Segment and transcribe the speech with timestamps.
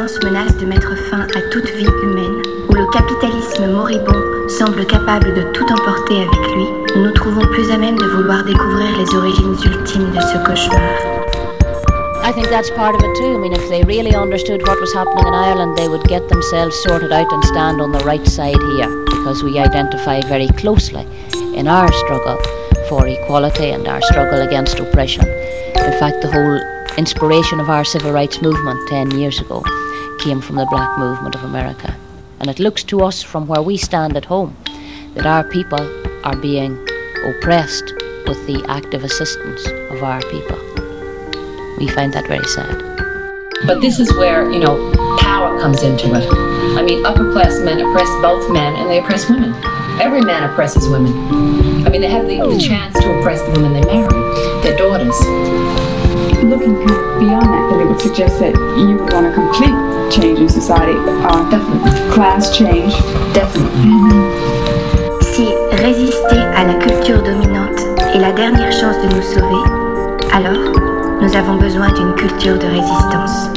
[0.00, 5.34] science menace de mettre fin à toute vie humaine, où le capitalisme moribond semble capable
[5.34, 9.14] de tout emporter avec lui, nous nous trouvons plus à même de vouloir découvrir les
[9.14, 10.80] origines ultimes de ce cauchemar.
[12.24, 13.34] I think that's part of it too.
[13.34, 16.74] I mean, if they really understood what was happening in Ireland, they would get themselves
[16.82, 21.06] sorted out and stand on the right side here because we identify very closely
[21.54, 22.38] in our struggle
[22.88, 25.28] for equality and our struggle against oppression.
[25.76, 29.62] In fact, the whole inspiration of our civil rights movement 10 years ago
[30.20, 31.96] came from the black movement of America.
[32.40, 34.56] And it looks to us from where we stand at home
[35.14, 35.80] that our people
[36.24, 36.72] are being
[37.24, 37.92] oppressed
[38.26, 40.58] with the active assistance of our people.
[41.78, 42.90] We find that very sad.
[43.66, 46.26] But this is where, you know, power comes into it.
[46.78, 49.54] I mean, upper class men oppress both men and they oppress women.
[50.00, 51.12] Every man oppresses women.
[51.86, 52.58] I mean, they have the, the oh.
[52.58, 54.08] chance to oppress the women they marry,
[54.62, 55.18] their daughters.
[56.42, 56.74] Looking
[57.20, 59.76] beyond that, then it would suggest that you would want a complete
[60.10, 60.96] change in society.
[60.96, 62.10] Uh, Definitely.
[62.10, 62.94] class change.
[63.34, 63.92] Definitely.
[65.20, 65.48] Si
[65.82, 67.80] résister à la culture dominante
[68.14, 69.70] est la dernière chance de nous sauver,
[70.32, 70.72] alors
[71.20, 73.50] nous avons besoin d'une culture de résistance.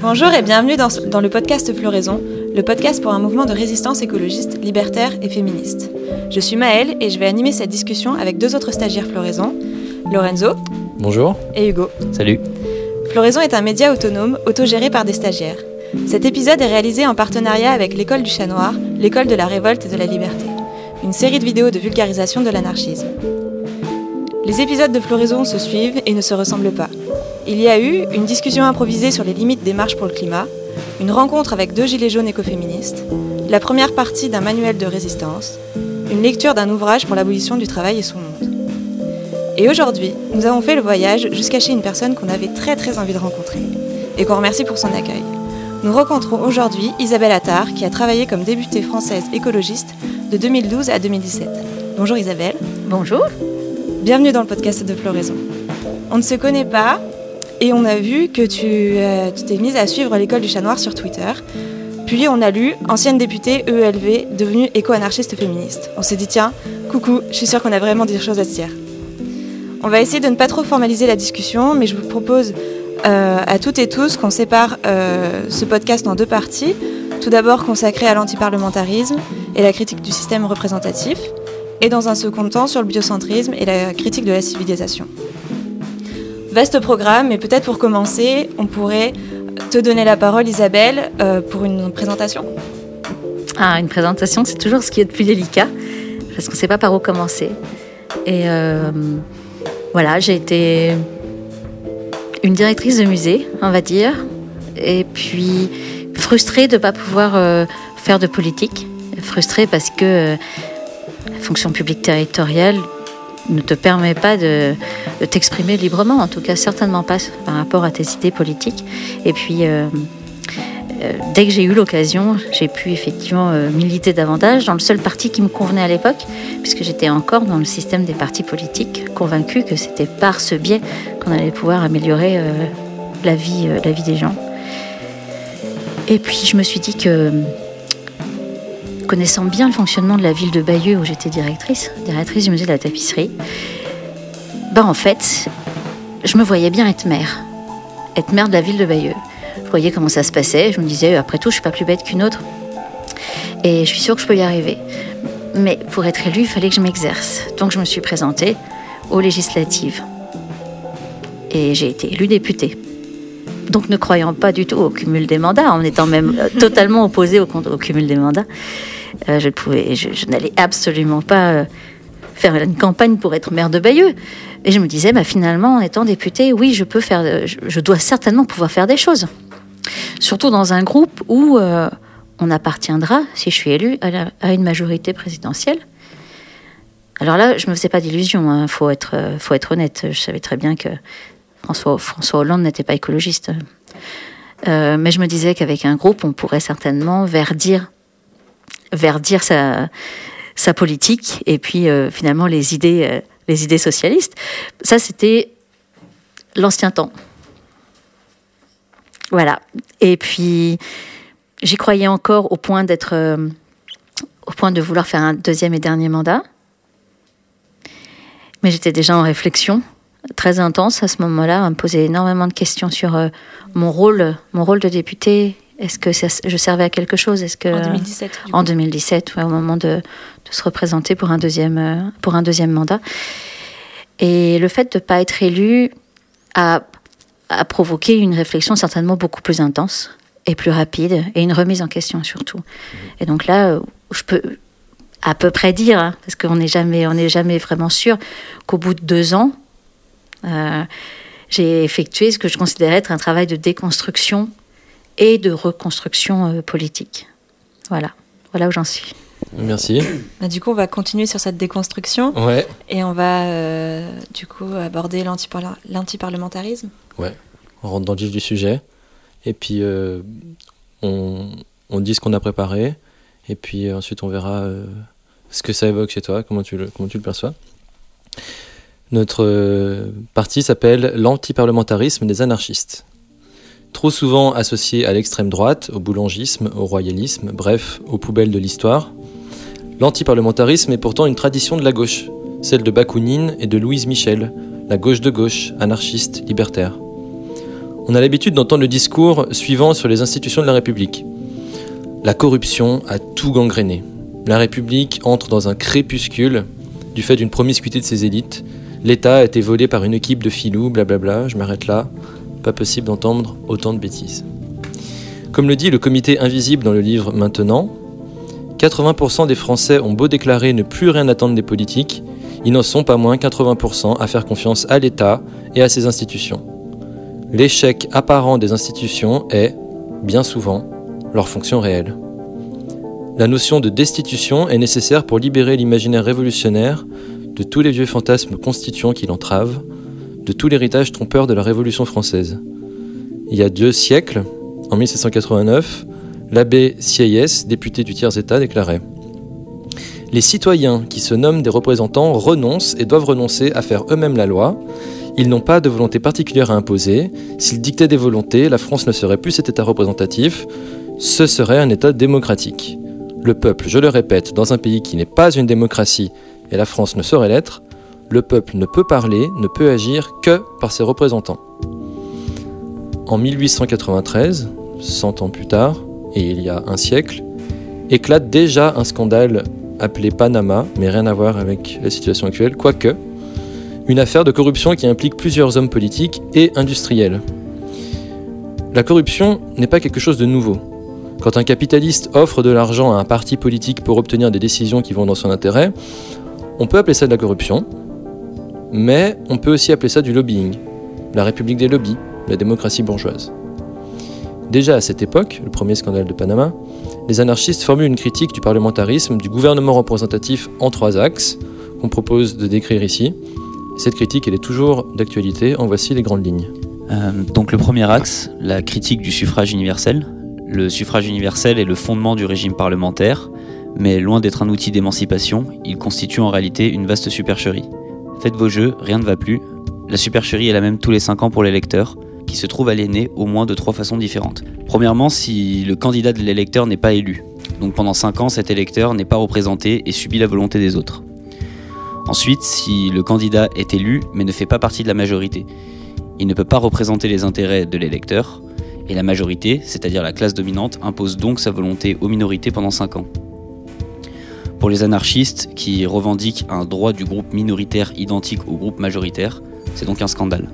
[0.00, 2.20] Bonjour et bienvenue dans, dans le podcast Floraison,
[2.54, 5.90] le podcast pour un mouvement de résistance écologiste, libertaire et féministe.
[6.30, 9.52] Je suis Maëlle et je vais animer cette discussion avec deux autres stagiaires Floraison,
[10.12, 10.54] Lorenzo
[10.98, 11.90] Bonjour, et Hugo.
[12.12, 12.40] salut.
[13.10, 15.58] Floraison est un média autonome, autogéré par des stagiaires.
[16.06, 19.84] Cet épisode est réalisé en partenariat avec l'École du Chat Noir, l'École de la Révolte
[19.84, 20.46] et de la Liberté,
[21.04, 23.08] une série de vidéos de vulgarisation de l'anarchisme.
[24.46, 26.88] Les épisodes de Floraison se suivent et ne se ressemblent pas.
[27.46, 30.46] Il y a eu une discussion improvisée sur les limites des marches pour le climat,
[31.00, 33.04] une rencontre avec deux gilets jaunes écoféministes,
[33.50, 35.58] la première partie d'un manuel de résistance,
[36.10, 38.55] une lecture d'un ouvrage pour l'abolition du travail et son monde.
[39.58, 42.98] Et aujourd'hui, nous avons fait le voyage jusqu'à chez une personne qu'on avait très très
[42.98, 43.60] envie de rencontrer
[44.18, 45.22] et qu'on remercie pour son accueil.
[45.82, 49.94] Nous rencontrons aujourd'hui Isabelle Attard qui a travaillé comme députée française écologiste
[50.30, 51.48] de 2012 à 2017.
[51.96, 52.56] Bonjour Isabelle.
[52.88, 53.24] Bonjour.
[54.02, 55.34] Bienvenue dans le podcast de Floraison.
[56.10, 57.00] On ne se connaît pas
[57.62, 60.78] et on a vu que tu euh, t'es mise à suivre l'école du chat noir
[60.78, 61.32] sur Twitter.
[62.06, 65.90] Puis on a lu ancienne députée EELV devenue éco-anarchiste féministe.
[65.96, 66.52] On s'est dit tiens,
[66.90, 68.68] coucou, je suis sûre qu'on a vraiment des choses à se dire.
[69.86, 72.54] On va essayer de ne pas trop formaliser la discussion, mais je vous propose
[73.06, 76.74] euh, à toutes et tous qu'on sépare euh, ce podcast en deux parties.
[77.20, 79.14] Tout d'abord consacré à l'antiparlementarisme
[79.54, 81.20] et la critique du système représentatif,
[81.80, 85.06] et dans un second temps sur le biocentrisme et la critique de la civilisation.
[86.50, 89.12] Vaste programme, mais peut-être pour commencer, on pourrait
[89.70, 92.44] te donner la parole, Isabelle, euh, pour une présentation.
[93.56, 95.68] Ah, une présentation, c'est toujours ce qui est le plus délicat,
[96.34, 97.50] parce qu'on ne sait pas par où commencer.
[99.92, 100.92] Voilà, j'ai été
[102.42, 104.12] une directrice de musée, on va dire,
[104.76, 105.68] et puis
[106.14, 107.66] frustrée de ne pas pouvoir euh,
[107.96, 108.86] faire de politique.
[109.22, 110.36] Frustrée parce que euh,
[111.32, 112.76] la fonction publique territoriale
[113.48, 114.74] ne te permet pas de,
[115.30, 118.84] t'exprimer librement, en tout cas certainement pas par rapport à tes idées politiques.
[119.24, 119.86] Et puis, euh,
[121.34, 125.30] dès que j'ai eu l'occasion, j'ai pu effectivement euh, militer davantage dans le seul parti
[125.30, 126.26] qui me convenait à l'époque,
[126.62, 130.80] puisque j'étais encore dans le système des partis politiques, convaincue que c'était par ce biais
[131.22, 132.52] qu'on allait pouvoir améliorer euh,
[133.24, 134.34] la, vie, euh, la vie des gens.
[136.08, 137.32] Et puis je me suis dit que,
[139.06, 142.64] connaissant bien le fonctionnement de la ville de Bayeux où j'étais directrice, directrice du musée
[142.64, 143.30] de la tapisserie,
[144.72, 145.48] ben en fait,
[146.24, 147.40] je me voyais bien être maire,
[148.16, 149.14] être maire de la ville de Bayeux.
[149.64, 151.84] Je voyais comment ça se passait, je me disais, après tout, je suis pas plus
[151.84, 152.40] bête qu'une autre.
[153.64, 154.78] Et je suis sûre que je peux y arriver.
[155.54, 157.42] Mais pour être élue, il fallait que je m'exerce.
[157.58, 158.56] Donc je me suis présentée
[159.10, 160.02] aux législatives.
[161.50, 162.76] Et j'ai été élue députée.
[163.70, 167.04] Donc ne croyant pas du tout au cumul des mandats, en étant même euh, totalement
[167.04, 168.44] opposée au, au cumul des mandats,
[169.28, 171.64] euh, je, ne pouvais, je, je n'allais absolument pas euh,
[172.34, 174.14] faire une campagne pour être maire de Bayeux.
[174.64, 177.56] Et je me disais, bah, finalement, en étant députée, oui, je peux faire, euh, je,
[177.66, 179.26] je dois certainement pouvoir faire des choses.
[180.20, 181.90] Surtout dans un groupe où euh,
[182.38, 185.78] on appartiendra, si je suis élue, à, une majorité présidentielle.
[187.20, 190.06] Alors là, je me faisais pas d'illusions, hein, faut être, euh, faut être honnête.
[190.10, 190.88] Je savais très bien que
[191.62, 193.52] François, François Hollande n'était pas écologiste.
[194.68, 197.90] Euh, mais je me disais qu'avec un groupe, on pourrait certainement verdir,
[199.42, 199.88] sa,
[200.54, 204.34] sa politique et puis finalement les idées socialistes.
[204.82, 205.50] Ça, c'était
[206.54, 207.12] l'ancien temps.
[209.30, 209.60] Voilà.
[210.00, 210.78] Et puis,
[211.62, 213.48] j'y croyais encore au point d'être, euh,
[214.46, 216.42] au point de vouloir faire un deuxième et dernier mandat.
[218.62, 219.82] Mais j'étais déjà en réflexion
[220.34, 223.28] très intense à ce moment-là, à me poser énormément de questions sur euh,
[223.74, 225.56] mon rôle, mon rôle de député.
[225.78, 227.42] Est-ce que ça- je servais à quelque chose?
[227.42, 228.40] Est-ce que En 2017.
[228.46, 228.64] du en coup.
[228.64, 230.02] 2017, ouais, au moment de, de
[230.50, 232.98] se représenter pour un deuxième, euh, pour un deuxième mandat.
[234.18, 235.90] Et le fait de ne pas être élu
[236.54, 236.82] a,
[237.48, 240.10] a provoqué une réflexion certainement beaucoup plus intense
[240.46, 242.60] et plus rapide, et une remise en question surtout.
[243.20, 243.80] Et donc là,
[244.12, 244.42] je peux
[245.22, 248.16] à peu près dire, hein, parce qu'on n'est jamais, jamais vraiment sûr,
[248.66, 249.52] qu'au bout de deux ans,
[250.44, 250.84] euh,
[251.48, 254.48] j'ai effectué ce que je considérais être un travail de déconstruction
[255.18, 257.26] et de reconstruction euh, politique.
[257.88, 258.12] Voilà,
[258.52, 259.14] voilà où j'en suis.
[259.52, 260.00] Merci.
[260.40, 262.66] Bah, du coup, on va continuer sur cette déconstruction Ouais.
[262.88, 265.24] et on va euh, du coup aborder
[265.88, 266.88] l'antiparlementarisme.
[267.82, 268.80] On rentre dans le vif du sujet.
[269.44, 270.20] Et puis, euh,
[271.02, 271.46] on,
[271.90, 272.94] on dit ce qu'on a préparé.
[273.48, 274.64] Et puis euh, ensuite, on verra
[275.50, 277.54] ce que ça évoque chez toi, comment tu le, comment tu le perçois.
[279.12, 283.06] Notre partie s'appelle L'antiparlementarisme des anarchistes.
[283.92, 289.12] Trop souvent associé à l'extrême droite, au boulangisme, au royalisme, bref, aux poubelles de l'histoire,
[290.00, 292.26] l'antiparlementarisme est pourtant une tradition de la gauche,
[292.62, 294.52] celle de Bakounine et de Louise Michel,
[294.88, 296.92] la gauche de gauche, anarchiste, libertaire.
[298.08, 301.24] On a l'habitude d'entendre le discours suivant sur les institutions de la République.
[302.22, 304.04] La corruption a tout gangréné.
[304.46, 306.64] La République entre dans un crépuscule
[307.14, 308.64] du fait d'une promiscuité de ses élites.
[309.02, 312.08] L'État a été volé par une équipe de filous, blablabla, je m'arrête là.
[312.62, 314.44] Pas possible d'entendre autant de bêtises.
[315.52, 317.90] Comme le dit le comité invisible dans le livre Maintenant,
[318.78, 322.22] 80% des Français ont beau déclarer ne plus rien attendre des politiques,
[322.64, 325.42] ils n'en sont pas moins 80% à faire confiance à l'État
[325.74, 326.66] et à ses institutions.
[327.52, 329.74] L'échec apparent des institutions est,
[330.22, 330.84] bien souvent,
[331.32, 332.16] leur fonction réelle.
[333.38, 337.06] La notion de destitution est nécessaire pour libérer l'imaginaire révolutionnaire
[337.54, 339.82] de tous les vieux fantasmes constituants qui l'entravent,
[340.44, 342.60] de tout l'héritage trompeur de la Révolution française.
[343.50, 344.42] Il y a deux siècles,
[344.90, 346.06] en 1789,
[346.50, 349.00] l'abbé Sieyès, député du tiers-État, déclarait
[350.32, 354.46] Les citoyens qui se nomment des représentants renoncent et doivent renoncer à faire eux-mêmes la
[354.46, 354.78] loi.
[355.36, 357.30] Ils n'ont pas de volonté particulière à imposer.
[357.58, 360.66] S'ils dictaient des volontés, la France ne serait plus cet État représentatif,
[361.18, 362.98] ce serait un État démocratique.
[363.42, 366.30] Le peuple, je le répète, dans un pays qui n'est pas une démocratie,
[366.72, 367.82] et la France ne saurait l'être,
[368.28, 371.60] le peuple ne peut parler, ne peut agir que par ses représentants.
[373.28, 374.68] En 1893,
[375.00, 375.96] 100 ans plus tard,
[376.36, 377.42] et il y a un siècle,
[378.10, 379.64] éclate déjà un scandale
[379.98, 383.16] appelé Panama, mais rien à voir avec la situation actuelle, quoique,
[384.06, 387.40] une affaire de corruption qui implique plusieurs hommes politiques et industriels.
[388.94, 390.76] La corruption n'est pas quelque chose de nouveau.
[391.40, 395.12] Quand un capitaliste offre de l'argent à un parti politique pour obtenir des décisions qui
[395.12, 395.92] vont dans son intérêt,
[396.78, 397.84] on peut appeler ça de la corruption,
[398.92, 400.76] mais on peut aussi appeler ça du lobbying,
[401.34, 402.16] la république des lobbies,
[402.48, 403.52] la démocratie bourgeoise.
[404.70, 406.72] Déjà à cette époque, le premier scandale de Panama,
[407.28, 411.58] les anarchistes formulent une critique du parlementarisme, du gouvernement représentatif en trois axes,
[412.00, 413.32] qu'on propose de décrire ici.
[413.96, 416.68] Cette critique, est toujours d'actualité, en voici les grandes lignes.
[417.10, 420.26] Euh, donc le premier axe, la critique du suffrage universel.
[420.68, 423.48] Le suffrage universel est le fondement du régime parlementaire,
[423.98, 427.84] mais loin d'être un outil d'émancipation, il constitue en réalité une vaste supercherie.
[428.40, 429.60] Faites vos jeux, rien ne va plus.
[430.08, 433.30] La supercherie est la même tous les 5 ans pour l'électeur, qui se trouve aliéné
[433.36, 434.64] au moins de trois façons différentes.
[434.86, 437.42] Premièrement, si le candidat de l'électeur n'est pas élu.
[437.80, 441.22] Donc pendant 5 ans, cet électeur n'est pas représenté et subit la volonté des autres.
[442.28, 445.66] Ensuite, si le candidat est élu mais ne fait pas partie de la majorité.
[446.38, 448.60] Il ne peut pas représenter les intérêts de l'électeur,
[449.08, 453.16] et la majorité, c'est-à-dire la classe dominante, impose donc sa volonté aux minorités pendant 5
[453.16, 453.26] ans.
[454.78, 459.62] Pour les anarchistes qui revendiquent un droit du groupe minoritaire identique au groupe majoritaire,
[459.94, 460.68] c'est donc un scandale.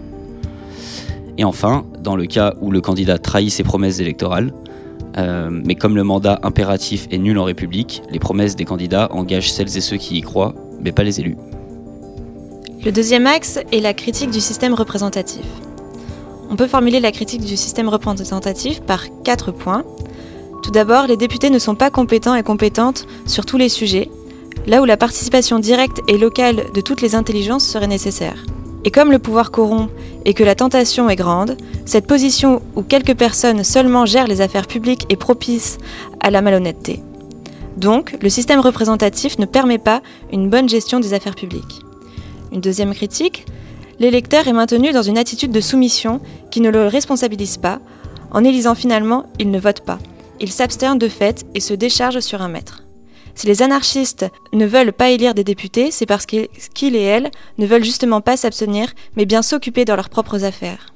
[1.39, 4.53] Et enfin, dans le cas où le candidat trahit ses promesses électorales,
[5.19, 9.53] euh, mais comme le mandat impératif est nul en République, les promesses des candidats engagent
[9.53, 11.37] celles et ceux qui y croient, mais pas les élus.
[12.85, 15.45] Le deuxième axe est la critique du système représentatif.
[16.51, 19.85] On peut formuler la critique du système représentatif par quatre points.
[20.63, 24.11] Tout d'abord, les députés ne sont pas compétents et compétentes sur tous les sujets,
[24.67, 28.45] là où la participation directe et locale de toutes les intelligences serait nécessaire.
[28.85, 29.91] Et comme le pouvoir corrompt
[30.25, 34.67] et que la tentation est grande, cette position où quelques personnes seulement gèrent les affaires
[34.67, 35.79] publiques est propice
[36.21, 37.01] à la malhonnêteté.
[37.77, 40.03] Donc, le système représentatif ne permet pas
[40.33, 41.81] une bonne gestion des affaires publiques.
[42.53, 43.47] Une deuxième critique,
[43.99, 47.81] l'électeur est maintenu dans une attitude de soumission qui ne le responsabilise pas.
[48.31, 49.99] En élisant finalement, il ne vote pas.
[50.41, 52.82] Il s'absterne de fait et se décharge sur un maître.
[53.35, 57.67] Si les anarchistes ne veulent pas élire des députés, c'est parce qu'ils et elles ne
[57.67, 60.93] veulent justement pas s'abstenir, mais bien s'occuper dans leurs propres affaires.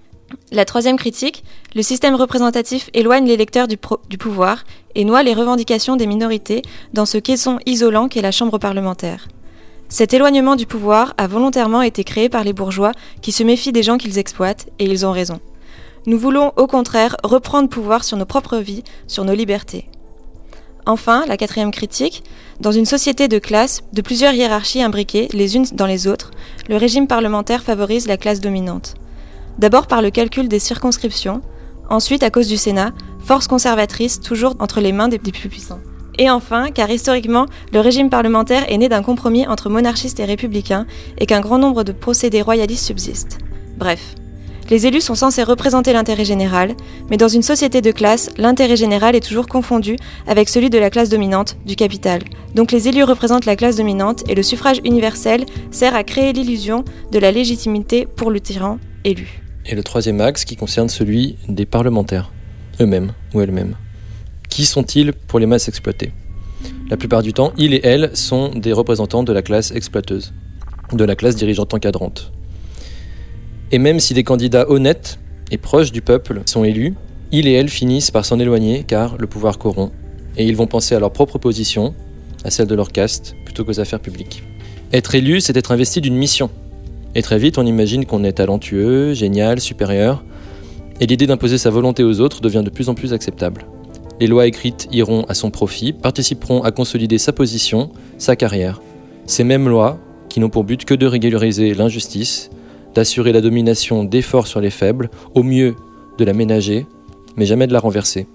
[0.50, 3.78] La troisième critique, le système représentatif éloigne l'électeur du,
[4.08, 4.64] du, pouvoir
[4.94, 6.62] et noie les revendications des minorités
[6.92, 9.28] dans ce caisson isolant qu'est la Chambre parlementaire.
[9.88, 13.84] Cet éloignement du pouvoir a volontairement été créé par les bourgeois qui se méfient des
[13.84, 15.40] gens qu'ils exploitent, et ils ont raison.
[16.06, 19.88] Nous voulons au contraire reprendre pouvoir sur nos propres vies, sur nos libertés.
[20.86, 22.22] Enfin, la quatrième critique,
[22.60, 26.30] dans une société de classe, de plusieurs hiérarchies imbriquées les unes dans les autres,
[26.68, 28.94] le régime parlementaire favorise la classe dominante.
[29.58, 31.42] D'abord par le calcul des circonscriptions,
[31.90, 35.80] ensuite à cause du Sénat, force conservatrice toujours entre les mains des plus puissants.
[36.18, 40.86] Et enfin, car historiquement, le régime parlementaire est né d'un compromis entre monarchistes et républicains
[41.18, 43.38] et qu'un grand nombre de procédés royalistes subsistent.
[43.76, 44.14] Bref,
[44.70, 46.74] les élus sont censés représenter l'intérêt général,
[47.10, 49.96] mais dans une société de classe, l'intérêt général est toujours confondu
[50.26, 52.22] avec celui de la classe dominante, du capital.
[52.54, 56.84] Donc les élus représentent la classe dominante et le suffrage universel sert à créer l'illusion
[57.12, 59.42] de la légitimité pour le tyran élu.
[59.66, 62.32] Et le troisième axe qui concerne celui des parlementaires,
[62.80, 63.76] eux-mêmes ou elles-mêmes.
[64.48, 66.12] Qui sont-ils pour les masses exploitées?
[66.88, 70.32] La plupart du temps, ils et elles sont des représentants de la classe exploiteuse,
[70.92, 72.32] de la classe dirigeante encadrante.
[73.72, 75.18] Et même si des candidats honnêtes
[75.50, 76.94] et proches du peuple sont élus,
[77.32, 79.92] ils et elles finissent par s'en éloigner car le pouvoir corrompt,
[80.36, 81.94] et ils vont penser à leur propre position,
[82.44, 84.44] à celle de leur caste, plutôt qu'aux affaires publiques.
[84.92, 86.48] Être élu, c'est être investi d'une mission.
[87.16, 90.22] Et très vite, on imagine qu'on est talentueux, génial, supérieur,
[91.00, 93.66] et l'idée d'imposer sa volonté aux autres devient de plus en plus acceptable.
[94.20, 98.80] Les lois écrites iront à son profit, participeront à consolider sa position, sa carrière.
[99.26, 102.50] Ces mêmes lois, qui n'ont pour but que de régulariser l'injustice,
[102.96, 105.76] d'assurer la domination des forts sur les faibles, au mieux
[106.16, 106.86] de la ménager,
[107.36, 108.26] mais jamais de la renverser.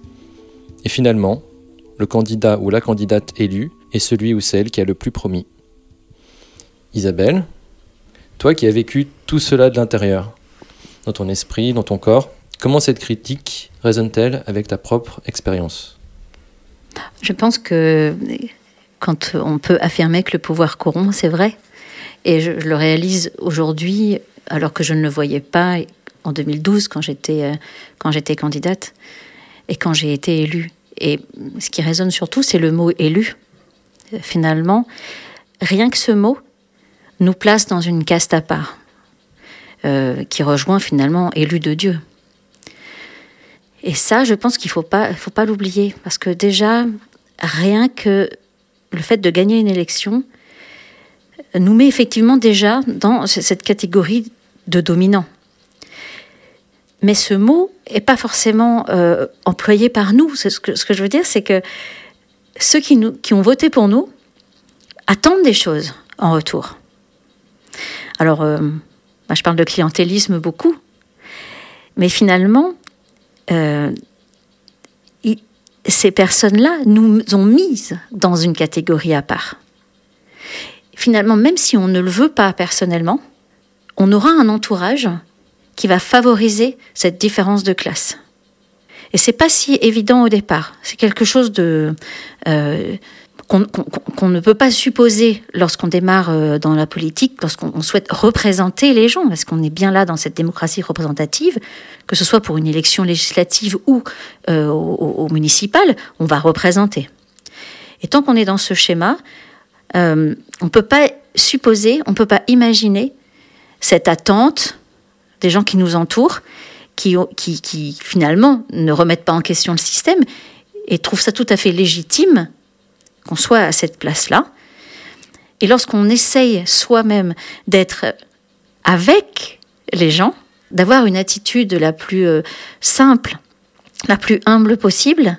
[0.85, 1.41] Et finalement,
[1.97, 5.47] le candidat ou la candidate élue est celui ou celle qui a le plus promis.
[6.93, 7.43] Isabelle,
[8.37, 10.35] toi qui as vécu tout cela de l'intérieur,
[11.05, 15.97] dans ton esprit, dans ton corps, comment cette critique résonne-t-elle avec ta propre expérience?
[17.23, 18.13] Je pense que
[18.99, 21.57] quand on peut affirmer que le pouvoir corrompt, c'est vrai.
[22.25, 25.77] Et je, le réalise aujourd'hui alors que je ne le voyais pas
[26.23, 27.55] en 2012 quand j'étais euh,
[27.97, 28.93] quand j'étais candidate
[29.67, 30.71] et quand j'ai été élue.
[30.99, 31.19] Et
[31.59, 33.35] ce qui résonne surtout, c'est le mot élu.
[34.21, 34.85] Finalement,
[35.61, 36.37] rien que ce mot
[37.19, 38.77] nous place dans une caste à part,
[39.85, 41.99] euh, qui rejoint finalement élu de Dieu.
[43.83, 46.85] Et ça, je pense qu'il ne faut pas, faut pas l'oublier, parce que déjà,
[47.39, 48.29] rien que
[48.91, 50.23] le fait de gagner une élection
[51.55, 54.31] nous met effectivement déjà dans cette catégorie
[54.67, 55.25] de dominant.
[57.01, 60.35] Mais ce mot n'est pas forcément euh, employé par nous.
[60.35, 61.61] Ce que, je veux dire, c'est que
[62.59, 64.09] ceux qui ont voté pour nous
[65.07, 66.77] attendent des choses en retour.
[68.19, 68.59] Alors, euh,
[69.33, 70.75] je parle de clientélisme beaucoup,
[71.97, 72.73] mais finalement,
[73.51, 73.91] euh,
[75.87, 79.55] ces personnes-là nous ont mises dans une catégorie à part.
[81.01, 83.19] Finalement, même si on ne le veut pas personnellement,
[83.97, 85.09] on aura un entourage
[85.75, 88.19] qui va favoriser cette différence de classe.
[89.11, 90.75] Et c'est pas si évident au départ.
[90.83, 91.93] C'est quelque chose euh,
[93.47, 99.09] qu'on ne peut pas supposer lorsqu'on démarre euh, dans la politique, lorsqu'on souhaite représenter les
[99.09, 101.57] gens, parce qu'on est bien là dans cette démocratie représentative,
[102.05, 104.03] que ce soit pour une élection législative ou
[104.51, 107.09] euh, au, municipal, on va représenter.
[108.03, 109.17] Et tant qu'on est dans ce schéma,
[109.95, 113.13] euh, on ne peut pas supposer, on ne peut pas imaginer
[113.79, 114.77] cette attente
[115.41, 116.41] des gens qui nous entourent,
[116.95, 120.19] qui, qui, finalement ne remettent pas en question le système
[120.87, 122.49] et trouvent ça tout à fait légitime
[123.25, 124.47] qu'on soit à cette place-là.
[125.61, 127.33] Et lorsqu'on essaye soi-même
[127.67, 128.05] d'être
[128.83, 129.59] avec
[129.93, 130.35] les gens,
[130.69, 132.41] d'avoir une attitude la plus euh,
[132.81, 133.37] simple,
[134.07, 135.37] la plus humble possible,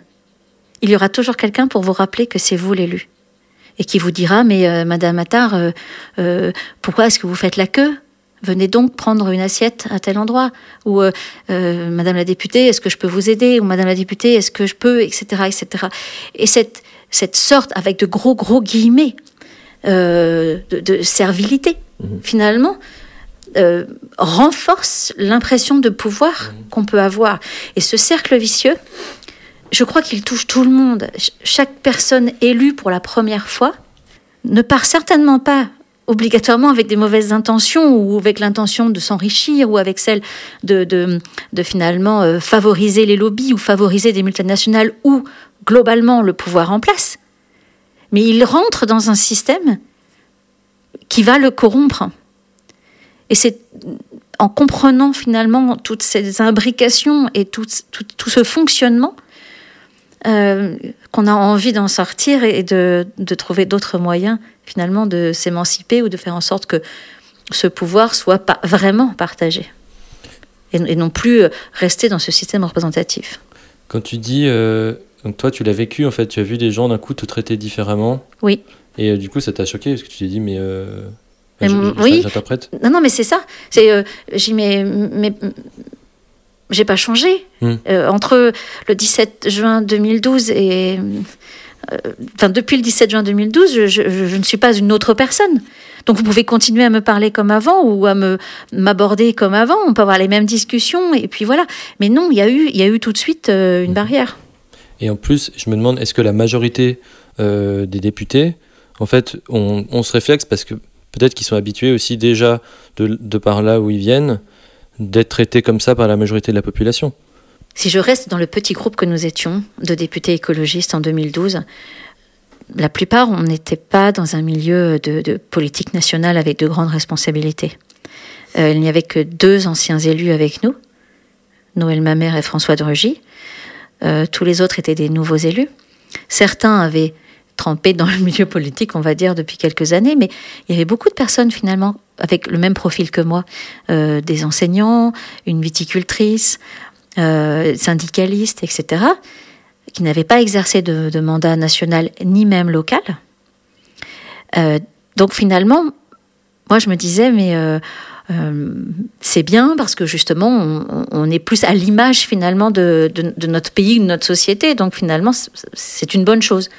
[0.80, 3.08] il y aura toujours quelqu'un pour vous rappeler que c'est vous l'élu.
[3.78, 5.54] Et qui vous dira, mais euh, Madame Attard,
[6.18, 6.52] euh,
[6.82, 7.96] pourquoi est-ce que vous faites la queue?
[8.42, 10.50] Venez donc prendre une assiette à tel endroit.
[10.84, 11.00] Ou
[11.48, 13.60] Madame la députée, est-ce que je peux vous aider?
[13.60, 15.00] Ou Madame la députée, est-ce que je peux?
[15.00, 15.24] Etc.
[15.46, 15.86] etc.
[16.34, 19.14] Et cette, cette sorte, avec de gros, gros guillemets,
[19.84, 22.20] euh, de, servilité, mhm.
[22.22, 22.76] finalement,
[23.56, 23.84] euh,
[24.16, 26.68] renforce l'impression de pouvoir mhm.
[26.70, 27.40] qu'on peut avoir.
[27.74, 28.76] Et ce cercle vicieux,
[29.72, 31.08] je crois qu'il touche tout le monde.
[31.42, 33.74] Chaque personne élue pour la première fois
[34.44, 35.68] ne part certainement pas
[36.06, 40.20] obligatoirement avec des mauvaises intentions ou avec l'intention de s'enrichir ou avec celle
[40.62, 41.18] de,
[41.62, 45.24] finalement euh, favoriser les lobbies ou favoriser des multinationales ou
[45.64, 47.18] globalement le pouvoir en place.
[48.10, 49.78] mais il rentre dans un système
[51.08, 52.10] qui va le corrompre.
[53.30, 53.58] Et c'est
[54.38, 59.14] en comprenant finalement toutes ces imbrications et tout, ce fonctionnement
[60.26, 60.76] euh,
[61.10, 66.08] qu'on a envie d'en sortir et de, de trouver d'autres moyens finalement de s'émanciper ou
[66.08, 66.82] de faire en sorte que
[67.50, 69.70] ce pouvoir soit pas vraiment partagé
[70.72, 73.40] et, non plus euh, rester dans ce système représentatif.
[73.88, 76.70] Quand tu dis, euh, donc toi tu l'as vécu en fait, tu as vu des
[76.70, 78.24] gens d'un coup te traiter différemment.
[78.40, 78.60] Oui.
[78.98, 80.58] Et euh, du coup ça t'a choqué parce que tu t'es dit mais,
[81.98, 82.20] oui.
[82.22, 82.70] J'interprète.
[82.82, 83.44] Non non mais c'est ça.
[83.70, 85.32] C'est j'ai mais, mais
[86.72, 87.76] j'ai pas changé hmm.
[88.08, 88.52] entre
[88.88, 90.98] le 17 juin 2012 et
[92.34, 95.60] enfin depuis le 17 juin 2012 je, je ne suis pas une autre personne.
[96.06, 98.38] Donc vous pouvez continuer à me parler comme avant ou à me
[98.72, 99.76] m'aborder comme avant.
[99.86, 101.66] On peut avoir les mêmes discussions et puis voilà.
[102.00, 103.90] Mais non, il y a eu, il y a eu tout de suite euh, une
[103.90, 103.94] mhm.
[103.94, 104.38] barrière.
[105.00, 107.00] Et en plus, je me demande, est-ce que la majorité
[107.40, 108.54] euh, des députés,
[109.00, 112.60] en fait, on, se réflexe parce que peut-être qu'ils sont habitués aussi déjà
[112.96, 114.40] de, de par là où ils viennent
[115.10, 117.12] d'être traités comme ça par la majorité de la population.
[117.74, 121.62] Si je reste dans le petit groupe que nous étions de députés écologistes en 2012,
[122.76, 127.76] la plupart, on n'était pas dans un milieu de, politique nationale avec de grandes responsabilités.
[128.58, 130.74] Euh, il n'y avait que deux anciens élus avec nous,
[131.76, 132.84] Noël Mamère et François de.
[134.04, 135.68] Euh, tous les autres étaient des nouveaux élus.
[136.28, 137.14] Certains avaient
[137.62, 140.28] trempé dans le milieu politique, on va dire, depuis quelques années, mais
[140.68, 143.44] il y avait beaucoup de personnes finalement avec le même profil que moi,
[143.90, 145.12] euh, des enseignants,
[145.46, 146.58] une viticultrice,
[147.76, 149.02] syndicalistes, etc
[149.92, 153.02] qui n'avait pas exercé de, mandat national ni même local.
[154.56, 154.78] Euh,
[155.16, 155.84] donc finalement,
[156.68, 157.78] moi je me disais, mais euh,
[158.30, 158.72] euh,
[159.20, 163.12] c'est bien parce que justement, on, est plus à l'image finalement de,
[163.46, 164.74] notre pays, de notre société.
[164.74, 165.32] Donc finalement,
[165.72, 166.70] c'est une bonne chose.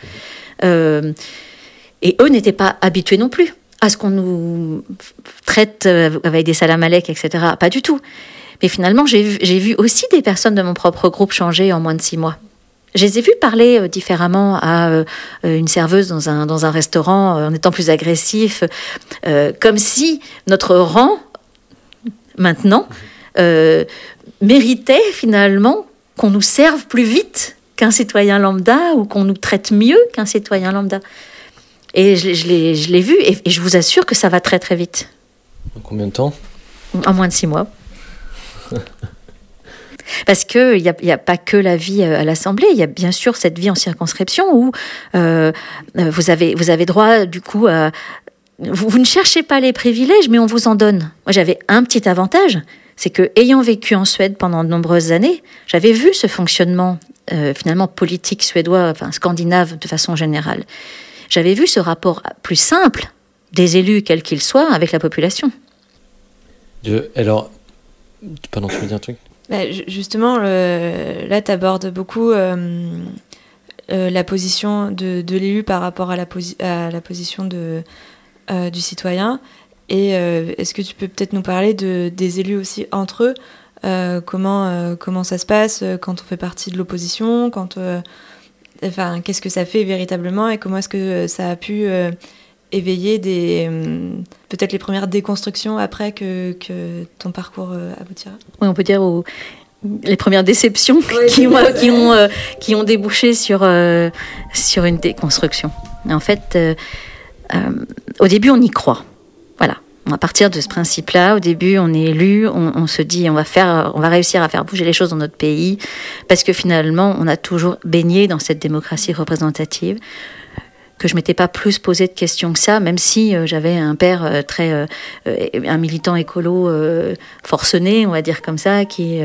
[0.62, 4.84] Et eux n'étaient pas habitués non plus à ce qu'on nous
[5.46, 5.86] traite
[6.24, 7.30] avec des salamalek, etc.
[7.60, 8.00] Pas du tout.
[8.62, 12.02] Mais finalement, j'ai vu aussi des personnes de mon propre groupe changer en moins de
[12.02, 12.38] six mois.
[12.96, 15.04] Je les ai vus parler euh, différemment à euh,
[15.44, 18.64] une serveuse dans un, restaurant euh, en étant plus agressif,
[19.60, 21.20] comme si notre rang,
[22.38, 22.88] maintenant,
[24.42, 25.86] méritait finalement
[26.18, 30.72] qu'on nous serve plus vite qu'un citoyen lambda ou qu'on nous traite mieux qu'un citoyen
[30.72, 31.00] lambda.
[31.94, 34.76] Et je, je l'ai vu et, et, je vous assure que ça va très très
[34.76, 35.10] vite.
[35.78, 36.34] En combien de temps?
[37.06, 37.68] En moins de six mois.
[40.26, 42.84] Parce qu'il n'y a, y a pas que la vie euh, à l'Assemblée, il y
[42.84, 44.72] a bien sûr cette vie en circonscription où
[45.16, 45.52] euh,
[45.98, 47.92] euh, vous, avez, vous avez droit du coup à...
[48.60, 51.12] Vous, ne cherchez pas les privilèges, mais on vous en donne.
[51.26, 52.60] Moi j'avais un petit avantage,
[52.96, 57.00] c'est que ayant vécu en Suède pendant de nombreuses années, j'avais vu ce fonctionnement
[57.56, 60.64] finalement politique suédois, enfin scandinave de façon générale.
[61.30, 63.12] J'avais vu ce rapport plus simple
[63.54, 65.52] des élus, quels qu'ils soient, avec la population.
[67.16, 67.50] alors,
[68.52, 69.18] pardon, tu veux dire un truc?
[69.50, 72.98] Bah, justement, là, tu abordes beaucoup euh,
[73.92, 76.26] euh, la position de, l'élu par rapport à la,
[76.60, 77.84] à la position de,
[78.52, 79.40] euh, du citoyen.
[79.90, 83.34] Et est-ce que tu peux peut-être nous parler de, des élus aussi entre eux?
[84.26, 87.78] Comment, comment ça se passe quand on fait partie de l'opposition quand,
[88.84, 91.86] enfin, Qu'est-ce que ça fait véritablement et comment est-ce que ça a pu
[92.72, 93.70] éveiller des
[94.50, 98.36] peut-être les premières déconstructions après que, que ton parcours aboutira?
[98.62, 99.24] Oui, on peut dire aux,
[100.04, 102.28] les premières déceptions qui, ont, qui, ont, euh,
[102.60, 104.10] qui ont débouché sur, euh,
[104.54, 105.72] sur une déconstruction.
[106.10, 106.76] En fait, euh,
[108.20, 109.04] au début, on y croit.
[110.12, 113.46] À partir de ce principe-là, au début, on est élu, on, se dit on va
[113.46, 115.78] faire, on va réussir à faire bouger les choses dans notre pays,
[116.28, 120.00] parce que finalement, on a toujours baigné dans cette démocratie représentative
[121.04, 123.96] que je m'étais pas plus posé de questions que ça, même si euh, j'avais un
[123.96, 124.86] père euh, très, euh,
[125.66, 126.70] un militant écolo
[127.44, 129.20] forcené, on va dire comme ça, qui,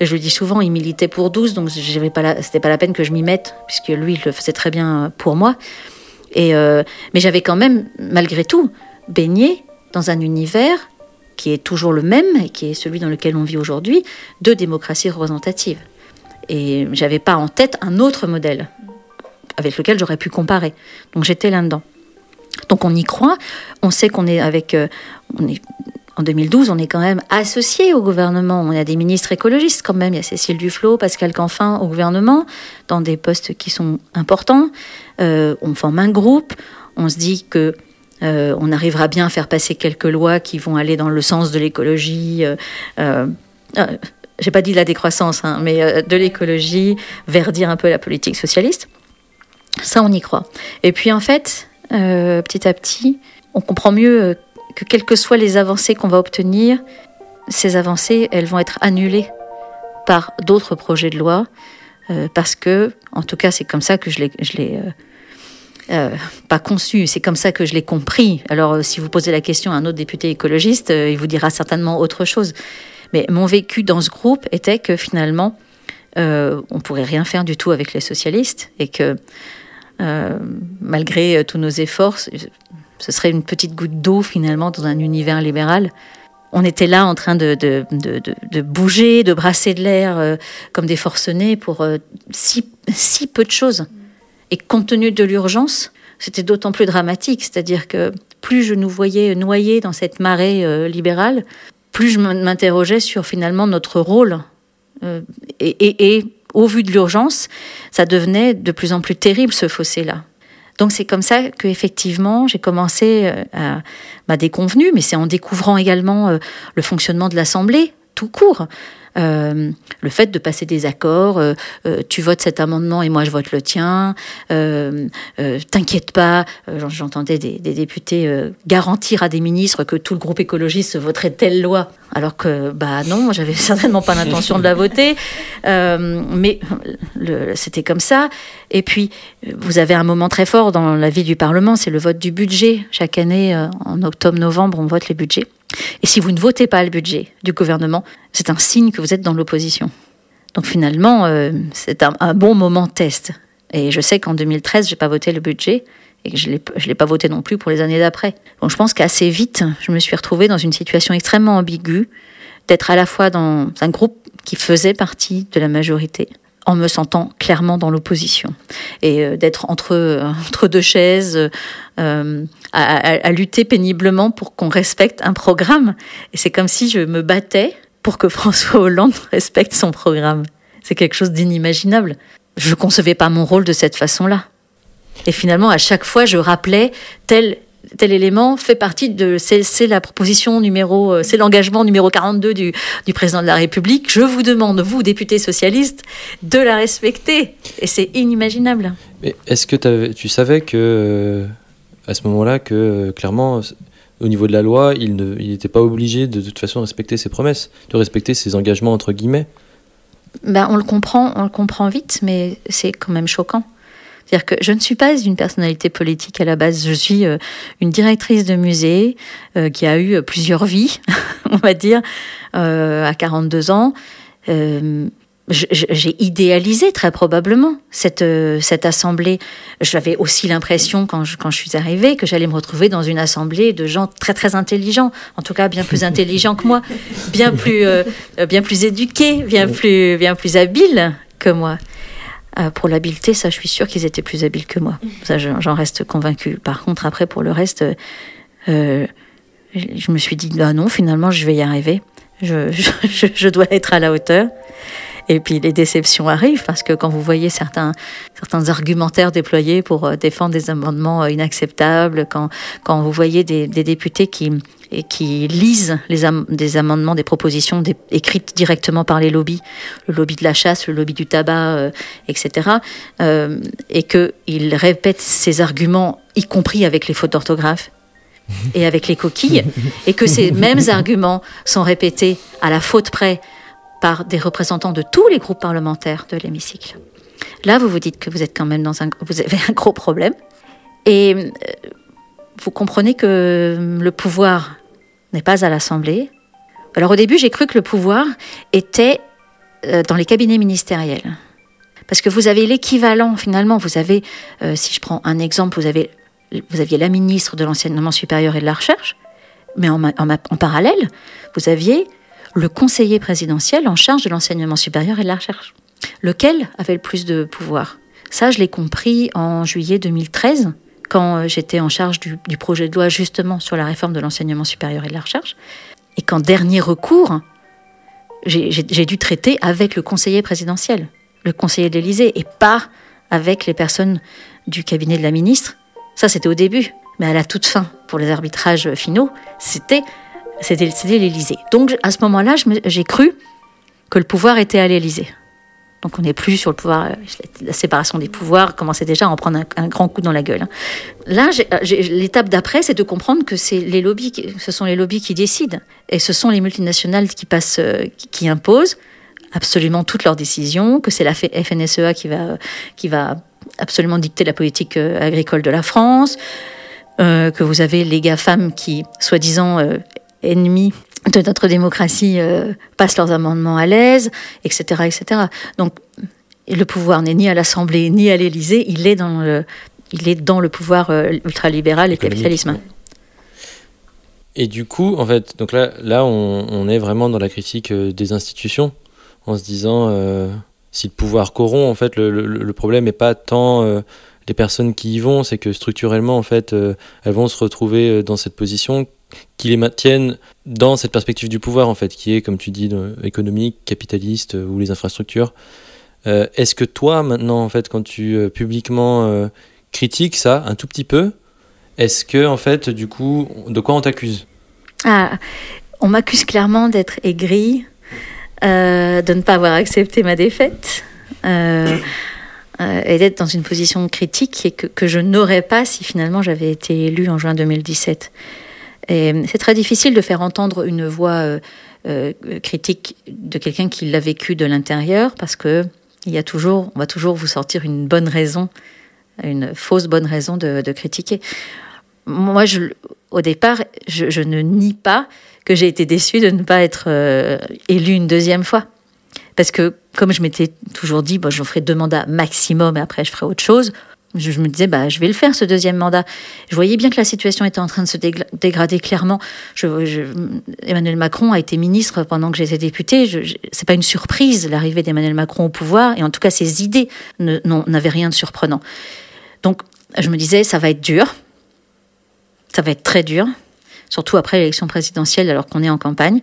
[0.00, 2.92] je le dis souvent, il militait pour 12, donc j'avais pas, c'était pas la peine
[2.92, 5.56] que je m'y mette, puisque lui, il le faisait très bien pour moi.
[6.32, 8.70] Et mais j'avais quand même, malgré tout,
[9.08, 10.88] baigné dans un univers
[11.36, 14.04] qui est toujours le même et qui est celui dans lequel on vit aujourd'hui,
[14.40, 15.78] de démocratie représentative.
[16.48, 18.68] Et j'avais pas en tête un autre modèle
[19.56, 20.74] avec lequel j'aurais pu comparer.
[21.14, 21.82] Donc j'étais là-dedans.
[22.68, 23.38] Donc on y croit,
[23.82, 24.74] on sait qu'on est avec...
[24.74, 24.88] Euh,
[25.38, 25.60] on est,
[26.16, 28.60] en 2012, on est quand même associé au gouvernement.
[28.60, 30.14] On a des ministres écologistes quand même.
[30.14, 32.46] Il y a Cécile Duflot, Pascal Canfin au gouvernement,
[32.86, 34.70] dans des postes qui sont importants.
[35.20, 36.54] Euh, on forme un groupe.
[36.96, 37.74] On se dit que
[38.22, 41.50] euh, on arrivera bien à faire passer quelques lois qui vont aller dans le sens
[41.50, 42.44] de l'écologie.
[42.98, 43.26] Euh,
[44.38, 46.96] J'ai pas dit de la décroissance, hein, mais de l'écologie,
[47.28, 48.88] verdir un peu la politique socialiste.
[49.82, 50.44] Ça, on y croit.
[50.82, 53.18] Et puis en fait, euh, petit à petit,
[53.54, 54.34] on comprend mieux euh,
[54.74, 56.78] que quelles que soient les avancées qu'on va obtenir,
[57.48, 59.28] ces avancées, elles vont être annulées
[60.06, 61.46] par d'autres projets de loi,
[62.10, 64.80] euh, parce que, en tout cas, c'est comme ça que je l'ai
[65.90, 66.10] euh,
[66.48, 68.42] pas conçu, c'est comme ça que je l'ai compris.
[68.48, 71.26] Alors, euh, si vous posez la question à un autre député écologiste, euh, il vous
[71.26, 72.54] dira certainement autre chose.
[73.12, 75.58] Mais mon vécu dans ce groupe était que finalement,
[76.16, 79.16] euh, on pourrait rien faire du tout avec les socialistes et que
[80.80, 85.92] malgré tous nos efforts, ce serait une petite goutte d'eau finalement dans un univers libéral.
[86.50, 87.86] On était là en train de,
[88.62, 90.36] bouger, de brasser de l'air
[90.72, 91.86] comme des forcenés pour
[92.32, 93.86] si, si peu de choses.
[94.54, 95.90] Et compte tenu de l'urgence,
[96.20, 97.42] c'était d'autant plus dramatique.
[97.42, 101.44] C'est-à-dire que plus je nous voyais noyés dans cette marée euh, libérale,
[101.90, 104.38] plus je m'interrogeais sur finalement notre rôle.
[105.02, 105.22] Euh,
[105.58, 107.48] et, et- au vu de l'urgence,
[107.90, 110.22] ça devenait de plus en plus terrible ce fossé-là.
[110.78, 113.82] Donc c'est comme ça que effectivement j'ai commencé euh, à
[114.28, 116.38] ma déconvenue, mais c'est en découvrant également
[116.76, 118.68] le fonctionnement de l'Assemblée tout court.
[119.16, 121.54] Euh, le fait de passer des accords, euh,
[121.86, 124.16] euh, tu votes cet amendement et moi je vote le tien,
[124.50, 125.08] euh,
[125.70, 128.28] t'inquiète pas, j'en- j'entendais des, des députés
[128.66, 133.04] garantir à des ministres que tout le groupe écologiste voterait telle loi, alors que bah
[133.06, 135.14] non, j'avais certainement pas l'intention de la voter,
[135.64, 136.58] mais
[137.54, 138.28] c'était comme ça.
[138.70, 139.10] Et puis
[139.58, 142.32] vous avez un moment très fort dans la vie du Parlement, c'est le vote du
[142.32, 142.80] budget.
[142.90, 145.46] Chaque année, en octobre-novembre, on vote les budgets.
[146.02, 149.14] Et si vous ne votez pas le budget du gouvernement, c'est un signe que vous
[149.14, 149.90] êtes dans l'opposition.
[150.54, 153.32] Donc finalement, euh, c'est un, bon moment test.
[153.72, 155.84] Et je sais qu'en 2013, j'ai pas voté le budget
[156.24, 158.34] et que je je l'ai pas voté non plus pour les années d'après.
[158.60, 162.08] Donc je pense qu'assez vite, je me suis retrouvée dans une situation extrêmement ambiguë,
[162.68, 166.28] d'être à la fois dans un groupe qui faisait partie de la majorité,
[166.66, 168.54] en me sentant clairement dans l'opposition,
[169.02, 171.50] et euh, d'être entre, euh, entre deux chaises,
[172.00, 172.94] euh, à,
[173.26, 175.94] à- lutter péniblement pour qu'on respecte un programme.
[176.32, 180.42] Et c'est comme si je me battais pour que François Hollande respecte son programme.
[180.82, 182.16] C'est quelque chose d'inimaginable.
[182.56, 184.44] Je concevais pas mon rôle de cette façon-là.
[185.26, 186.92] Et finalement, à chaque fois, je rappelais
[187.26, 187.56] tel
[187.98, 192.72] tel élément fait partie de c'est la proposition numéro euh, c'est l'engagement numéro 42 du
[193.06, 194.10] du président de la République.
[194.10, 196.02] Je vous demande vous députés socialistes
[196.42, 198.94] de la respecter et c'est inimaginable.
[199.22, 199.76] Mais est-ce que
[200.12, 201.46] tu savais que, euh,
[202.06, 203.60] à ce moment-là, que euh, clairement,
[204.20, 206.80] au niveau de la loi, il ne- il n'était pas obligé de, de toute façon
[206.80, 209.46] de respecter ses promesses, de respecter ses engagements entre guillemets?
[210.42, 213.62] Ben, on le comprend, on le comprend vite, mais c'est quand même choquant.
[214.26, 216.86] C'est-à-dire que je ne suis pas une personnalité politique à la base.
[216.86, 217.38] Je suis euh,
[217.80, 219.16] une directrice de musée
[219.56, 221.00] euh, qui a eu euh, plusieurs vies,
[221.50, 222.00] on va dire,
[222.52, 223.92] à 42 ans.
[225.48, 228.24] J'ai idéalisé très probablement cette,
[228.60, 229.38] cette assemblée.
[229.80, 233.18] J'avais aussi l'impression, quand je, quand je suis arrivée, que j'allais me retrouver dans une
[233.18, 236.80] assemblée de gens très très intelligents, en tout cas bien plus intelligents que moi,
[237.32, 237.84] bien plus,
[238.48, 241.78] bien plus éduqués, bien plus, bien plus habiles que moi.
[242.58, 244.98] Euh, pour l'habileté, ça, je suis sûre qu'ils étaient plus habiles que moi.
[245.24, 246.56] Ça, je- j'en reste convaincue.
[246.58, 247.94] Par contre, après, pour le reste, euh,
[248.68, 249.06] euh,
[249.74, 252.00] je me suis dit, ah non, finalement, je vais y arriver.
[252.42, 252.70] Je,
[253.02, 254.48] je, je dois être à la hauteur.
[255.28, 257.92] Et puis les déceptions arrivent parce que quand vous voyez certains,
[258.34, 262.48] certains argumentaires déployés pour euh, défendre des amendements euh, inacceptables, quand,
[262.82, 264.50] quand vous voyez des, députés qui,
[264.90, 269.60] et qui lisent les des amendements, des propositions écrites directement par les lobbies,
[270.06, 271.90] le lobby de la chasse, le lobby du tabac, euh,
[272.28, 272.70] etc.,
[273.90, 277.90] et qu'ils répètent ces arguments, y compris avec les fautes d'orthographe
[278.74, 279.64] et avec les coquilles,
[280.06, 283.40] et que ces mêmes arguments sont répétés à la faute près
[284.04, 286.98] par des représentants de tous les groupes parlementaires de l'hémicycle.
[287.64, 289.94] Là, vous vous dites que vous êtes quand même dans un, vous avez un gros
[289.94, 290.34] problème,
[291.06, 291.50] et euh,
[292.62, 294.76] vous comprenez que le pouvoir
[295.32, 296.30] n'est pas à l'Assemblée.
[296.94, 298.26] Alors au début, j'ai cru que le pouvoir
[298.74, 299.20] était
[299.86, 301.38] euh, dans les cabinets ministériels.
[302.06, 304.22] Parce que vous avez l'équivalent, finalement, vous avez,
[304.60, 306.10] euh, si je prends un exemple, vous, avez,
[306.68, 309.16] vous aviez la ministre de l'enseignement supérieur et de la recherche,
[309.78, 311.08] mais en, ma- en ma- en parallèle,
[311.56, 312.06] vous aviez
[312.54, 315.74] le conseiller présidentiel en charge de l'enseignement supérieur et de la recherche.
[316.22, 317.98] Lequel avait le plus de pouvoir?
[318.30, 320.72] Ça, je l'ai compris en juillet 2013,
[321.08, 324.64] quand euh, j'étais en charge du, projet de loi justement sur la réforme de l'enseignement
[324.64, 325.56] supérieur et de la recherche,
[326.16, 327.40] et qu'en dernier recours,
[328.46, 331.08] j'ai dû traiter avec le conseiller présidentiel,
[331.44, 332.84] le conseiller de l'Élysée, et pas
[333.30, 334.20] avec les personnes
[334.66, 335.76] du cabinet de la ministre.
[336.14, 336.92] Ça, c'était au début.
[337.18, 340.02] Mais à la toute fin, pour les arbitrages finaux, c'était
[340.60, 341.58] c'était l'Élysée.
[341.72, 343.32] Donc, à ce moment-là, j'ai cru
[344.10, 345.28] que le pouvoir était à l'Élysée.
[346.02, 347.14] Donc on n'est plus sur le pouvoir, euh,
[347.62, 350.62] la séparation des pouvoirs commençait déjà à en prendre un, grand coup dans la gueule.
[350.62, 350.68] Hein.
[351.26, 351.48] Là,
[351.80, 355.78] l'étape d'après, c'est de comprendre que les lobbies, ce sont les lobbies qui décident,
[356.10, 357.80] et ce sont les multinationales qui passent,
[358.30, 358.98] qui imposent
[359.54, 362.58] absolument toutes leurs décisions, que c'est la FNSEA qui va,
[362.96, 363.38] qui va
[363.78, 366.36] absolument dicter la politique agricole de la France,
[367.20, 369.98] euh, que vous avez les GAFAM qui, soi-disant euh,
[370.50, 370.92] ennemis
[371.32, 374.30] de notre démocratie, euh, passent leurs amendements à l'aise,
[374.64, 375.42] etc., etc.
[375.78, 375.94] Donc,
[376.68, 379.64] le pouvoir n'est ni à l'Assemblée ni à l'Élysée, il est dans le,
[380.12, 382.78] il est dans le pouvoir ultralibéral et capitalisme.
[384.56, 387.92] Et du coup, en fait, donc là, là on, on est vraiment dans la critique
[387.92, 388.92] des institutions,
[389.46, 390.08] en se disant
[390.90, 394.02] si le pouvoir corrompt, en fait, le, le, le problème n'est pas tant
[394.48, 398.08] les personnes qui y vont, c'est que structurellement, en fait, euh, elles vont se retrouver
[398.08, 399.06] euh, dans cette position
[399.56, 402.90] qui les maintiennent dans cette perspective du pouvoir, en fait, qui est, comme tu dis,
[403.22, 405.52] économique, capitaliste euh, ou les infrastructures.
[406.26, 409.50] Est-ce que toi, maintenant, en fait, quand tu publiquement
[409.92, 411.32] critiques ça un tout petit peu,
[411.98, 414.46] est-ce que, en fait, du coup, de quoi on t'accuse?
[415.04, 415.32] Ah,
[416.00, 417.84] On m'accuse clairement d'être aigri,
[418.62, 421.04] de ne pas avoir accepté ma défaite.
[422.80, 426.42] Euh, et d'être dans une position critique et que, que je n'aurais pas si finalement
[426.42, 428.32] j'avais été élue en juin 2017.
[429.08, 431.60] Et c'est très difficile de faire entendre une voix euh,
[432.06, 435.84] euh, critique de quelqu'un qui l'a vécu de l'intérieur parce que
[436.26, 438.70] il y a toujours, on va toujours vous sortir une bonne raison,
[439.42, 441.38] une fausse bonne raison de, critiquer.
[442.24, 442.64] Moi,
[443.30, 445.28] au départ, je, ne nie pas
[445.66, 447.10] que j'ai été déçue de ne pas être
[447.88, 448.86] élue une deuxième fois.
[449.54, 453.24] Parce que, comme je m'étais toujours dit, bon, je ferai deux mandats maximum et après
[453.26, 453.92] je ferai autre chose,
[454.34, 456.24] je, me disais, bah, je vais le faire ce deuxième mandat.
[456.70, 459.38] Je voyais bien que la situation était en train de se dégrader clairement.
[460.82, 463.44] Emmanuel Macron a été ministre pendant que j'étais députée.
[463.72, 467.08] C'est pas une surprise l'arrivée d'Emmanuel Macron au pouvoir, et en tout cas ses idées
[467.38, 468.80] n'avaient rien de surprenant.
[469.62, 469.82] Donc
[470.18, 471.34] je me disais, ça va être dur,
[472.74, 473.46] ça va être très dur,
[474.10, 476.40] surtout après l'élection présidentielle alors qu'on est en campagne.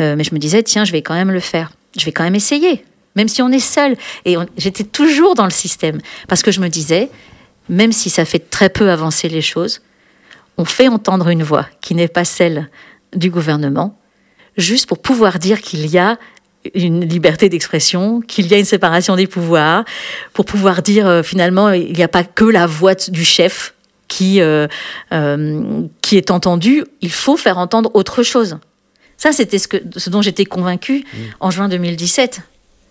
[0.00, 2.24] Euh, mais je me disais, tiens, je vais quand même le faire je vais quand
[2.24, 2.84] même essayer,
[3.16, 3.96] même si on est seul.
[4.24, 7.10] Et j'étais toujours dans le système, parce que je me disais,
[7.68, 9.82] même si ça fait très peu avancer les choses,
[10.56, 12.68] on fait entendre une voix qui n'est pas celle
[13.14, 13.98] du gouvernement,
[14.56, 16.18] juste pour pouvoir dire qu'il y a
[16.74, 19.84] une liberté d'expression, qu'il y a une séparation des pouvoirs,
[20.32, 23.74] pour pouvoir dire euh, finalement il n'y a pas que la voix du chef
[24.08, 24.66] qui, euh,
[25.12, 28.58] euh, qui est entendue, il faut faire entendre autre chose.
[29.16, 31.18] Ça, c'était ce, que, ce dont j'étais convaincue mm.
[31.40, 32.40] en juin 2017.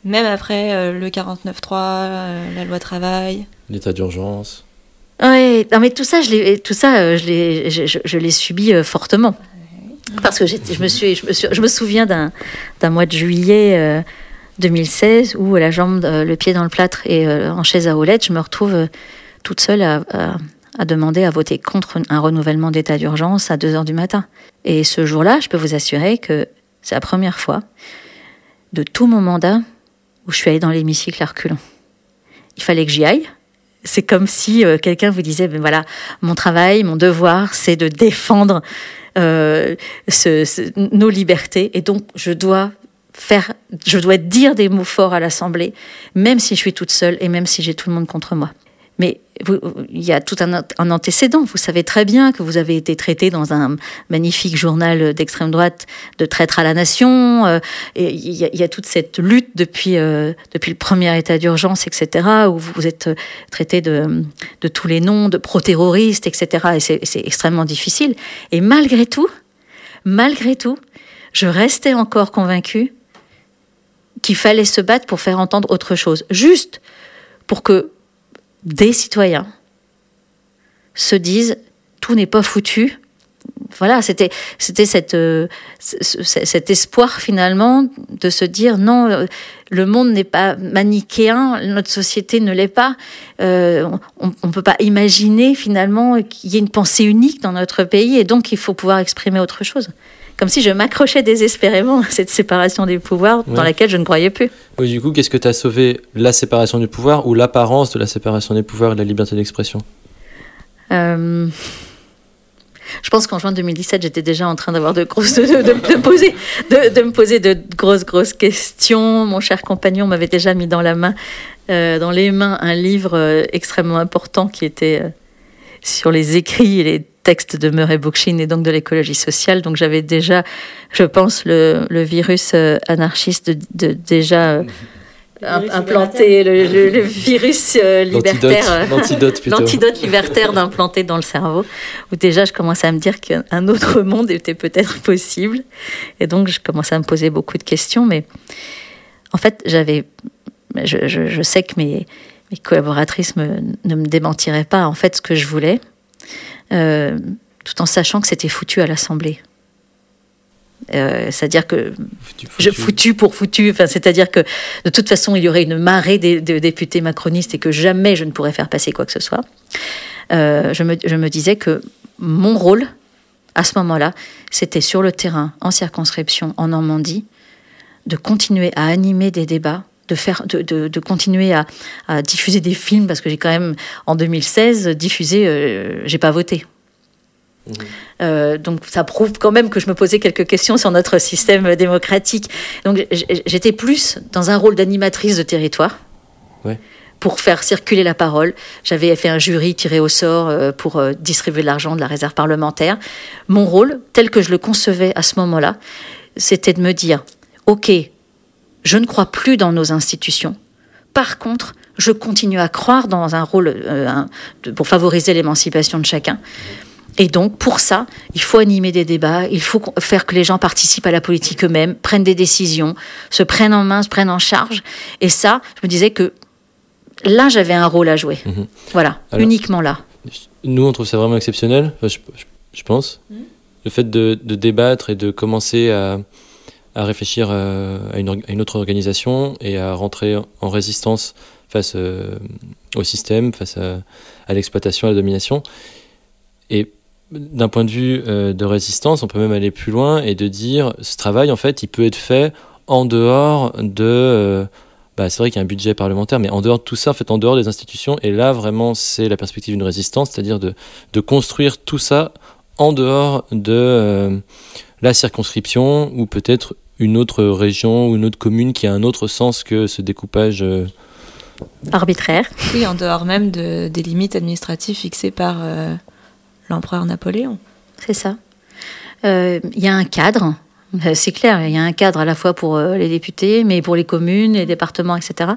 [0.05, 3.45] Même après euh, le 49.3, euh, la loi travail.
[3.69, 4.63] L'état d'urgence.
[5.21, 8.71] Oui, non, mais tout ça, je l'ai, tout ça, euh, je l'ai, je, l'ai subi
[8.83, 9.36] fortement.
[10.21, 12.31] Parce que je, me suis, je, me suis, je me souviens d'un,
[12.79, 14.05] d'un mois de juillet
[14.60, 18.31] 2016 où la jambe, le pied dans le plâtre et en chaise à roulettes, je
[18.31, 18.88] me retrouve
[19.43, 20.03] toute seule à,
[20.77, 24.25] a demandé à voter contre un renouvellement d'état d'urgence à 2 heures du matin.
[24.63, 26.47] Et ce jour-là, je peux vous assurer que
[26.81, 27.62] c'est la première fois
[28.73, 29.60] de tout mon mandat
[30.28, 31.58] où je suis allée dans l'hémicycle à reculons.
[32.58, 33.28] Il fallait que j'y aille.
[33.84, 35.86] C'est comme si euh, quelqu'un vous disait, ben voilà,
[36.22, 38.62] mon travail, mon devoir, c'est de défendre
[39.18, 39.76] euh,
[40.76, 42.72] nos libertés, et donc je dois
[43.13, 43.54] faire,
[43.86, 45.74] je dois dire des mots forts à l'Assemblée,
[46.13, 48.52] même si je suis toute seule et même si j'ai tout le monde contre moi.
[48.99, 49.21] Mais
[49.89, 51.43] il y a tout un, antécédent.
[51.43, 53.75] Vous savez très bien que vous avez été traité dans un
[54.10, 55.86] magnifique journal d'extrême droite
[56.17, 57.45] de traître à la nation.
[57.45, 57.60] Euh,
[57.95, 62.57] il, y a, toute cette lutte depuis, euh, depuis le premier état d'urgence, etc., où
[62.57, 63.10] vous êtes
[63.51, 64.23] traité de,
[64.73, 66.67] tous les noms, de pro-terroristes, etc.
[66.75, 68.15] Et c'est extrêmement difficile.
[68.51, 69.29] Et malgré tout,
[70.05, 70.77] malgré tout,
[71.33, 72.93] je restais encore convaincue
[74.23, 76.25] qu'il fallait se battre pour faire entendre autre chose.
[76.31, 76.81] Juste
[77.45, 77.91] pour que
[78.67, 79.47] des citoyens
[80.93, 81.58] se disent
[82.01, 82.99] tout n'est pas foutu.
[83.77, 85.47] Voilà, c'était c'était cette euh,
[85.80, 89.25] cet espoir finalement de se dire non,
[89.69, 92.97] le monde n'est pas manichéen, notre société ne l'est pas.
[93.41, 97.84] Euh, on ne peut pas imaginer finalement qu'il y ait une pensée unique dans notre
[97.84, 99.89] pays et donc il faut pouvoir exprimer autre chose
[100.38, 104.30] comme si je m'accrochais désespérément à cette séparation des pouvoirs dans laquelle je ne croyais
[104.30, 104.50] plus.
[104.80, 108.06] du coup, qu'est-ce que tu as sauvé La séparation du pouvoir ou l'apparence de la
[108.06, 109.80] séparation des pouvoirs et de la liberté d'expression?
[110.91, 111.47] Euh,
[113.04, 116.36] Je pense qu'en juin 2017, j'étais déjà en train d'avoir de grosses de, de, poser,
[116.69, 119.26] de, me poser de grosses grosses questions.
[119.26, 121.15] Mon cher compagnon m'avait déjà mis dans la main,
[121.69, 125.02] euh, dans les mains, un livre euh, extrêmement important qui était
[125.82, 129.62] sur les écrits et les texte de Murray Bookchin et donc de l'écologie sociale.
[129.62, 130.44] Donc j'avais déjà,
[130.92, 134.63] je pense, le, virus euh, anarchiste de, déjà euh,
[135.42, 141.66] implanter le, virus euh, libertaire, l'antidote l'antidote libertaire d'implanter dans le cerveau.
[142.13, 145.60] Où déjà, je commençais à me dire qu'un autre monde était peut-être possible,
[146.22, 148.06] et donc je commençais à me poser beaucoup de questions.
[148.06, 148.24] Mais
[149.34, 150.06] en fait, j'avais,
[150.82, 152.06] je, sais que mes,
[152.52, 154.88] mes collaboratrices ne me démentiraient pas.
[154.88, 155.82] En fait, ce que je voulais,
[156.71, 157.17] euh,
[157.63, 159.41] tout en sachant que c'était foutu à l'Assemblée.
[160.93, 161.93] Euh, c'est-à-dire que
[162.60, 163.71] je foutu pour foutu.
[163.71, 164.41] Enfin, c'est-à-dire que
[164.86, 168.23] de toute façon, il y aurait une marée de, députés macronistes et que jamais je
[168.23, 169.41] ne pourrais faire passer quoi que ce soit.
[170.32, 171.82] Euh, je, me, je, me, disais que
[172.19, 172.88] mon rôle
[173.56, 174.13] à ce moment-là,
[174.51, 177.25] c'était sur le terrain, en circonscription, en Normandie,
[178.06, 179.84] de continuer à animer des débats.
[180.08, 181.65] De, faire, de, de, de continuer à,
[182.08, 186.32] à, diffuser des films parce que j'ai quand même en 2016 diffusé euh, j'ai pas
[186.32, 186.65] voté
[188.22, 191.76] euh, donc ça prouve quand même que je me posais quelques questions sur notre système
[191.76, 192.50] démocratique.
[192.86, 193.06] Donc
[193.46, 196.00] j'étais plus dans un rôle d'animatrice de territoire.
[197.20, 201.13] Pour faire circuler la parole, j'avais fait un jury tiré au sort euh, pour euh,
[201.13, 203.00] distribuer de l'argent de la réserve parlementaire.
[203.48, 205.78] Mon rôle, tel que je le concevais à ce moment-là,
[206.36, 207.24] c'était de me dire
[207.65, 207.91] OK,
[208.88, 210.56] je ne crois plus dans nos institutions.
[211.13, 213.76] Par contre, je continue à croire dans un rôle
[214.76, 216.39] pour favoriser l'émancipation de chacun.
[217.17, 220.58] Et donc, pour ça, il faut animer des débats, il faut faire que les gens
[220.58, 222.95] participent à la politique eux-mêmes, prennent des décisions,
[223.30, 224.84] se prennent en main, se prennent en charge.
[225.19, 226.32] Et ça, je me disais que
[227.26, 228.38] là, j'avais un rôle à jouer.
[228.45, 228.67] Mhm.
[228.93, 230.00] Voilà, uniquement là.
[230.63, 233.19] Nous, on trouve ça vraiment exceptionnel, je, pense.
[233.32, 233.38] Mhm.
[233.84, 236.19] Le fait de, débattre et de commencer à,
[237.05, 241.36] réfléchir euh, à une, autre organisation et à rentrer en résistance
[241.69, 242.38] face euh,
[242.95, 244.01] au système, face à,
[244.47, 245.62] à l'exploitation, à la domination.
[246.69, 246.91] Et
[247.31, 250.47] d'un point de vue euh, de résistance, on peut même aller plus loin et de
[250.47, 252.53] dire ce travail, en fait, il peut être fait
[252.88, 254.65] en dehors de.
[255.17, 257.10] Bah, c'est vrai qu'il y a un budget parlementaire, mais en dehors de tout ça,
[257.10, 258.17] en fait, en dehors des institutions.
[258.21, 260.73] Et là, vraiment, c'est la perspective d'une résistance, c'est-à-dire de,
[261.21, 262.33] construire tout ça
[262.77, 264.41] en dehors de
[265.01, 269.27] la circonscription ou peut-être une autre région ou une autre commune qui a un autre
[269.27, 270.65] sens que ce découpage.
[271.91, 272.49] arbitraire.
[272.73, 275.57] Oui, en dehors même de, des limites administratives fixées par
[276.69, 277.57] l'empereur Napoléon.
[277.97, 278.36] C'est ça.
[279.25, 280.55] Euh, il y a un cadre,
[281.05, 283.63] euh, c'est clair, il y a un cadre à la fois pour euh, les députés,
[283.63, 285.51] mais pour les communes, les départements, etc.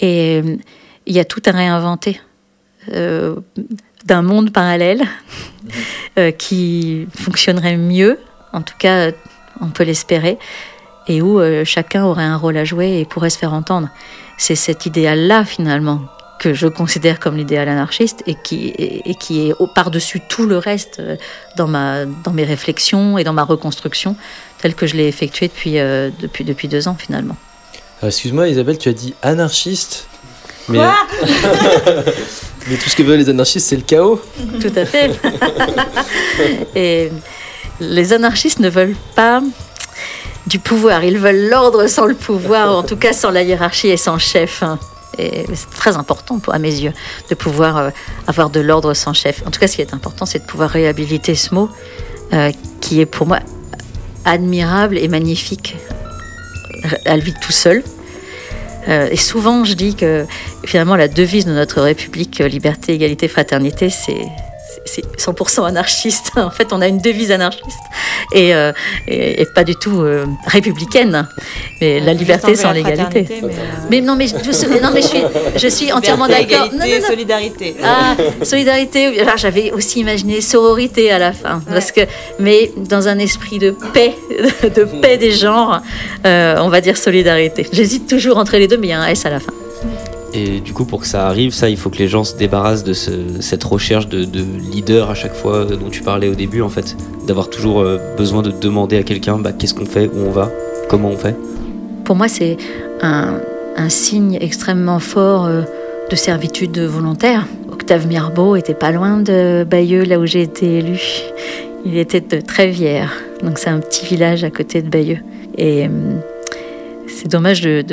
[0.00, 0.42] Et
[1.06, 2.20] il y a tout à réinventer
[2.88, 5.02] d'un monde parallèle
[6.38, 8.18] qui fonctionnerait mieux,
[8.52, 9.12] en tout cas,
[9.60, 10.38] on peut l'espérer,
[11.08, 13.88] et où chacun aurait un rôle à jouer et pourrait se faire entendre.
[14.38, 16.02] C'est cet idéal-là, finalement,
[16.42, 20.98] que je considère comme l'idéal anarchiste et qui, et, qui est par-dessus tout le reste
[20.98, 21.16] euh,
[21.56, 24.16] dans, ma, dans mes réflexions et dans ma reconstruction,
[24.60, 27.36] telle que je l'ai effectuée depuis, euh, depuis, depuis deux ans finalement.
[28.02, 30.08] Euh, excuse-moi Isabelle, tu as dit anarchiste
[30.68, 30.78] mais...
[32.68, 34.20] mais tout ce que veulent les anarchistes, c'est le chaos.
[34.60, 35.12] Tout à fait.
[36.74, 37.10] et
[37.82, 39.42] les anarchistes ne veulent pas
[40.46, 43.96] du pouvoir, ils veulent l'ordre sans le pouvoir, en tout cas sans la hiérarchie et
[43.96, 44.62] sans chef.
[44.62, 44.78] Hein.
[45.18, 46.92] Et c'est très important à mes yeux
[47.28, 47.90] de pouvoir euh,
[48.26, 49.42] avoir de l'ordre sans chef.
[49.46, 51.68] En tout cas, ce qui est important, c'est de pouvoir réhabiliter ce mot
[52.32, 53.40] euh, qui est pour moi
[54.24, 55.76] admirable et magnifique
[57.04, 57.82] à lui tout seul.
[58.88, 60.24] Euh, et souvent, je dis que
[60.64, 64.26] finalement, la devise de notre République, liberté, égalité, fraternité, c'est
[64.92, 66.32] c'est 100% anarchiste.
[66.42, 67.78] En fait, on a une devise anarchiste
[68.32, 68.72] et, euh,
[69.06, 71.26] et, pas du tout euh, républicaine.
[71.80, 73.26] Mais la liberté sans l'égalité.
[73.90, 74.34] Mais, non, mais, je,
[74.82, 75.22] non, mais je suis,
[75.56, 76.68] je suis entièrement d'accord.
[77.06, 77.76] solidarité.
[77.82, 79.24] Ah, solidarité.
[79.36, 82.02] j'avais aussi imaginé sororité à la fin, parce que,
[82.38, 84.14] mais dans un esprit de paix,
[84.62, 85.80] de paix des genres,
[86.26, 87.66] euh, on va dire solidarité.
[87.72, 89.52] J'hésite toujours entre les deux, mais il y a un S à la fin.
[90.34, 92.84] Et du coup, pour que ça arrive, ça, il faut que les gens se débarrassent
[92.84, 94.26] de cette recherche de,
[94.70, 96.96] leader à chaque fois dont tu parlais au début, en fait.
[97.26, 100.50] D'avoir toujours euh, besoin de demander à quelqu'un bah, qu'est-ce qu'on fait, où on va,
[100.88, 101.36] comment on fait.
[102.04, 102.56] Pour moi, c'est
[103.02, 103.40] un,
[103.88, 105.62] signe extrêmement fort euh,
[106.10, 107.46] de servitude volontaire.
[107.70, 111.00] Octave Mirbeau était pas loin de Bayeux, là où j'ai été élu.
[111.84, 115.18] Il était de Trévière, donc c'est un petit village à côté de Bayeux.
[115.58, 116.20] Et hum,
[117.22, 117.84] c'est dommage de,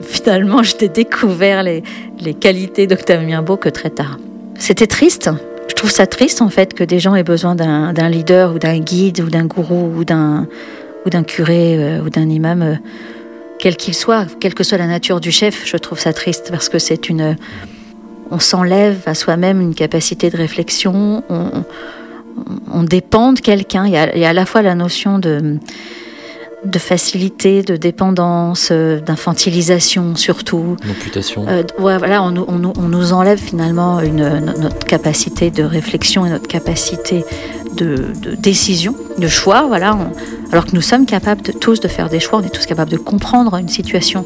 [0.00, 1.82] finalement je t'ai découvert les,
[2.40, 4.18] qualités d'Octave Mirbeau que très tard.
[4.58, 5.30] C'était triste.
[5.68, 8.78] Je trouve ça triste en fait que des gens aient besoin d'un leader ou d'un
[8.78, 10.46] guide ou d'un gourou ou d'un
[11.04, 12.74] ou d'un curé euh, ou d'un imam, euh,
[13.58, 15.66] quel qu'il soit, quelle que soit la nature du chef.
[15.66, 17.36] Je trouve ça triste parce que c'est une
[18.30, 23.86] on s'enlève à soi-même une capacité de réflexion, on, dépend de quelqu'un.
[23.86, 25.58] Il, y a à la fois la notion de
[26.64, 30.76] de facilité, de dépendance, euh, d'infantilisation surtout.
[30.86, 31.44] D'amputation.
[31.48, 35.50] Euh, ouais, voilà, on, nous- on nous- on nous enlève finalement une, no- notre capacité
[35.50, 37.24] de réflexion et notre capacité
[37.74, 39.94] de, de décision, de choix, voilà.
[39.94, 40.12] on-
[40.52, 42.90] alors que nous sommes capables de, tous de faire des choix, on est tous capables
[42.90, 44.24] de comprendre une situation.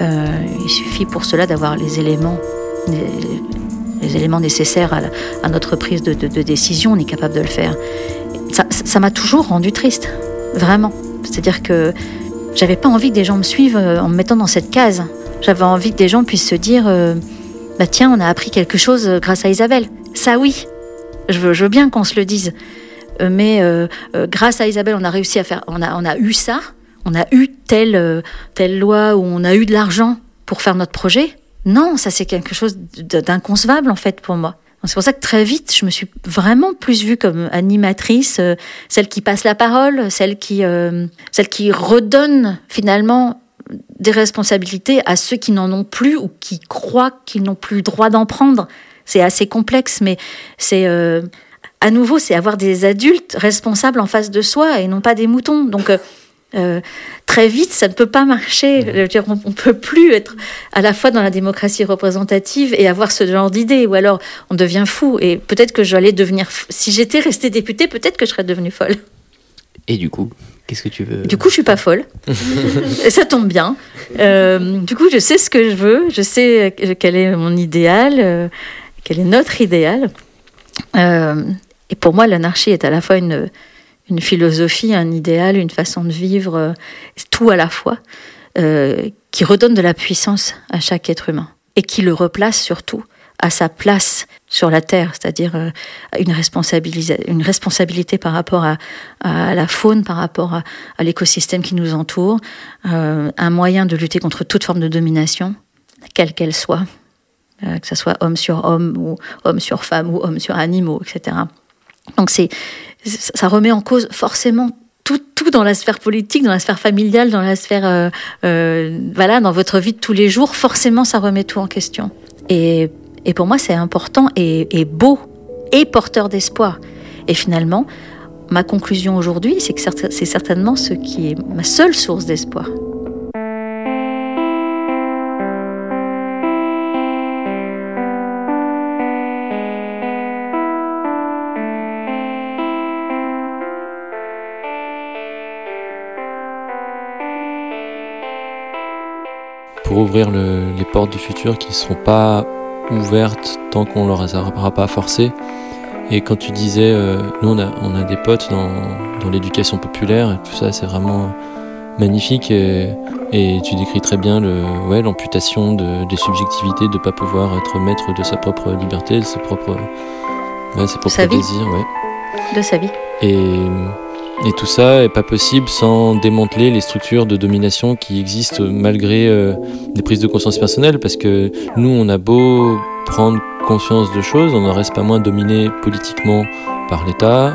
[0.00, 0.26] Euh,
[0.64, 2.38] il suffit pour cela d'avoir les éléments,
[2.88, 3.06] les,
[4.08, 5.10] les éléments nécessaires à, la-
[5.42, 7.76] à notre prise de, de- décision, on est capable de le faire.
[8.52, 10.08] Ça- Ça m'a toujours rendu triste,
[10.54, 10.92] vraiment.
[11.30, 11.92] C'est-à-dire que
[12.54, 15.04] j'avais pas envie que des gens me suivent euh, en me mettant dans cette case.
[15.40, 17.14] J'avais envie que des gens puissent se dire euh,
[17.78, 19.86] bah tiens, on a appris quelque chose euh, grâce à Isabelle.
[20.14, 20.66] Ça oui,
[21.28, 22.52] je veux, bien qu'on se le dise.
[23.20, 23.60] Mais
[24.14, 26.60] grâce à Isabelle, on a réussi à faire, on a, eu ça,
[27.04, 28.22] on a eu telle,
[28.54, 30.16] telle loi où on a eu de l'argent
[30.46, 31.36] pour faire notre projet.
[31.66, 34.56] Non, ça c'est quelque chose d'inconcevable en fait pour moi.
[34.84, 38.54] C'est pour ça que très vite, je me suis vraiment plus vue comme animatrice, euh,
[38.88, 43.42] celle qui passe la parole, celle qui, euh, celle qui redonne finalement
[43.98, 47.82] des responsabilités à ceux qui n'en ont plus ou qui croient qu'ils n'ont plus le
[47.82, 48.68] droit d'en prendre.
[49.04, 50.16] C'est assez complexe, mais
[50.56, 51.22] c'est euh,
[51.82, 55.26] à nouveau, c'est avoir des adultes responsables en face de soi et non pas des
[55.26, 55.64] moutons.
[55.64, 55.90] Donc
[56.54, 56.80] euh,
[57.26, 58.82] très vite, ça ne peut pas marcher.
[58.82, 60.36] Je veux dire, on ne peut plus être
[60.72, 64.20] à la fois dans la démocratie représentative et avoir ce genre d'idées, ou alors
[64.50, 65.18] on devient fou.
[65.20, 68.96] Et peut-être que j'allais devenir, si j'étais restée députée, peut-être que je serais devenue folle.
[69.88, 70.30] Et du coup,
[70.66, 72.04] qu'est-ce que tu veux Du coup, je suis pas folle.
[73.04, 73.76] Et ça tombe bien.
[74.18, 76.04] Euh, du coup, je sais ce que je veux.
[76.10, 78.48] Je sais euh, quel est mon idéal, euh,
[79.04, 80.10] quel est notre idéal.
[80.96, 83.50] Et pour moi, l'anarchie est à la fois une,
[84.10, 86.72] une philosophie, un idéal, une façon de vivre, euh,
[87.30, 87.98] tout à la fois,
[88.58, 93.04] euh, qui redonne de la puissance à chaque être humain et qui le replace surtout
[93.42, 95.70] à sa place sur la terre, c'est-à-dire euh,
[96.18, 96.34] une,
[97.26, 98.76] une responsabilité par rapport à,
[99.54, 100.64] la faune, par rapport à,
[100.98, 102.38] à l'écosystème qui nous entoure,
[102.84, 105.54] un moyen de lutter contre toute forme de domination,
[106.12, 106.84] quelle qu'elle soit,
[107.62, 111.36] que ce soit homme sur homme ou homme sur femme ou homme sur animaux, etc.
[112.16, 112.48] Donc c'est
[113.04, 114.70] ça remet en cause forcément
[115.04, 118.10] tout, tout dans la sphère politique, dans la sphère familiale, dans la sphère euh,
[118.44, 120.54] euh, voilà, dans votre vie de tous les jours.
[120.54, 122.10] Forcément, ça remet tout en question.
[122.48, 122.90] Et,
[123.24, 125.18] et pour moi, c'est important et, et beau
[125.72, 126.80] et porteur d'espoir.
[127.28, 127.86] Et finalement,
[128.50, 129.80] ma conclusion aujourd'hui, c'est que
[130.10, 132.68] c'est certainement ce qui est ma seule source d'espoir.
[149.90, 152.44] Pour ouvrir le- les portes du futur qui ne seront pas
[152.92, 154.20] ouvertes tant qu'on leur
[154.56, 155.32] aura pas forcé.
[156.12, 158.68] Et quand tu disais, euh, nous on a, on a des potes dans,
[159.20, 161.30] dans l'éducation populaire, et tout ça c'est vraiment
[161.98, 162.88] magnifique et,
[163.32, 167.50] et tu décris très bien le, ouais, l'amputation de, des subjectivités, de ne pas pouvoir
[167.58, 169.72] être maître de sa propre liberté, de ses propres,
[170.76, 171.36] ouais, ses propres Sa vie.
[171.36, 171.66] désirs.
[171.66, 172.56] Ouais.
[172.56, 172.90] de sa vie.
[173.22, 173.34] Et,
[174.46, 179.28] et tout ça est pas possible sans démanteler les structures de domination qui existent malgré
[179.28, 179.54] euh,
[179.94, 184.54] des prises de conscience personnelles, parce que nous, on a beau prendre conscience de choses,
[184.54, 186.44] on n'en reste pas moins dominé politiquement
[186.88, 187.54] par l'État,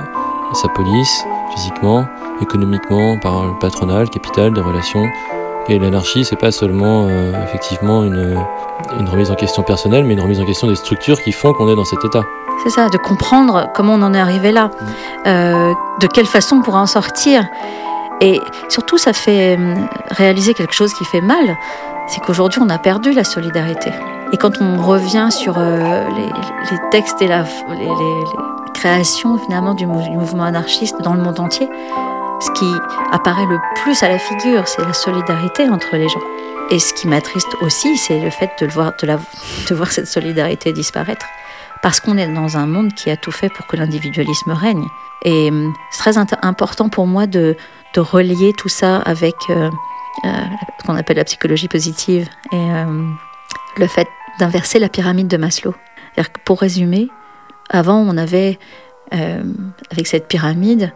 [0.53, 1.25] sa police,
[1.55, 2.05] physiquement,
[2.41, 5.05] économiquement, par le patronat, le capital, des relations.
[5.67, 8.37] Et l'anarchie, c'est pas seulement euh, effectivement une,
[8.99, 11.67] une remise en question personnelle, mais une remise en question des structures qui font qu'on
[11.69, 12.21] est dans cet état.
[12.63, 14.69] C'est ça, de comprendre comment on en est arrivé là,
[15.27, 17.47] euh, de quelle façon on pourra en sortir.
[18.21, 18.39] Et
[18.69, 21.57] surtout, ça fait hum, réaliser quelque chose qui fait mal,
[22.07, 23.91] c'est qu'aujourd'hui, on a perdu la solidarité.
[24.31, 26.25] Et quand on revient sur euh, les,
[26.71, 31.39] les textes et la, les, les- les créations finalement du mouvement anarchiste dans le monde
[31.39, 31.67] entier,
[32.39, 32.71] ce qui
[33.11, 36.21] apparaît le plus à la figure, c'est la solidarité entre les gens.
[36.71, 40.73] Et ce qui m'attriste aussi, c'est le fait de, le voir, de, voir cette solidarité
[40.73, 41.25] disparaître
[41.81, 44.85] parce qu'on est dans un monde qui a tout fait pour que l'individualisme règne.
[45.23, 47.55] Et hum, c'est très important pour moi de,
[47.95, 49.69] relier tout ça avec euh,
[50.25, 50.29] euh,
[50.79, 53.07] ce qu'on appelle la psychologie positive et euh,
[53.77, 54.07] le fait
[54.39, 55.73] d'inverser la pyramide de Maslow.
[56.15, 57.09] Que pour résumer,
[57.69, 58.57] avant on avait
[59.13, 59.43] euh,
[59.91, 60.93] avec cette pyramide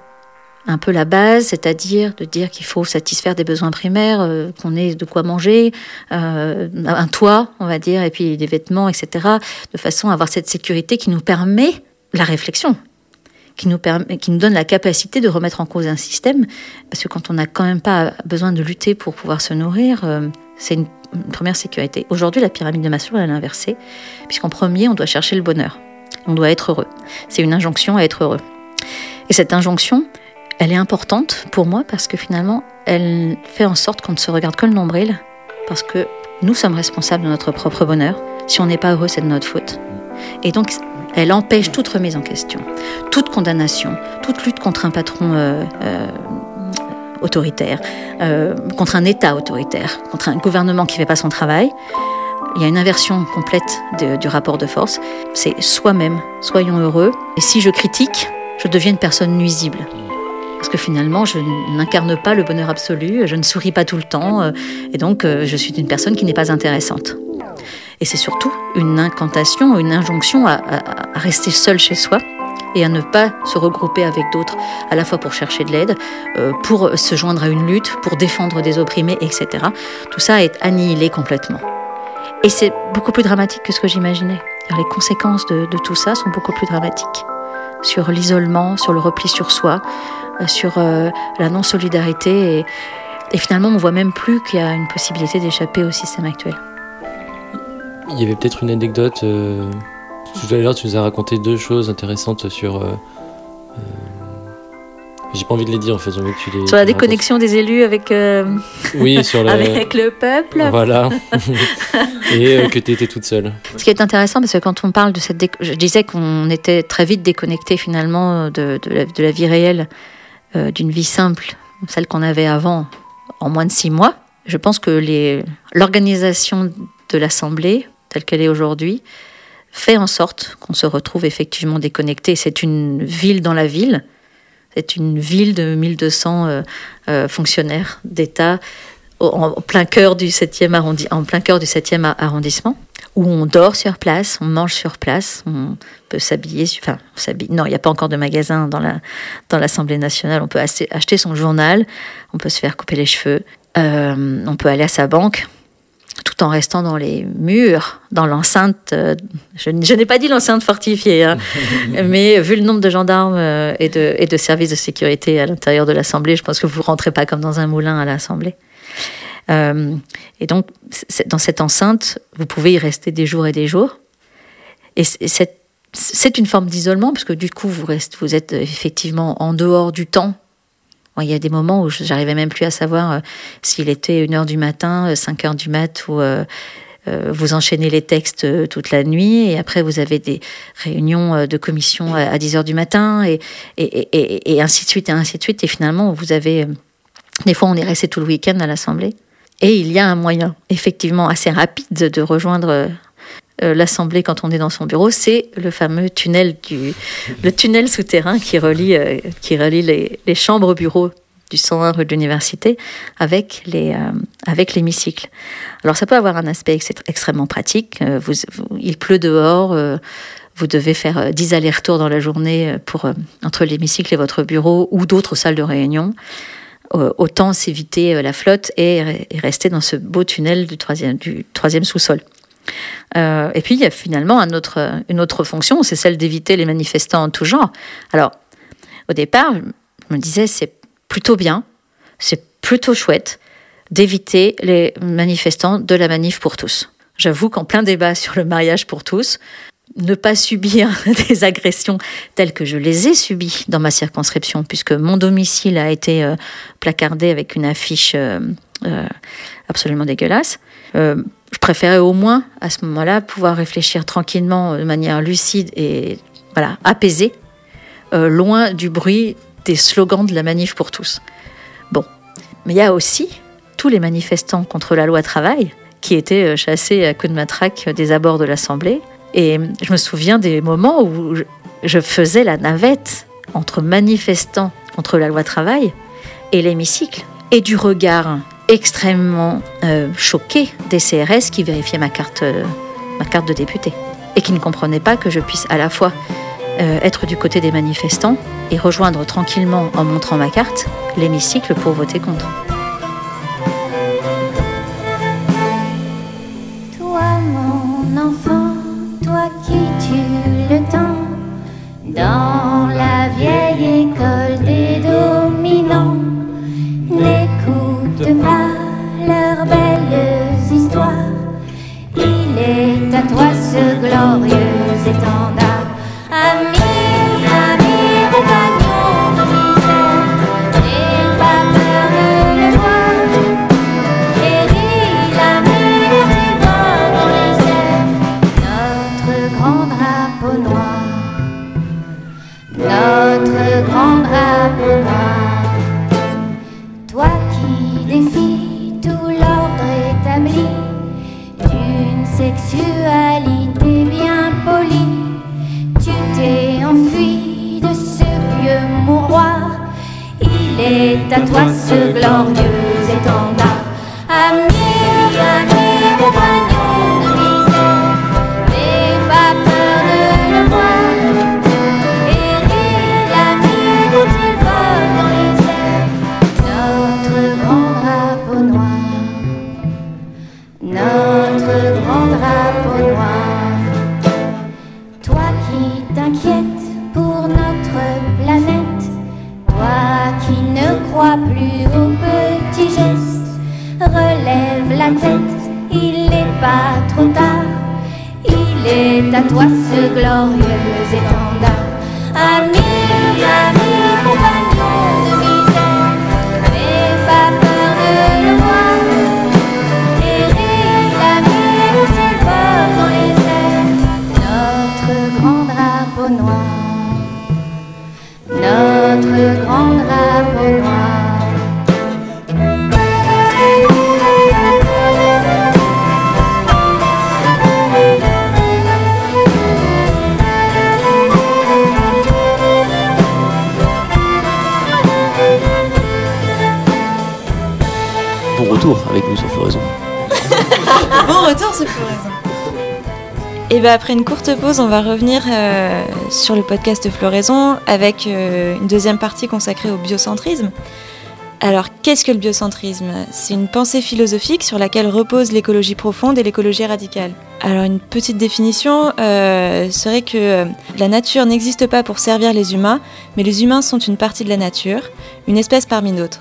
[0.70, 4.76] un peu la base, c'est-à-dire de dire qu'il faut satisfaire des besoins primaires, euh, qu'on
[4.76, 5.72] ait de quoi manger,
[6.11, 9.28] euh, un toit, on va dire, et puis des vêtements, etc.,
[9.74, 12.76] de façon à avoir cette sécurité qui nous permet la réflexion,
[13.55, 16.45] qui nous, permet, qui nous donne la capacité de remettre en cause un système,
[16.91, 20.01] parce que quand on n'a quand même pas besoin de lutter pour pouvoir se nourrir,
[20.03, 20.88] euh, c'est une,
[21.34, 22.05] première sécurité.
[22.11, 23.76] Aujourd'hui, la pyramide de Maslow, elle est inversée,
[24.28, 25.80] puisqu'en premier, on doit chercher le bonheur,
[26.28, 26.86] on doit être heureux.
[27.30, 28.38] C'est une injonction à être heureux.
[29.30, 30.05] Et cette injonction,
[30.60, 34.30] Elle est importante pour moi parce que finalement, elle fait en sorte qu'on ne se
[34.30, 35.18] regarde que le nombril,
[35.70, 36.05] parce que
[36.41, 38.22] nous sommes responsables de notre propre bonheur.
[38.45, 39.80] Si on n'est pas heureux, c'est de notre faute.
[40.43, 40.72] Et donc,
[41.16, 42.60] elle empêche toute remise en question,
[43.10, 46.07] toute condamnation, toute lutte contre un patron euh, euh,
[47.22, 47.80] autoritaire,
[48.22, 51.72] euh, contre un État autoritaire, contre un gouvernement qui ne fait pas son travail.
[52.57, 53.82] Il y a une inversion complète
[54.20, 54.99] du rapport de force.
[55.34, 57.14] C'est soi-même, soyons heureux.
[57.38, 58.28] Et si je critique,
[58.62, 59.88] je deviens une personne nuisible.
[60.60, 61.39] Parce que finalement, je
[61.76, 64.51] n'incarne pas le bonheur absolu, je ne souris pas tout le temps, euh,
[64.93, 67.16] et donc euh, je suis une personne qui n'est pas intéressante.
[68.01, 70.62] Et c'est surtout une incantation, une injonction à,
[71.16, 72.20] rester seul chez soi
[72.76, 74.55] et à ne pas se regrouper avec d'autres,
[74.89, 75.95] à la fois pour chercher de l'aide,
[76.38, 79.47] euh, pour se joindre à une lutte, pour défendre des opprimés, etc.
[80.12, 81.60] Tout ça est annihilé complètement.
[82.43, 84.41] Et c'est beaucoup plus dramatique que ce que j'imaginais.
[84.78, 87.26] Les conséquences de, tout ça sont beaucoup plus dramatiques.
[87.82, 89.82] Sur l'isolement, sur le repli sur soi,
[90.47, 91.09] sur euh,
[91.39, 92.59] la non-solidarité.
[92.59, 92.65] Et,
[93.33, 96.55] et finalement, on voit même plus qu'il y a une possibilité d'échapper au système actuel.
[98.11, 99.19] Il y avait peut-être une anecdote.
[99.23, 99.69] euh,
[100.47, 102.77] tout à l'heure, tu nous as raconté deux choses intéressantes sur.
[102.77, 102.85] euh,
[103.77, 103.81] euh,
[105.33, 106.65] J'ai pas envie de les dire en fait, j'ai envie que tu les.
[106.67, 108.57] Sur la déconnexion des élus avec, euh.
[108.95, 109.49] Oui, sur le.
[109.49, 110.63] avec le peuple.
[110.71, 111.09] Voilà.
[112.33, 113.53] Et euh, que tu étais toute seule.
[113.77, 115.43] Ce qui est intéressant, parce que quand on parle de cette...
[115.59, 119.87] Je disais qu'on était très vite déconnecté finalement de, de la, de la vie réelle,
[120.55, 121.55] euh, d'une vie simple,
[121.87, 122.87] celle qu'on avait avant,
[123.39, 124.15] en moins de six mois.
[124.45, 125.43] Je pense que
[125.73, 126.71] l'organisation
[127.09, 129.01] de l'Assemblée, telle qu'elle est aujourd'hui,
[129.71, 132.35] fait en sorte qu'on se retrouve effectivement déconnecté.
[132.35, 134.03] C'est une ville dans la ville.
[134.75, 136.61] C'est une ville de 1200 euh,
[137.09, 138.59] euh, fonctionnaires d'État
[139.19, 142.77] en plein cœur du 7e arrondi- en plein cœur du 7e a- arrondissement
[143.20, 145.76] où on dort sur place, on mange sur place, on
[146.07, 147.51] peut s'habiller, enfin on s'habille.
[147.51, 149.01] Non, il n'y a pas encore de magasin dans la
[149.49, 150.41] dans l'Assemblée nationale.
[150.41, 151.86] On peut acheter, son journal,
[152.34, 153.43] on peut se faire couper les cheveux,
[153.78, 155.47] euh, on peut aller à sa banque,
[156.24, 158.93] tout en restant dans les murs, dans l'enceinte.
[158.93, 159.15] euh,
[159.57, 161.38] je, n'ai pas dit l'enceinte fortifiée, hein,
[162.05, 165.45] mais vu le nombre de gendarmes euh, et de et de services de sécurité à
[165.45, 168.55] l'intérieur de l'Assemblée, je pense que vous rentrez pas comme dans un moulin à l'Assemblée.
[169.49, 169.95] Euh,
[170.39, 170.67] et donc,
[171.25, 173.99] dans cette enceinte, vous pouvez y rester des jours et des jours.
[174.95, 177.85] Et c'est- une forme d'isolement, parce que du coup, vous,
[178.35, 180.35] êtes effectivement en dehors du temps.
[181.21, 183.19] Il y a des moments où j'arrivais même plus à savoir euh,
[183.61, 186.45] s'il était 1h du matin, euh, 5h du mat, ou euh,
[187.09, 190.39] euh, vous enchaînez les textes euh, toute la nuit, et après vous avez des
[190.75, 193.39] réunions euh, de commission à, à 10h du matin, et,
[193.77, 195.61] et, ainsi de suite, et ainsi de suite.
[195.63, 196.63] Et finalement, vous avez...
[196.63, 196.67] euh,
[197.45, 199.13] des fois, on est resté tout le week-end à l'Assemblée.
[199.62, 202.88] Et il y a un moyen, effectivement, assez rapide de, rejoindre euh,
[203.62, 206.93] euh, l'Assemblée quand on est dans son bureau, c'est le fameux tunnel du,
[207.43, 211.12] le tunnel souterrain qui relie, euh, qui relie les, les chambres bureaux
[211.49, 212.78] du 101 rue de l'université
[213.18, 213.95] avec les,
[214.45, 215.30] avec l'hémicycle.
[215.84, 218.01] Alors ça peut avoir un aspect ex- extrêmement pratique.
[218.78, 219.76] Il pleut dehors.
[220.55, 223.12] vous devez faire euh, 10 allers-retours dans la journée pour,
[223.43, 226.14] entre l'hémicycle et votre bureau ou d'autres salles de réunion.
[226.95, 230.75] Euh, autant s'éviter euh, la flotte et, re- et rester dans ce beau tunnel du
[230.75, 232.19] troisième, sous-sol.
[233.15, 237.21] Euh, et puis il y a finalement une autre fonction, c'est celle d'éviter les manifestants
[237.21, 237.71] en tout genre.
[238.11, 238.31] Alors,
[239.07, 240.73] au départ, je me disais, c'est
[241.07, 241.63] plutôt bien,
[242.17, 243.39] c'est plutôt chouette
[243.91, 246.89] d'éviter les manifestants de la manif pour tous.
[247.17, 249.37] J'avoue qu'en plein débat sur le mariage pour tous,
[249.97, 250.89] ne pas subir
[251.29, 251.97] des agressions
[252.35, 256.35] telles que je les ai subies dans ma circonscription, puisque mon domicile a été euh,
[256.79, 258.39] placardé avec une affiche euh,
[258.85, 259.07] euh,
[259.67, 260.59] absolument dégueulasse.
[260.93, 266.19] Je préférais au moins, à ce moment-là, pouvoir réfléchir tranquillement, de manière lucide et
[266.53, 267.31] voilà, apaisée,
[268.11, 269.35] loin du bruit
[269.65, 271.21] des slogans de la manif pour tous.
[271.91, 272.03] Bon,
[272.65, 273.29] mais il y a aussi
[273.77, 278.11] tous les manifestants contre la loi travail qui étaient chassés à coups de matraque des
[278.11, 279.01] abords de l'Assemblée.
[279.34, 281.36] Et je me souviens des moments où
[281.84, 285.93] je- faisais la navette entre manifestants contre la loi travail
[286.51, 292.63] et l'hémicycle, et du regard extrêmement euh, choqué des CRS qui vérifiaient ma carte, euh,
[293.19, 293.93] ma carte de député,
[294.36, 296.11] et qui ne comprenaient pas que je puisse à la fois
[296.82, 298.38] euh, être du côté des manifestants
[298.71, 300.86] et rejoindre tranquillement en montrant ma carte
[301.17, 302.45] l'hémicycle pour voter contre.
[312.16, 316.16] Dans la vieille école des dominants,
[317.10, 318.70] n'écoute pas
[319.28, 321.34] leurs belles histoires.
[322.16, 324.59] Il est à toi ce glorieux
[361.45, 362.78] toi ce glorieux
[399.39, 400.98] à toi ce glorieux
[443.88, 448.88] après une courte pause, on va revenir euh, sur le podcast Floraison avec euh, une
[448.88, 450.71] deuxième partie consacrée au biocentrisme.
[451.61, 453.11] Alors qu'est-ce que le biocentrisme?
[453.32, 457.32] C'est une pensée philosophique sur laquelle repose l'écologie profonde et l'écologie radicale.
[457.61, 460.65] Alors une petite définition euh, serait que
[460.97, 462.99] la nature n'existe pas pour servir les humains,
[463.38, 465.01] mais les humains sont une partie de la nature,
[465.47, 466.39] une espèce parmi d'autres.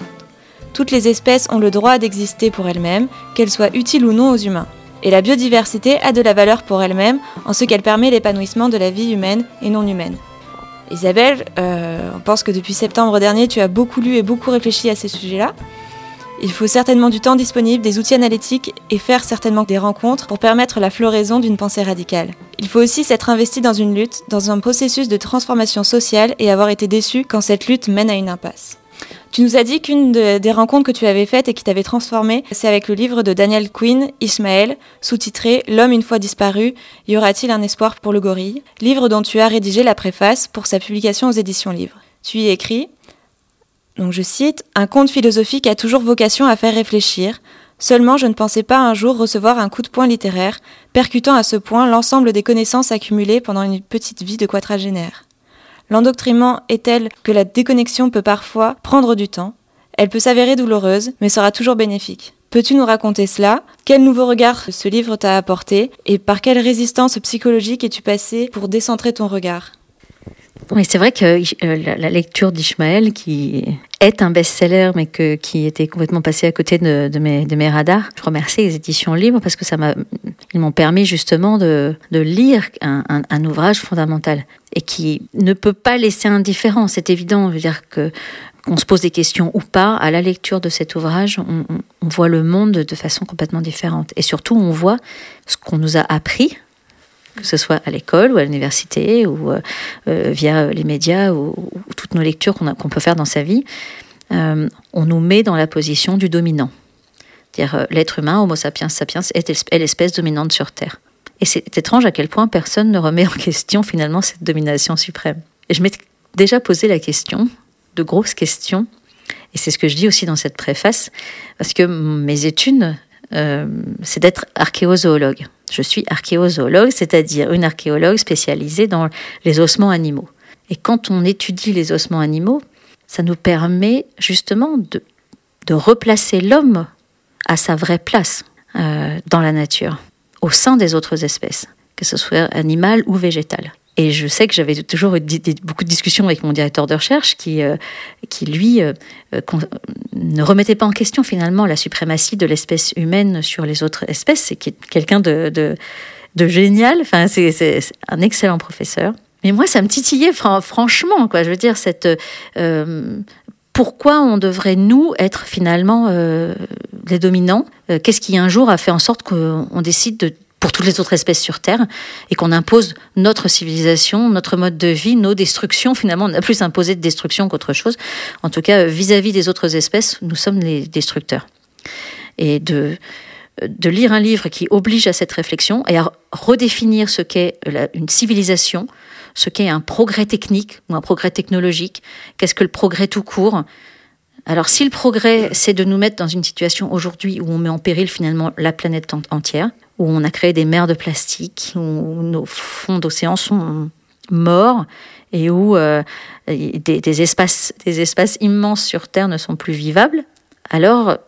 [0.72, 4.36] Toutes les espèces ont le droit d'exister pour elles-mêmes, qu'elles soient utiles ou non aux
[4.36, 4.66] humains.
[5.02, 8.76] Et la biodiversité a de la valeur pour elle-même en ce qu'elle permet l'épanouissement de
[8.76, 10.16] la vie humaine et non humaine.
[10.90, 14.88] Isabelle, euh, on pense que depuis septembre dernier, tu as beaucoup lu et beaucoup réfléchi
[14.90, 15.54] à ces sujets-là.
[16.40, 20.38] Il faut certainement du temps disponible, des outils analytiques et faire certainement des rencontres pour
[20.38, 22.30] permettre la floraison d'une pensée radicale.
[22.60, 26.50] Il faut aussi s'être investi dans une lutte, dans un processus de transformation sociale et
[26.50, 28.77] avoir été déçu quand cette lutte mène à une impasse.
[29.30, 31.82] Tu nous as dit qu'une de- des rencontres que tu avais faites et qui t'avait
[31.82, 36.74] transformé, c'est avec le livre de Daniel Quinn, Ismaël, sous-titré L'homme une fois disparu,
[37.06, 38.62] y aura-t-il un espoir pour le gorille?
[38.80, 41.98] Livre dont tu as rédigé la préface pour sa publication aux éditions Livres.
[42.22, 42.88] Tu y écris,
[43.96, 47.40] donc je cite, Un conte philosophique a toujours vocation à faire réfléchir.
[47.78, 50.58] Seulement, je ne pensais pas un jour recevoir un coup de poing littéraire,
[50.92, 55.24] percutant à ce point l'ensemble des connaissances accumulées pendant une petite vie de quadragénaire.
[55.90, 59.54] L'endoctrinement est tel que la déconnexion peut parfois prendre du temps.
[59.96, 62.34] Elle peut s'avérer douloureuse, mais sera toujours bénéfique.
[62.50, 63.62] Peux-tu nous raconter cela?
[63.84, 65.90] Quel nouveau regard ce livre t'a apporté?
[66.06, 69.72] Et par quelle résistance psychologique es-tu passé pour décentrer ton regard?
[70.70, 73.64] Oui, c'est vrai que euh, la, lecture d'Ishmaël, qui
[74.00, 77.70] est un best-seller, mais que, qui était complètement passé à côté de, mes, de mes
[77.70, 79.94] radars, je remercie les éditions libres parce que ça m'a,
[80.52, 84.44] ils m'ont permis justement de, de lire un, un, un ouvrage fondamental
[84.74, 86.86] et qui ne peut pas laisser indifférent.
[86.86, 88.10] C'est évident, je veux dire que
[88.66, 91.64] qu'on se pose des questions ou pas, à la lecture de cet ouvrage, on-
[92.02, 94.12] on voit le monde de façon complètement différente.
[94.16, 94.98] Et surtout, on voit
[95.46, 96.58] ce qu'on nous a appris,
[97.40, 99.60] que ce soit à l'école ou à l'université ou euh,
[100.08, 103.64] euh, via les médias ou, ou toutes nos lectures qu'on peut faire dans sa vie,
[104.32, 106.70] euh, on nous met dans la position du dominant.
[107.52, 111.00] C'est-à-dire l'être humain, Homo sapiens sapiens, est, es- est l'espèce dominante sur Terre.
[111.40, 115.40] Et c'est étrange à quel point personne ne remet en question finalement cette domination suprême.
[115.68, 115.98] Et je m'étais
[116.36, 117.48] déjà posé la question,
[117.96, 118.86] de grosses questions,
[119.54, 121.10] et c'est ce que je dis aussi dans cette préface,
[121.56, 122.94] parce que mes études,
[124.02, 125.46] c'est d'être archéozoologue.
[125.72, 129.08] Je suis archéozoologue, c'est-à-dire une archéologue spécialisée dans
[129.44, 130.28] les ossements animaux.
[130.70, 132.60] Et quand on étudie les ossements animaux,
[133.06, 135.02] ça nous permet justement de,
[135.70, 136.86] replacer l'homme
[137.46, 138.44] à sa vraie place
[138.76, 139.98] euh, dans la nature,
[140.40, 143.72] au sein des autres espèces, que ce soit animal ou végétal.
[144.00, 145.20] Et je sais que j'avais toujours eu
[145.64, 147.76] beaucoup de discussions avec mon directeur de recherche qui, euh,
[148.28, 148.92] qui lui, euh,
[149.34, 149.40] euh,
[150.14, 154.40] ne remettait pas en question finalement la suprématie de l'espèce humaine sur les autres espèces.
[154.40, 155.74] C'est quelqu'un de,
[156.36, 156.98] génial.
[157.00, 159.14] Enfin, c'est un excellent professeur.
[159.42, 161.42] Mais moi, ça me titillait fran- franchement, quoi.
[161.42, 162.08] Je veux dire, cette
[163.72, 166.08] pourquoi on devrait nous être finalement
[167.08, 167.64] les dominants?
[167.88, 171.00] Qu'est-ce qui un jour a fait en sorte qu'on on décide de pour toutes les
[171.00, 171.86] autres espèces sur Terre
[172.30, 175.94] et qu'on impose notre civilisation, notre mode de vie, nos destructions.
[175.94, 177.96] Finalement, on a plus imposé de destruction qu'autre chose.
[178.42, 181.46] En tout cas, vis-à-vis des autres espèces, nous sommes les destructeurs.
[182.38, 182.96] Et de,
[183.66, 187.58] de lire un livre qui oblige à cette réflexion et à redéfinir ce qu'est
[187.94, 188.86] une civilisation,
[189.34, 192.02] ce qu'est un progrès technique ou un progrès technologique,
[192.36, 193.62] qu'est-ce que le progrès tout court.
[194.46, 197.68] Alors si le progrès, c'est de nous mettre dans une situation aujourd'hui où on met
[197.68, 202.22] en péril finalement la planète entière, où on a créé des mers de plastique, où
[202.22, 203.90] nos fonds d'océan sont
[204.30, 204.84] morts
[205.32, 206.02] et où euh,
[206.46, 210.24] des, espaces, des espaces immenses sur Terre ne sont plus vivables,
[210.70, 211.18] alors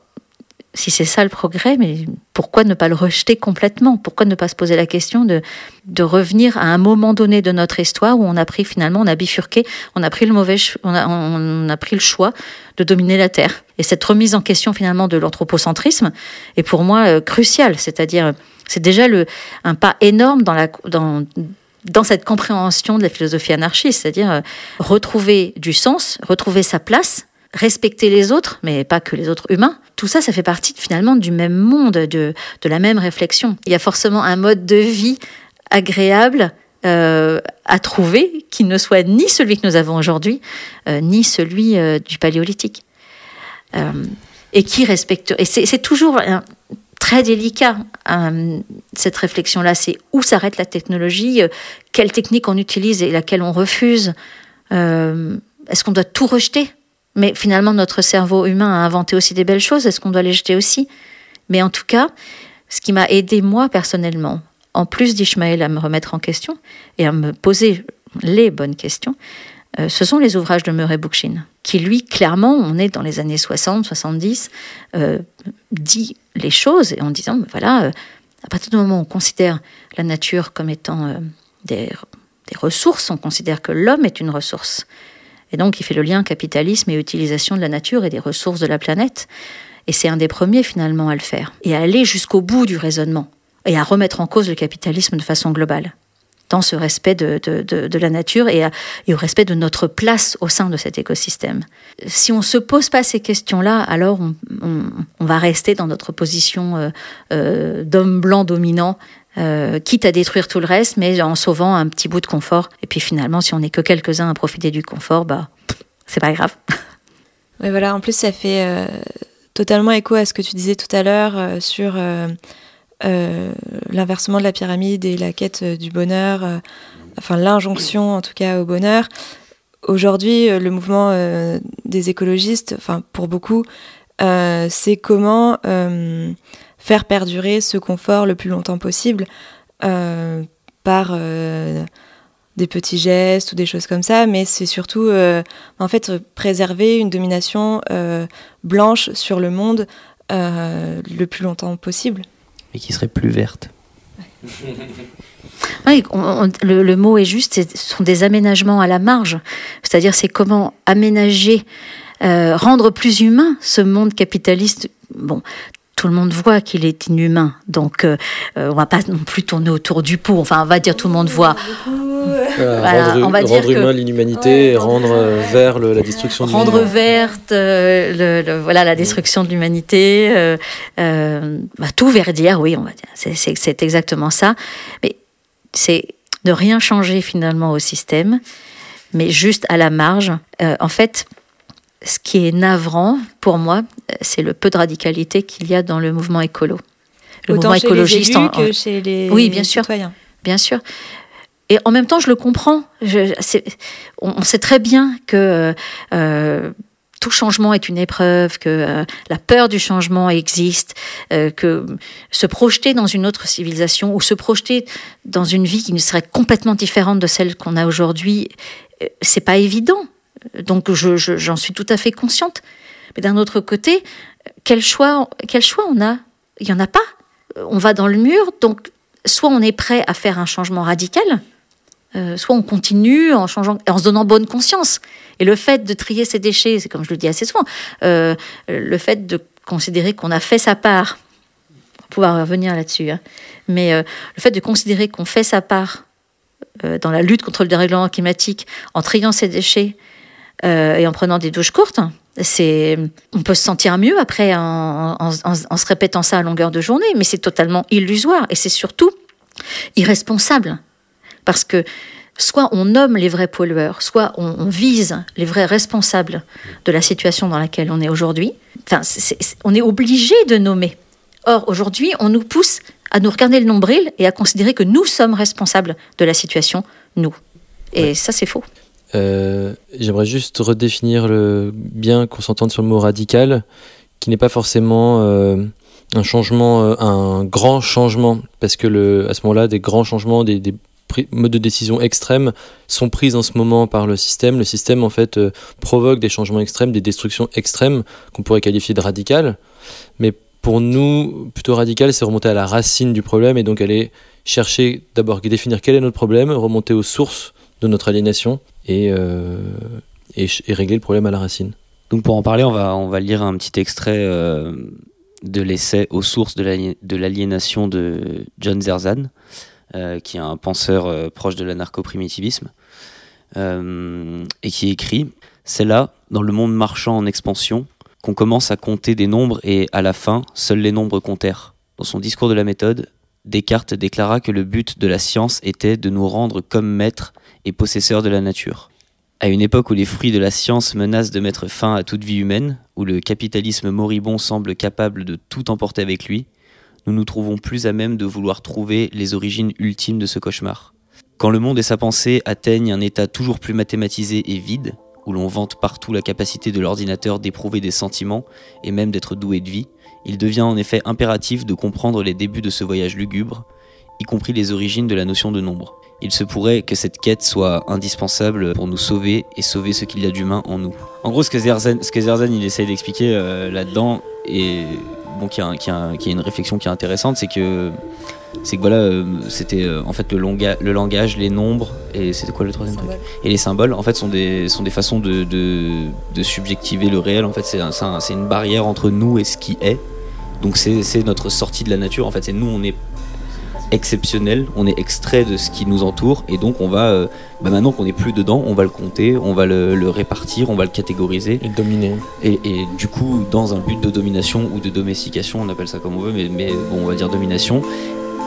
[0.75, 3.97] si c'est ça le progrès, mais pourquoi ne pas le rejeter complètement?
[3.97, 5.43] Pourquoi ne pas se poser la question de,
[6.03, 9.17] revenir à un moment donné de notre histoire où on a pris finalement, on a
[9.17, 9.65] bifurqué,
[9.97, 12.33] on a pris le mauvais, on a pris le choix
[12.77, 13.65] de dominer la Terre.
[13.79, 16.13] Et cette remise en question finalement de l'anthropocentrisme
[16.57, 17.77] est pour moi euh, cruciale.
[17.77, 18.33] C'est-à-dire,
[18.71, 19.27] c'est déjà le,
[19.65, 21.25] un pas énorme dans la, dans,
[21.87, 24.41] dans cette compréhension de la philosophie anarchiste, c'est-à-dire euh,
[24.79, 29.77] retrouver du sens, retrouver sa place, respecter les autres, mais pas que les autres humains.
[29.97, 33.57] Tout ça, ça fait partie finalement du même monde, de, de la même réflexion.
[33.67, 35.19] Il y a forcément un mode de vie
[35.69, 36.53] agréable
[36.87, 40.41] euh, à trouver qui ne soit ni celui que nous avons aujourd'hui,
[40.89, 41.75] euh, ni celui
[42.07, 42.85] du paléolithique.
[44.53, 45.35] et qui respecte.
[45.39, 46.21] Et c'est toujours
[47.01, 47.79] très délicat.
[48.09, 48.61] Euh,
[48.93, 51.49] cette réflexion-là, c'est où s'arrête la technologie, euh,
[51.91, 54.15] quelle technique on utilise et laquelle on refuse.
[54.71, 55.37] Euh,
[55.69, 56.71] est-ce qu'on doit tout rejeter?
[57.17, 59.87] Mais finalement, notre cerveau humain a inventé aussi des belles choses.
[59.87, 60.87] Est-ce qu'on doit les jeter aussi?
[61.49, 62.11] Mais en tout cas,
[62.69, 64.41] ce qui m'a aidé moi personnellement,
[64.75, 66.57] en plus d'Ishmaël à me remettre en question
[66.99, 67.85] et à me poser
[68.23, 69.17] les bonnes questions,
[69.89, 73.39] ce sont les ouvrages de Murray Bookchin, qui lui, clairement, on est dans les années
[73.39, 74.51] 60, 70,
[75.73, 77.91] dit les choses en disant, voilà, euh,
[78.45, 79.61] à partir du moment où on considère
[79.97, 81.19] la nature comme étant euh,
[81.65, 81.87] des,
[82.49, 84.87] des, ressources, on considère que l'homme est une ressource.
[85.53, 88.61] Et donc il fait le lien capitalisme et utilisation de la nature et des ressources
[88.61, 89.29] de la planète.
[89.87, 91.53] Et c'est un des premiers finalement à le faire.
[91.63, 93.31] Et à aller jusqu'au bout du raisonnement.
[93.67, 95.95] Et à remettre en cause le capitalisme de façon globale
[96.51, 98.67] dans ce respect de, de, de, la nature et,
[99.09, 101.61] au respect de notre place au sein de cet écosystème.
[102.07, 104.35] Si on ne se pose pas ces questions-là, alors on,
[105.21, 106.91] on, va rester dans notre position euh,
[107.33, 108.99] euh, d'homme blanc dominant,
[109.39, 112.69] euh, quitte à détruire tout le reste, mais en sauvant un petit bout de confort.
[112.83, 115.49] Et puis finalement, si on n'est que quelques-uns à profiter du confort, bah,
[116.07, 116.57] c'est pas grave.
[117.63, 118.67] Oui, voilà, en plus, ça fait
[119.53, 121.95] totalement écho à ce que tu disais tout à l'heure sur
[123.05, 123.53] euh,
[123.89, 126.59] l'inversement de la pyramide et la quête euh, du bonheur, euh,
[127.17, 129.09] enfin l'injonction en tout cas au bonheur.
[129.89, 131.11] Aujourd'hui, le mouvement
[131.87, 133.65] des écologistes, enfin pour beaucoup,
[134.19, 135.57] c'est comment
[136.77, 139.25] faire perdurer ce confort le plus longtemps possible
[139.81, 145.11] par des petits gestes ou des choses comme ça, mais c'est surtout
[145.79, 147.81] en fait préserver une domination
[148.63, 149.87] blanche sur le monde
[150.29, 152.21] le plus longtemps possible
[152.73, 153.71] mais qui serait plus verte.
[155.87, 159.39] le, mot est juste, ce sont des aménagements à la marge.
[159.83, 161.65] C'est-à-dire, c'est comment aménager,
[162.23, 164.91] euh, rendre plus humain ce monde capitaliste.
[165.15, 165.43] Bon,
[166.01, 168.17] tout le monde voit qu'il est inhumain, donc euh,
[168.57, 170.39] euh, on va pas non plus tourner autour du pot.
[170.39, 171.55] Enfin, on va dire tout le monde voit.
[172.57, 177.53] Voilà, rendre, on va dire humain l'inhumanité, rendre euh, vert la destruction de Rendre verte
[177.53, 180.57] euh, le, voilà, la destruction de l'humanité, euh,
[180.99, 183.37] euh, bah, tout verdir, oui, on va dire.
[183.45, 184.55] C'est exactement ça.
[185.03, 185.17] Mais
[185.75, 186.07] c'est
[186.45, 188.41] de rien changer finalement au système,
[189.13, 190.33] mais juste à la marge.
[190.81, 191.27] en fait,
[192.05, 193.83] ce qui est navrant pour moi,
[194.21, 196.79] c'est le peu de radicalité qu'il y a dans le mouvement écolo.
[197.49, 200.13] Le Autant mouvement chez écologiste les élus que chez les oui, bien sûr, citoyens.
[200.43, 200.81] Bien sûr.
[201.71, 202.83] Et en même temps, je le comprends.
[203.01, 203.33] Je,
[204.21, 205.73] on, sait très bien que
[206.13, 206.71] euh,
[207.21, 210.95] tout changement est une épreuve, que euh, la peur du changement existe,
[211.33, 211.87] euh, que
[212.33, 214.85] se projeter dans une autre civilisation ou se projeter
[215.25, 218.49] dans une vie qui ne serait complètement différente de celle qu'on a aujourd'hui,
[219.23, 220.05] c'est pas évident.
[220.65, 222.63] Donc, j'en je, suis tout à fait consciente.
[223.17, 224.03] Mais d'un autre côté,
[224.65, 226.19] quel choix, quel choix on a?
[226.61, 227.01] Il y en a pas.
[227.57, 228.91] On va dans le mur, donc
[229.27, 231.41] soit on est prêt à faire un changement radical,
[232.17, 235.01] euh, soit on continue en changeant, en se donnant bonne conscience.
[235.39, 237.65] Et le fait de trier ses déchets, c'est comme je le dis assez souvent,
[238.03, 238.35] euh,
[238.69, 241.19] le fait de considérer qu'on a fait sa part,
[241.71, 243.21] on va pouvoir revenir là-dessus, hein,
[243.69, 244.03] mais euh,
[244.37, 246.05] le fait de considérer qu'on fait sa part
[247.03, 249.97] dans la lutte contre le dérèglement climatique en triant ses déchets
[250.63, 252.01] et en prenant des douches courtes,
[252.37, 252.99] c'est,
[253.33, 256.81] on peut se sentir mieux après en, en, en se répétant ça à longueur de
[256.81, 259.11] journée, mais c'est totalement illusoire et c'est surtout
[259.97, 260.79] irresponsable
[261.45, 261.85] parce que
[262.39, 266.45] soit on nomme les vrais pollueurs, soit on, on vise les vrais responsables
[266.85, 268.53] de la situation dans laquelle on est aujourd'hui.
[268.87, 269.03] Enfin,
[269.65, 270.97] on est obligé de nommer.
[271.45, 272.81] Or, aujourd'hui, on nous pousse
[273.11, 276.85] à nous regarder le nombril et à considérer que nous sommes responsables de la situation,
[277.17, 277.35] nous.
[277.93, 278.63] Et ça, c'est faux.
[279.15, 283.65] Euh, J'aimerais juste redéfinir le bien qu'on s'entende sur le mot radical,
[284.21, 285.65] qui n'est pas forcément euh,
[286.15, 290.63] un changement, euh, un grand changement, parce que à ce moment-là, des grands changements, des,
[291.33, 292.53] modes de décision extrêmes
[292.87, 294.59] sont prises en ce moment par le système.
[294.59, 295.41] Le système, en fait,
[295.81, 299.59] provoque des changements extrêmes, des destructions extrêmes qu'on pourrait qualifier de radicales.
[300.21, 300.33] Mais
[300.63, 304.13] pour nous, plutôt radical, c'est remonter à la racine du problème et donc aller
[304.45, 309.59] chercher d'abord définir quel est notre problème, remonter aux sources de notre aliénation et, euh,
[310.37, 311.73] et, régler le problème à la racine.
[312.11, 314.75] Donc pour en parler, on va, on va lire un petit extrait euh,
[315.43, 319.31] de l'essai aux sources de l'ali- de l'aliénation de John Zerzan,
[319.95, 322.71] euh, qui est un penseur proche de l'anarcho-primitivisme,
[323.57, 325.31] et qui écrit
[325.65, 327.87] C'est là, dans le monde marchand en expansion,
[328.23, 331.75] qu'on commence à compter des nombres et, à la fin, seuls les nombres comptèrent.
[331.97, 333.09] Dans son discours de la méthode,
[333.45, 337.33] Descartes déclara que le but de la science était de nous rendre comme maîtres
[337.65, 338.91] et possesseurs de la nature.
[339.41, 342.25] À une époque où les fruits de la science menacent de mettre fin à toute
[342.25, 346.47] vie humaine, où le capitalisme moribond semble capable de tout emporter avec lui,
[347.07, 350.95] nous nous trouvons plus à même de vouloir trouver les origines ultimes de ce cauchemar.
[351.39, 354.93] Quand le monde et sa pensée atteignent un état toujours plus mathématisé et vide,
[355.25, 358.45] où l'on vante partout la capacité de l'ordinateur d'éprouver des sentiments
[358.85, 359.87] et même d'être doué de vie,
[360.27, 363.65] il devient en effet impératif de comprendre les débuts de ce voyage lugubre,
[364.21, 366.00] y compris les origines de la notion de nombre.
[366.23, 370.23] Il se pourrait que cette quête soit indispensable pour nous sauver et sauver ce qu'il
[370.23, 370.95] y a d'humain en nous.
[371.25, 374.83] En gros, ce que Zerzan, ce que Zerzan il essaye d'expliquer euh, là-dedans, et
[375.41, 377.91] bon, qui a, qui, a qui a une réflexion qui est intéressante, c'est que
[378.65, 382.33] c'est que voilà, euh, c'était euh, en fait le, longa- le langage, les nombres, et
[382.33, 383.11] c'était quoi le troisième truc
[383.45, 385.89] Et les symboles, en fait, sont des, sont des façons de, de,
[386.35, 387.45] de subjectiver le réel.
[387.47, 389.99] En fait, c'est un- un- une barrière entre nous et ce qui est.
[390.63, 392.27] Donc c'est c'est notre sortie de la nature.
[392.27, 392.95] En fait, c'est nous, on est
[393.91, 397.27] exceptionnel, on est extrait de ce qui nous entoure, et donc on va, euh,
[397.61, 400.71] bah maintenant qu'on n'est plus dedans, on va le compter, on va le, le répartir,
[400.71, 401.61] on va le catégoriser.
[401.63, 402.17] Et dominer.
[402.43, 405.99] Et, et du coup, dans un but de domination ou de domestication, on appelle ça
[405.99, 407.83] comme on veut, mais, mais bon, on va dire domination.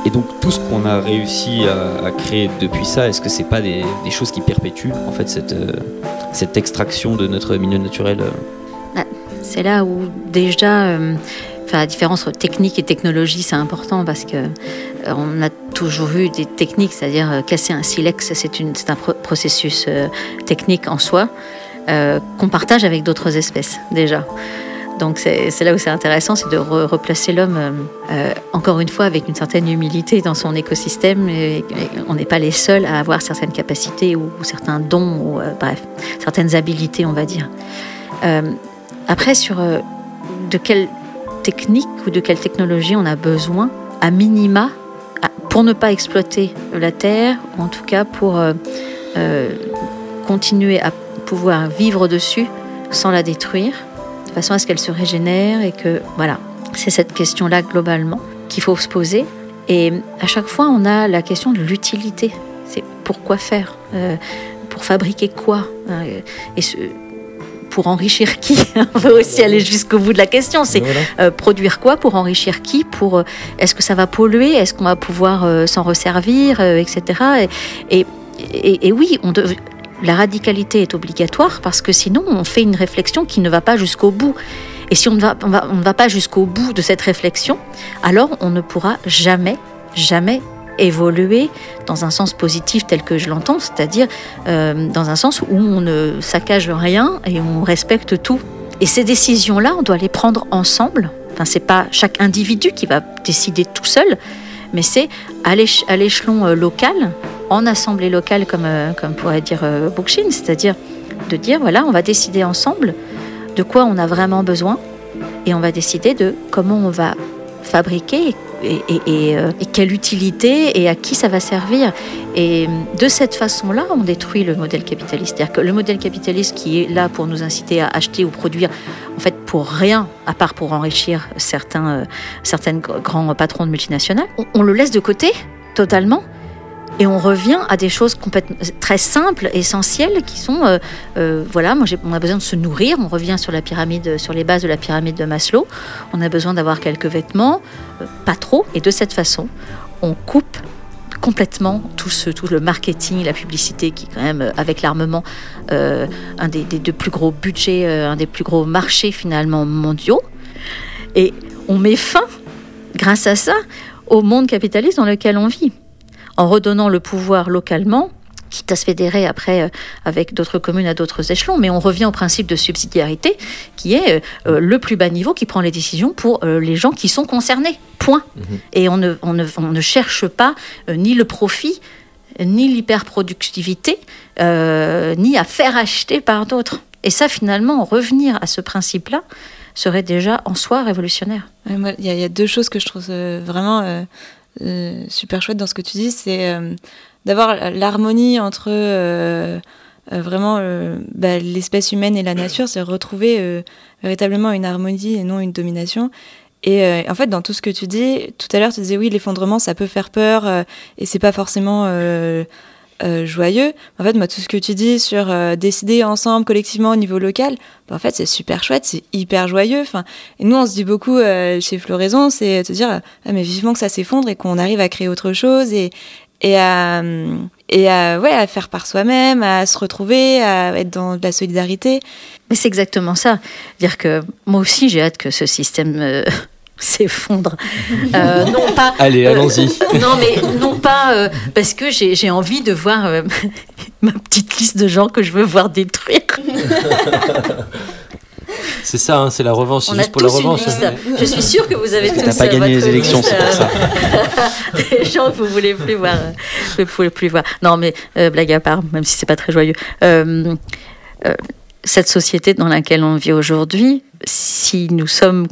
[0.05, 3.45] Et donc tout ce qu'on a réussi à, à créer depuis ça, est-ce que c'est
[3.45, 5.71] pas des, des choses qui perpétuent en fait cette, euh,
[6.33, 9.01] cette extraction de notre milieu naturel euh?
[9.41, 9.99] C'est là où
[10.31, 10.97] déjà,
[11.65, 16.11] enfin, la différence entre technique et technologie, c'est important parce que euh, on a toujours
[16.15, 20.07] eu des techniques, c'est-à-dire euh, casser un silex, c'est un pro- processus euh,
[20.45, 21.29] technique en soi
[22.37, 24.25] qu'on partage avec d'autres espèces déjà.
[24.99, 27.89] Donc c'est là où c'est intéressant, c'est de re- replacer l'homme
[28.53, 31.29] encore une fois avec une certaine humilité dans son écosystème.
[32.07, 35.83] On n'est pas les seuls à avoir certaines capacités ou, certains dons ou bref
[36.19, 37.49] certaines habilités, on va dire.
[39.09, 40.87] Après, sur de quelle
[41.43, 43.69] technique ou de quelle technologie on a besoin,
[44.01, 44.69] à minima,
[45.49, 48.53] pour ne pas exploiter la Terre, ou en tout cas pour euh,
[49.17, 49.49] euh,
[50.27, 50.91] continuer à
[51.25, 52.47] pouvoir vivre dessus
[52.91, 53.73] sans la détruire,
[54.27, 56.39] de façon à ce qu'elle se régénère et que, voilà,
[56.73, 58.19] c'est cette question-là globalement
[58.49, 59.25] qu'il faut se poser.
[59.69, 62.31] Et à chaque fois, on a la question de l'utilité.
[62.67, 64.15] C'est pourquoi faire Euh,
[64.69, 66.19] Pour fabriquer quoi Euh,
[66.57, 66.77] Et ce-
[67.73, 68.55] pour enrichir qui
[68.95, 70.63] On veut aussi aller jusqu'au bout de la question.
[70.63, 70.99] C'est Voilà.
[71.19, 73.23] euh, produire quoi pour enrichir qui Pour euh,
[73.57, 77.47] est-ce que ça va polluer Est-ce qu'on va pouvoir euh, s'en resservir, etc.
[77.89, 78.05] Et, et,
[78.53, 79.55] et- et oui, on dev-
[80.03, 83.75] la radicalité est obligatoire parce que sinon on fait une réflexion qui ne va pas
[83.77, 84.35] jusqu'au bout.
[84.91, 87.01] Et si on ne va, on va, on ne va pas jusqu'au bout de cette
[87.01, 87.57] réflexion,
[88.03, 89.57] alors on ne pourra jamais,
[89.95, 90.41] jamais
[90.77, 91.49] évoluer
[91.85, 94.07] dans un sens positif tel que je l'entends, c'est-à-dire
[94.47, 98.39] euh, dans un sens où on ne saccage rien et on respecte tout.
[98.81, 101.11] Et ces décisions-là, on doit les prendre ensemble.
[101.33, 104.17] Enfin, c'est pas chaque individu qui va décider tout seul,
[104.73, 105.09] mais c'est
[105.43, 107.11] à l'éch- à l'échelon euh, local,
[107.49, 109.61] en assemblée locale, comme, euh, pourrait dire
[109.95, 110.75] Bookchin, c'est-à-dire
[111.29, 112.95] de dire voilà, on va décider ensemble
[113.55, 114.79] de quoi on a vraiment besoin
[115.45, 117.13] et on va décider de comment on va
[117.61, 121.93] fabriquer et, euh, et quelle utilité et à qui ça va servir.
[122.35, 122.67] Et
[122.99, 125.35] de cette façon-là, on détruit le modèle capitaliste.
[125.37, 128.69] C'est-à-dire que le modèle capitaliste qui est là pour nous inciter à acheter ou produire,
[129.17, 132.05] en fait, pour rien, à part pour enrichir certains,
[132.45, 135.31] euh, grands patrons de multinationales, on, on le laisse de côté
[135.75, 136.23] totalement.
[136.99, 138.15] Et on revient à des choses
[138.79, 140.77] très simples, essentielles, qui sont, euh,
[141.17, 142.97] euh, voilà, moi on a besoin de se nourrir.
[142.99, 145.67] On revient sur la pyramide, sur les bases de la pyramide de Maslow.
[146.13, 147.61] On a besoin d'avoir quelques vêtements,
[148.01, 148.65] euh, pas trop.
[148.75, 149.47] Et de cette façon,
[150.03, 150.57] on coupe
[151.19, 155.23] complètement tout, ce, le marketing, la publicité qui quand même, avec l'armement,
[155.69, 160.21] un des, des, deux plus gros budgets, un des plus gros marchés finalement mondiaux.
[161.15, 161.33] Et
[161.69, 162.25] on met fin,
[162.95, 163.53] grâce à ça,
[164.07, 165.71] au monde capitaliste dans lequel on vit,
[166.37, 168.11] en redonnant le pouvoir localement
[168.53, 169.69] quitte à se fédérer après euh,
[170.05, 173.35] avec d'autres communes à d'autres échelons, mais on revient au principe de subsidiarité
[173.75, 176.91] qui est euh, euh, le plus bas niveau qui prend les décisions pour les gens
[176.91, 177.79] qui sont concernés.
[177.97, 178.23] Point.
[178.35, 178.59] Mhm.
[178.73, 180.55] Et on ne, on, ne, on ne, cherche pas
[180.87, 181.79] ni le profit,
[182.39, 183.97] ni l'hyperproductivité,
[184.39, 186.81] ni à faire acheter par d'autres.
[187.03, 189.23] Et ça, finalement, revenir à ce principe-là
[189.73, 191.47] serait déjà en soi révolutionnaire.
[191.69, 194.05] Il y, y, a deux choses que je trouve vraiment
[195.09, 196.11] super chouettes dans ce que tu dis.
[196.11, 196.55] C'est
[197.25, 199.59] d'avoir l'harmonie entre euh,
[200.11, 203.63] euh, vraiment euh, bah, l'espèce humaine et la nature, c'est retrouver
[204.01, 206.11] véritablement une harmonie et non une domination.
[206.65, 209.09] Et en fait, dans tout ce que tu dis, tout à l'heure, tu disais oui,
[209.09, 210.45] l'effondrement, ça peut faire peur
[210.97, 211.83] et c'est pas forcément
[213.25, 213.73] joyeux.
[213.99, 215.25] En fait, moi, tout ce que tu dis sur
[215.57, 217.55] décider ensemble, collectivement, au niveau local,
[217.87, 219.81] bah, en fait, c'est super chouette, c'est hyper joyeux.
[219.81, 220.03] Enfin,
[220.39, 221.19] et nous, on se dit beaucoup
[221.59, 224.89] chez Floraison, c'est te dire, ah, mais vivement que ça s'effondre et qu'on arrive à
[224.89, 225.91] créer autre chose et,
[226.57, 227.01] à,
[227.69, 231.31] et à, ouais, à faire par soi-même, à se retrouver, à être dans de la
[231.31, 231.99] solidarité.
[232.49, 233.39] Mais c'est exactement ça.
[233.79, 236.23] Dire que moi aussi, j'ai hâte que ce système euh,
[236.97, 237.55] s'effondre.
[238.13, 238.93] Euh, non pas.
[238.99, 239.65] Allez, allons-y.
[239.99, 243.23] non, mais non pas euh, parce que j'ai envie de voir
[244.01, 246.21] ma petite liste de gens que je veux voir détruire.
[248.83, 250.61] C'est ça, hein, c'est la revanche, c'est juste pour la revanche.
[250.67, 250.93] Hein.
[251.19, 252.21] Je suis sûre que vous avez tous.
[252.21, 253.69] T'as pas gagné les élections, c'est pour ça.
[254.73, 256.15] des gens que vous voulez plus voir,
[256.77, 257.43] vous voulez plus voir.
[257.61, 259.73] Non, mais euh, blague à part, même si c'est pas très joyeux.
[260.03, 260.55] Euh,
[261.25, 261.33] euh,
[261.83, 265.47] cette société dans laquelle on vit aujourd'hui, si nous sommes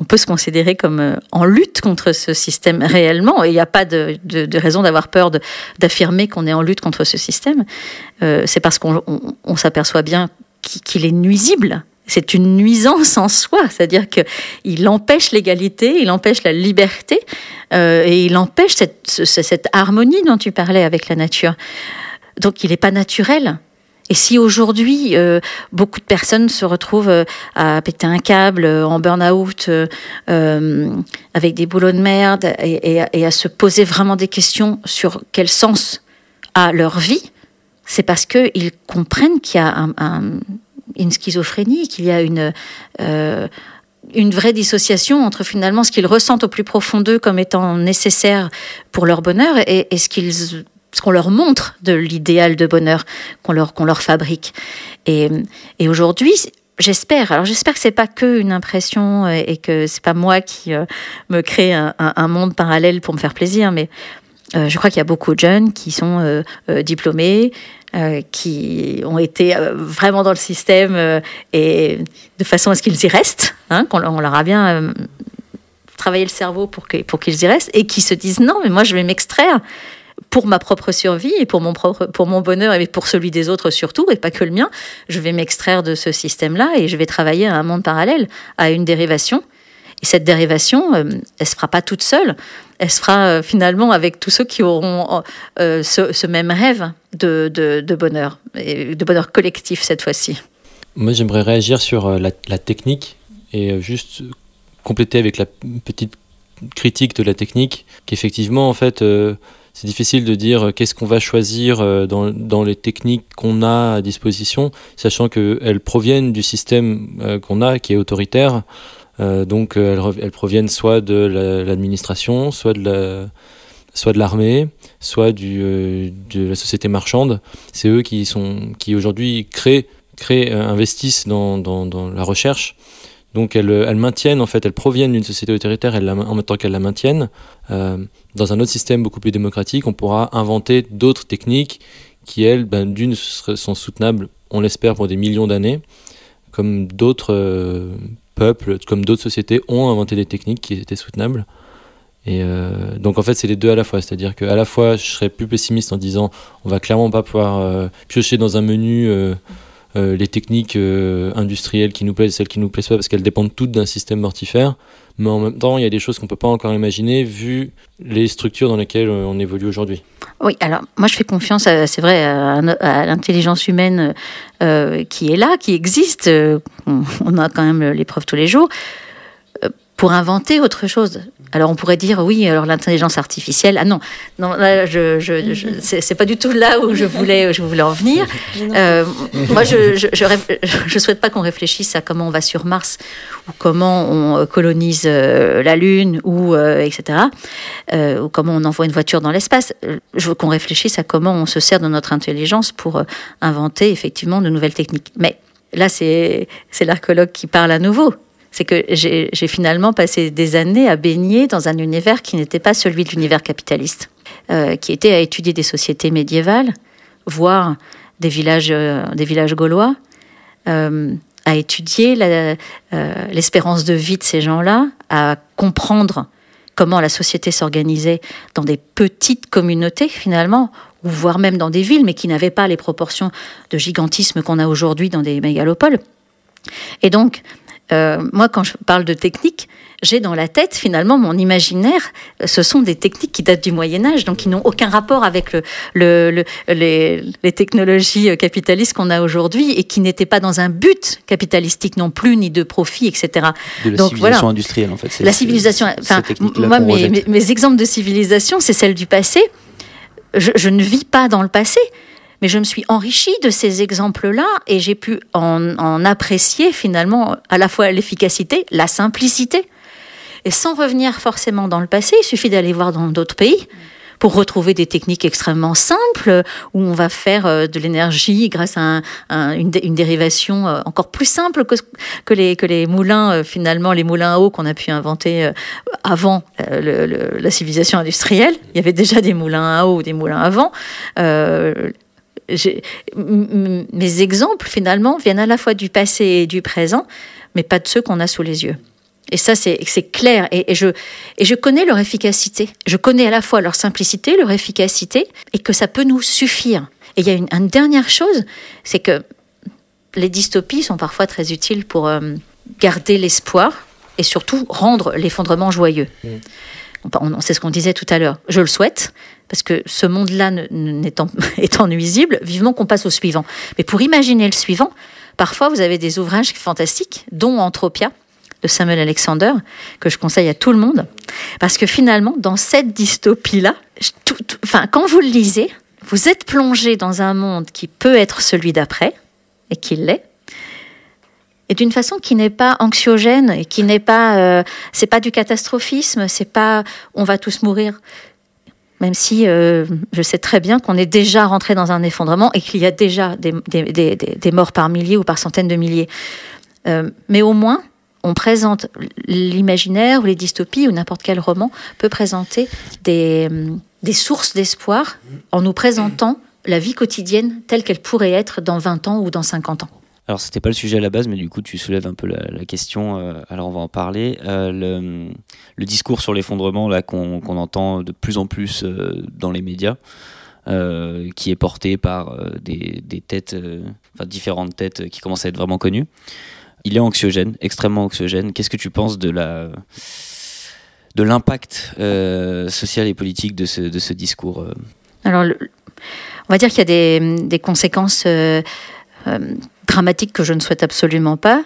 [0.00, 3.66] on peut se considérer comme en lutte contre ce système réellement, et il n'y a
[3.66, 4.18] pas de,
[4.56, 5.30] raison d'avoir peur
[5.78, 7.64] d'affirmer qu'on est en lutte contre ce système.
[8.22, 9.02] Euh, c'est parce qu'on
[9.44, 10.28] on, s'aperçoit bien
[10.62, 16.52] qu'il est nuisible c'est une nuisance en soi, c'est-à-dire qu'il empêche l'égalité, il empêche la
[16.52, 17.20] liberté
[17.72, 21.54] euh, et il empêche cette, harmonie dont tu parlais avec la nature.
[22.40, 23.60] Donc il n'est pas naturel.
[24.10, 25.40] Et si aujourd'hui euh,
[25.72, 29.70] beaucoup de personnes se retrouvent euh, à péter un câble, en burn-out,
[30.26, 36.02] avec des boulots de merde, et, à se poser vraiment des questions sur quel sens
[36.54, 37.32] a leur vie,
[37.86, 40.22] c'est parce qu'ils comprennent qu'il y a un, un
[40.96, 42.52] une schizophrénie, qu'il y a une,
[43.00, 43.48] euh,
[44.14, 48.50] une vraie dissociation entre finalement ce qu'ils ressentent au plus profond d'eux comme étant nécessaire
[48.92, 53.04] pour leur bonheur et, ce qu'ils ce qu'on leur montre de l'idéal de bonheur
[53.42, 54.52] qu'on leur, qu'on leur fabrique.
[55.06, 55.28] Et,
[55.78, 56.32] et aujourd'hui,
[56.78, 60.74] j'espère, alors j'espère que c'est pas que une impression et que c'est pas moi qui
[60.74, 60.84] euh,
[61.28, 63.88] me crée un, un, monde parallèle pour me faire plaisir, mais
[64.56, 67.52] euh, je crois qu'il y a beaucoup de jeunes qui sont euh, euh, diplômés,
[68.30, 71.20] qui ont été vraiment dans le système
[71.52, 71.98] et
[72.38, 74.92] de façon à ce qu'ils y restent, hein, qu'on on leur a bien
[75.96, 78.84] travaillé le cerveau pour pour qu'ils y restent, et qui se disent non, mais moi
[78.84, 79.58] je vais m'extraire
[80.28, 83.48] pour ma propre survie et pour mon propre pour mon bonheur et pour celui des
[83.48, 84.70] autres surtout et pas que le mien,
[85.08, 88.70] je vais m'extraire de ce système-là et je vais travailler à un monde parallèle, à
[88.70, 89.42] une dérivation.
[90.02, 92.36] Et cette dérivation, elle se fera pas toute seule
[92.80, 95.22] elle se fera euh, finalement avec tous ceux qui auront
[95.58, 100.38] euh, ce, même rêve de, bonheur, et de bonheur collectif cette fois-ci.
[100.96, 103.16] Moi, j'aimerais réagir sur euh, la, technique
[103.52, 104.22] et juste
[104.82, 106.14] compléter avec la petite
[106.74, 109.04] critique de la technique, qu'effectivement, en fait,
[109.72, 114.72] c'est difficile de dire qu'est-ce qu'on va choisir dans, les techniques qu'on a à disposition,
[114.96, 118.62] sachant qu'elles proviennent du système qu'on a, qui est autoritaire.
[119.20, 123.28] Euh, donc euh, elles, proviennent soit de l'administration, soit de la
[123.92, 124.68] soit de l'armée,
[125.00, 127.40] soit euh, de la société marchande.
[127.72, 132.76] C'est eux qui, sont, qui aujourd'hui créent, créent, investissent dans, dans, dans, la recherche.
[133.34, 136.56] Donc elles, elles, maintiennent, en fait, elles proviennent d'une société autoritaire, elles en même temps
[136.56, 137.28] qu'elles la maintiennent.
[137.70, 137.98] Euh,
[138.34, 141.80] dans un autre système beaucoup plus démocratique, on pourra inventer d'autres techniques
[142.24, 145.80] qui, elles, ben, d'une, sont soutenables, on l'espère, pour des millions d'années,
[146.50, 147.90] comme d'autres
[148.34, 151.46] peuples, comme d'autres sociétés, ont inventé des techniques qui étaient soutenables.
[152.26, 154.02] Et euh, donc en fait, c'est les deux à la fois.
[154.02, 156.30] C'est-à-dire qu'à la fois, je serais plus pessimiste en disant
[156.64, 159.10] on va clairement pas pouvoir euh, piocher dans un menu
[159.96, 163.22] euh, les techniques industrielles qui nous plaisent et celles qui nous plaisent pas parce qu'elles
[163.22, 164.74] dépendent toutes d'un système mortifère.
[165.18, 167.72] Mais en même temps, il y a des choses qu'on peut pas encore imaginer vu
[167.98, 170.02] les structures dans lesquelles on évolue aujourd'hui.
[170.40, 174.14] Oui, alors moi je fais confiance, c'est vrai, à, l'intelligence humaine
[174.60, 176.30] qui est là, qui existe.
[176.86, 178.68] On a quand même les preuves tous les jours.
[179.96, 181.20] pour inventer autre chose.
[181.52, 183.76] Alors on pourrait dire oui, alors l'intelligence artificielle.
[183.78, 184.00] Ah non,
[184.38, 187.82] non, là, je, je, je c'est pas du tout là où je voulais, je voulais
[187.82, 188.26] en venir.
[188.58, 189.04] Euh,
[189.48, 190.24] moi, je, je, je,
[190.86, 192.98] je souhaite pas qu'on réfléchisse à comment on va sur Mars
[193.48, 197.18] ou comment on colonise euh, la Lune ou euh, etc.
[197.92, 199.72] Euh, ou comment on envoie une voiture dans l'espace.
[200.14, 203.02] Je veux qu'on réfléchisse à comment on se sert de notre intelligence pour
[203.40, 205.12] inventer effectivement de nouvelles techniques.
[205.16, 205.38] Mais
[205.72, 208.14] là, c'est c'est l'archéologue qui parle à nouveau
[208.50, 212.74] c'est que j'ai finalement passé des années à baigner dans un univers qui n'était pas
[212.74, 214.10] celui de l'univers capitaliste,
[214.50, 216.74] euh, qui était à étudier des sociétés médiévales,
[217.26, 217.76] voir
[218.18, 219.94] des villages, euh, des villages gaulois,
[220.68, 221.14] euh,
[221.46, 222.16] à étudier
[223.32, 226.26] l'espérance de vie de ces gens-là, à comprendre
[226.74, 228.20] comment la société s'organisait
[228.54, 230.70] dans des petites communautés finalement,
[231.02, 233.30] ou voire même dans des villes, mais qui n'avaient pas les proportions
[233.70, 235.98] de gigantisme qu'on a aujourd'hui dans des mégalopoles.
[237.02, 237.42] Et donc,
[237.92, 239.68] euh, moi, quand je parle de technique,
[240.02, 242.00] j'ai dans la tête finalement mon imaginaire.
[242.44, 245.54] Ce sont des techniques qui datent du Moyen Âge, donc qui n'ont aucun rapport avec
[245.94, 251.96] le, les, technologies capitalistes qu'on a aujourd'hui et qui n'étaient pas dans un but capitalistique
[251.96, 253.48] non plus, ni de profit, etc.
[253.84, 255.20] De la donc, civilisation industrielle, en fait.
[255.20, 255.86] La civilisation.
[256.00, 256.22] Enfin,
[256.56, 259.42] moi, mes, mes, exemples de civilisation, c'est celle du passé.
[260.34, 261.80] Je, je ne vis pas dans le passé
[262.40, 267.58] mais je me suis enrichie de ces exemples-là et j'ai pu en, apprécier finalement à
[267.58, 269.68] la fois l'efficacité, la simplicité.
[270.44, 273.66] Et sans revenir forcément dans le passé, il suffit d'aller voir dans d'autres pays
[274.18, 276.42] pour retrouver des techniques extrêmement simples
[276.74, 281.64] où on va faire euh, de l'énergie grâce à une, dérivation euh, encore plus simple
[281.64, 281.74] que,
[282.26, 285.50] que, les, que les moulins, euh, finalement, les moulins à eau qu'on a pu inventer
[286.04, 288.54] avant la civilisation industrielle.
[288.74, 290.70] Il y avait déjà des moulins à eau des moulins avant
[293.16, 297.06] mes exemples, finalement, viennent à la fois du passé et du présent,
[297.54, 298.76] mais pas de ceux qu'on a sous les yeux.
[299.32, 300.48] Et ça, c'est clair.
[300.50, 300.88] Et, je,
[301.38, 302.70] et je connais leur efficacité.
[302.86, 306.88] Je connais à la fois leur simplicité, leur efficacité, et que ça peut nous suffire.
[307.16, 308.44] Et il y a une, dernière chose,
[308.82, 309.22] c'est que
[310.14, 312.34] les dystopies sont parfois très utiles pour euh,
[312.80, 313.86] garder l'espoir
[314.18, 316.08] et surtout rendre l'effondrement joyeux.
[316.24, 316.28] Mmh.
[317.40, 318.38] C'est ce qu'on disait tout à l'heure.
[318.48, 319.14] Je le souhaite,
[319.50, 320.52] parce que ce monde-là
[321.02, 323.44] étant, nuisible, vivement qu'on passe au suivant.
[323.76, 324.90] Mais pour imaginer le suivant,
[325.36, 328.12] parfois vous avez des ouvrages fantastiques, dont Anthropia
[328.62, 329.52] de Samuel Alexander,
[329.98, 331.06] que je conseille à tout le monde,
[331.58, 333.74] parce que finalement, dans cette dystopie-là,
[334.64, 335.70] enfin, quand vous le lisez,
[336.06, 339.14] vous êtes plongé dans un monde qui peut être celui d'après,
[339.70, 340.22] et qui l'est,
[341.70, 345.30] et d'une façon qui n'est pas anxiogène et qui n'est pas, euh, c'est pas du
[345.30, 346.82] catastrophisme, c'est pas
[347.14, 348.00] on va tous mourir.
[349.00, 352.60] Même si euh, je sais très bien qu'on est déjà rentré dans un effondrement et
[352.60, 356.08] qu'il y a déjà des, morts par milliers ou par centaines de milliers.
[356.86, 357.82] Euh, mais au moins,
[358.22, 358.86] on présente
[359.26, 362.68] l'imaginaire ou les dystopies ou n'importe quel roman peut présenter
[363.04, 363.48] des,
[364.02, 365.16] des sources d'espoir
[365.52, 369.42] en nous présentant la vie quotidienne telle qu'elle pourrait être dans 20 ans ou dans
[369.42, 369.88] 50 ans.
[370.30, 372.28] Alors, c'était pas le sujet à la base, mais du coup, tu soulèves un peu
[372.28, 373.18] la, question.
[373.18, 374.38] Euh, alors, on va en parler.
[374.44, 374.70] Euh,
[375.76, 379.96] le, discours sur l'effondrement, là, qu'on entend de plus en plus euh, dans les médias,
[381.34, 383.56] qui est porté par des, têtes,
[384.14, 386.06] enfin, différentes têtes qui commencent à être vraiment connues,
[386.84, 388.52] il est anxiogène, extrêmement anxiogène.
[388.52, 389.72] Qu'est-ce que tu penses de la
[391.16, 391.96] de l'impact
[392.68, 394.64] social et politique de ce, discours
[395.24, 395.44] Alors,
[396.48, 398.24] on va dire qu'il y a des conséquences
[399.86, 401.62] dramatique que je ne souhaite absolument pas,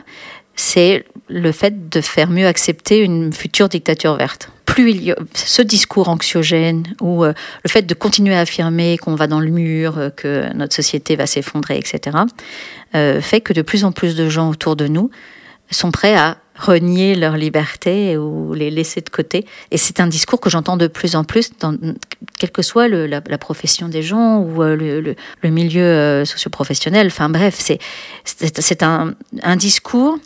[0.56, 4.50] c'est le fait de faire mieux accepter une future dictature verte.
[4.66, 7.32] Plus il y a ce discours anxiogène ou euh,
[7.64, 11.16] le fait de continuer à affirmer qu'on va dans le mur, euh, que notre société
[11.16, 12.18] va s'effondrer, etc.,
[12.94, 15.10] euh, fait que de plus en plus de gens autour de nous
[15.70, 19.44] sont prêts à renier leur liberté ou les laisser de côté.
[19.70, 21.76] Et c'est un discours que j'entends de plus en plus, dans,
[22.38, 27.08] quelle que soit le, la, profession des gens ou euh, le, le, milieu euh, socioprofessionnel.
[27.08, 27.78] Enfin bref, c'est,
[28.24, 30.18] c'est un, un discours